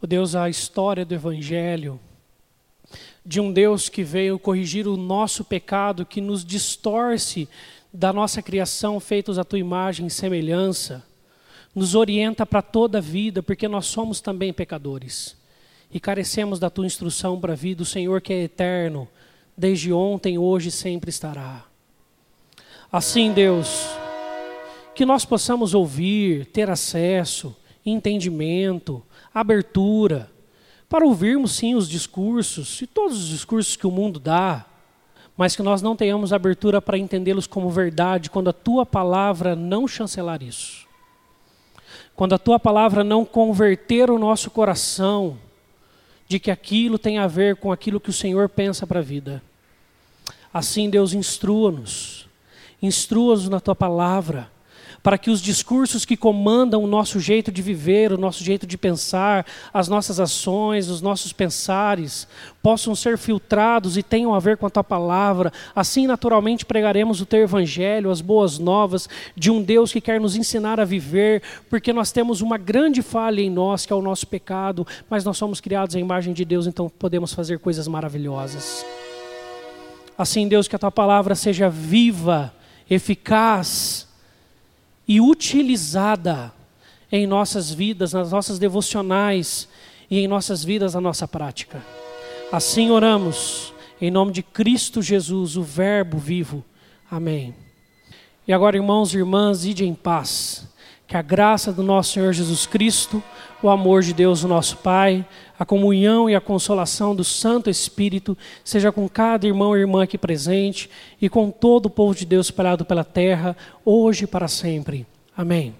O 0.00 0.06
Deus, 0.06 0.34
a 0.34 0.48
história 0.48 1.04
do 1.04 1.14
Evangelho, 1.14 2.00
de 3.24 3.38
um 3.38 3.52
Deus 3.52 3.90
que 3.90 4.02
veio 4.02 4.38
corrigir 4.38 4.88
o 4.88 4.96
nosso 4.96 5.44
pecado, 5.44 6.06
que 6.06 6.22
nos 6.22 6.46
distorce 6.46 7.46
da 7.92 8.10
nossa 8.10 8.40
criação, 8.40 8.98
feitos 8.98 9.38
à 9.38 9.44
Tua 9.44 9.58
imagem 9.58 10.06
e 10.06 10.10
semelhança, 10.10 11.04
nos 11.74 11.94
orienta 11.94 12.46
para 12.46 12.62
toda 12.62 12.98
a 12.98 13.02
vida, 13.02 13.42
porque 13.42 13.68
nós 13.68 13.84
somos 13.84 14.18
também 14.18 14.50
pecadores. 14.50 15.41
E 15.92 16.00
carecemos 16.00 16.58
da 16.58 16.70
tua 16.70 16.86
instrução 16.86 17.38
para 17.38 17.52
a 17.52 17.56
vida, 17.56 17.82
o 17.82 17.86
Senhor 17.86 18.20
que 18.20 18.32
é 18.32 18.44
eterno, 18.44 19.06
desde 19.56 19.92
ontem, 19.92 20.38
hoje 20.38 20.68
e 20.68 20.72
sempre 20.72 21.10
estará. 21.10 21.64
Assim, 22.90 23.32
Deus, 23.32 23.86
que 24.94 25.04
nós 25.04 25.24
possamos 25.24 25.74
ouvir, 25.74 26.46
ter 26.46 26.70
acesso, 26.70 27.54
entendimento, 27.84 29.02
abertura, 29.34 30.30
para 30.88 31.04
ouvirmos 31.04 31.52
sim 31.52 31.74
os 31.74 31.88
discursos 31.88 32.80
e 32.82 32.86
todos 32.86 33.16
os 33.16 33.28
discursos 33.28 33.76
que 33.76 33.86
o 33.86 33.90
mundo 33.90 34.20
dá, 34.20 34.66
mas 35.36 35.56
que 35.56 35.62
nós 35.62 35.80
não 35.80 35.96
tenhamos 35.96 36.32
abertura 36.32 36.82
para 36.82 36.98
entendê-los 36.98 37.46
como 37.46 37.70
verdade 37.70 38.30
quando 38.30 38.50
a 38.50 38.52
tua 38.52 38.84
palavra 38.84 39.56
não 39.56 39.88
chancelar 39.88 40.42
isso. 40.42 40.86
Quando 42.14 42.34
a 42.34 42.38
tua 42.38 42.60
palavra 42.60 43.02
não 43.02 43.24
converter 43.24 44.10
o 44.10 44.18
nosso 44.18 44.50
coração 44.50 45.38
de 46.28 46.38
que 46.38 46.50
aquilo 46.50 46.98
tem 46.98 47.18
a 47.18 47.26
ver 47.26 47.56
com 47.56 47.72
aquilo 47.72 48.00
que 48.00 48.10
o 48.10 48.12
Senhor 48.12 48.48
pensa 48.48 48.86
para 48.86 49.00
a 49.00 49.02
vida. 49.02 49.42
Assim, 50.52 50.88
Deus, 50.90 51.12
instrua-nos, 51.12 52.26
instrua-nos 52.80 53.48
na 53.48 53.60
tua 53.60 53.74
palavra 53.74 54.50
para 55.02 55.18
que 55.18 55.30
os 55.30 55.42
discursos 55.42 56.04
que 56.04 56.16
comandam 56.16 56.82
o 56.82 56.86
nosso 56.86 57.18
jeito 57.18 57.50
de 57.50 57.60
viver, 57.60 58.12
o 58.12 58.18
nosso 58.18 58.44
jeito 58.44 58.66
de 58.66 58.78
pensar, 58.78 59.44
as 59.74 59.88
nossas 59.88 60.20
ações, 60.20 60.88
os 60.88 61.02
nossos 61.02 61.32
pensares, 61.32 62.28
possam 62.62 62.94
ser 62.94 63.18
filtrados 63.18 63.96
e 63.96 64.02
tenham 64.02 64.32
a 64.32 64.38
ver 64.38 64.56
com 64.56 64.66
a 64.66 64.70
tua 64.70 64.84
palavra. 64.84 65.52
Assim, 65.74 66.06
naturalmente, 66.06 66.64
pregaremos 66.64 67.20
o 67.20 67.26
teu 67.26 67.40
evangelho, 67.40 68.10
as 68.10 68.20
boas 68.20 68.58
novas 68.58 69.08
de 69.34 69.50
um 69.50 69.60
Deus 69.60 69.92
que 69.92 70.00
quer 70.00 70.20
nos 70.20 70.36
ensinar 70.36 70.78
a 70.78 70.84
viver, 70.84 71.42
porque 71.68 71.92
nós 71.92 72.12
temos 72.12 72.40
uma 72.40 72.56
grande 72.56 73.02
falha 73.02 73.40
em 73.40 73.50
nós, 73.50 73.84
que 73.84 73.92
é 73.92 73.96
o 73.96 74.02
nosso 74.02 74.26
pecado, 74.26 74.86
mas 75.10 75.24
nós 75.24 75.36
somos 75.36 75.60
criados 75.60 75.96
à 75.96 75.98
imagem 75.98 76.32
de 76.32 76.44
Deus, 76.44 76.66
então 76.66 76.88
podemos 76.88 77.32
fazer 77.32 77.58
coisas 77.58 77.88
maravilhosas. 77.88 78.86
Assim, 80.16 80.46
Deus, 80.46 80.68
que 80.68 80.76
a 80.76 80.78
tua 80.78 80.92
palavra 80.92 81.34
seja 81.34 81.68
viva, 81.68 82.54
eficaz, 82.88 84.06
e 85.06 85.20
utilizada 85.20 86.52
em 87.10 87.26
nossas 87.26 87.70
vidas, 87.70 88.12
nas 88.12 88.30
nossas 88.30 88.58
devocionais 88.58 89.68
e 90.10 90.18
em 90.18 90.28
nossas 90.28 90.64
vidas, 90.64 90.94
na 90.94 91.00
nossa 91.00 91.28
prática. 91.28 91.82
Assim 92.50 92.90
oramos, 92.90 93.72
em 94.00 94.10
nome 94.10 94.32
de 94.32 94.42
Cristo 94.42 95.02
Jesus, 95.02 95.56
o 95.56 95.62
Verbo 95.62 96.18
vivo. 96.18 96.64
Amém. 97.10 97.54
E 98.46 98.52
agora, 98.52 98.76
irmãos 98.76 99.14
e 99.14 99.18
irmãs, 99.18 99.64
ide 99.64 99.84
em 99.84 99.94
paz. 99.94 100.66
Que 101.06 101.16
a 101.16 101.22
graça 101.22 101.72
do 101.72 101.82
nosso 101.82 102.14
Senhor 102.14 102.32
Jesus 102.32 102.66
Cristo, 102.66 103.22
o 103.66 103.70
amor 103.70 104.02
de 104.02 104.12
Deus, 104.12 104.42
o 104.42 104.48
nosso 104.48 104.78
Pai, 104.78 105.24
a 105.58 105.64
comunhão 105.64 106.28
e 106.28 106.34
a 106.34 106.40
consolação 106.40 107.14
do 107.14 107.24
Santo 107.24 107.70
Espírito 107.70 108.36
seja 108.64 108.90
com 108.90 109.08
cada 109.08 109.46
irmão 109.46 109.76
e 109.76 109.80
irmã 109.80 110.02
aqui 110.02 110.18
presente 110.18 110.90
e 111.20 111.28
com 111.28 111.50
todo 111.50 111.86
o 111.86 111.90
povo 111.90 112.14
de 112.14 112.24
Deus 112.24 112.46
espalhado 112.46 112.84
pela 112.84 113.04
terra, 113.04 113.56
hoje 113.84 114.24
e 114.24 114.26
para 114.26 114.48
sempre. 114.48 115.06
Amém. 115.36 115.74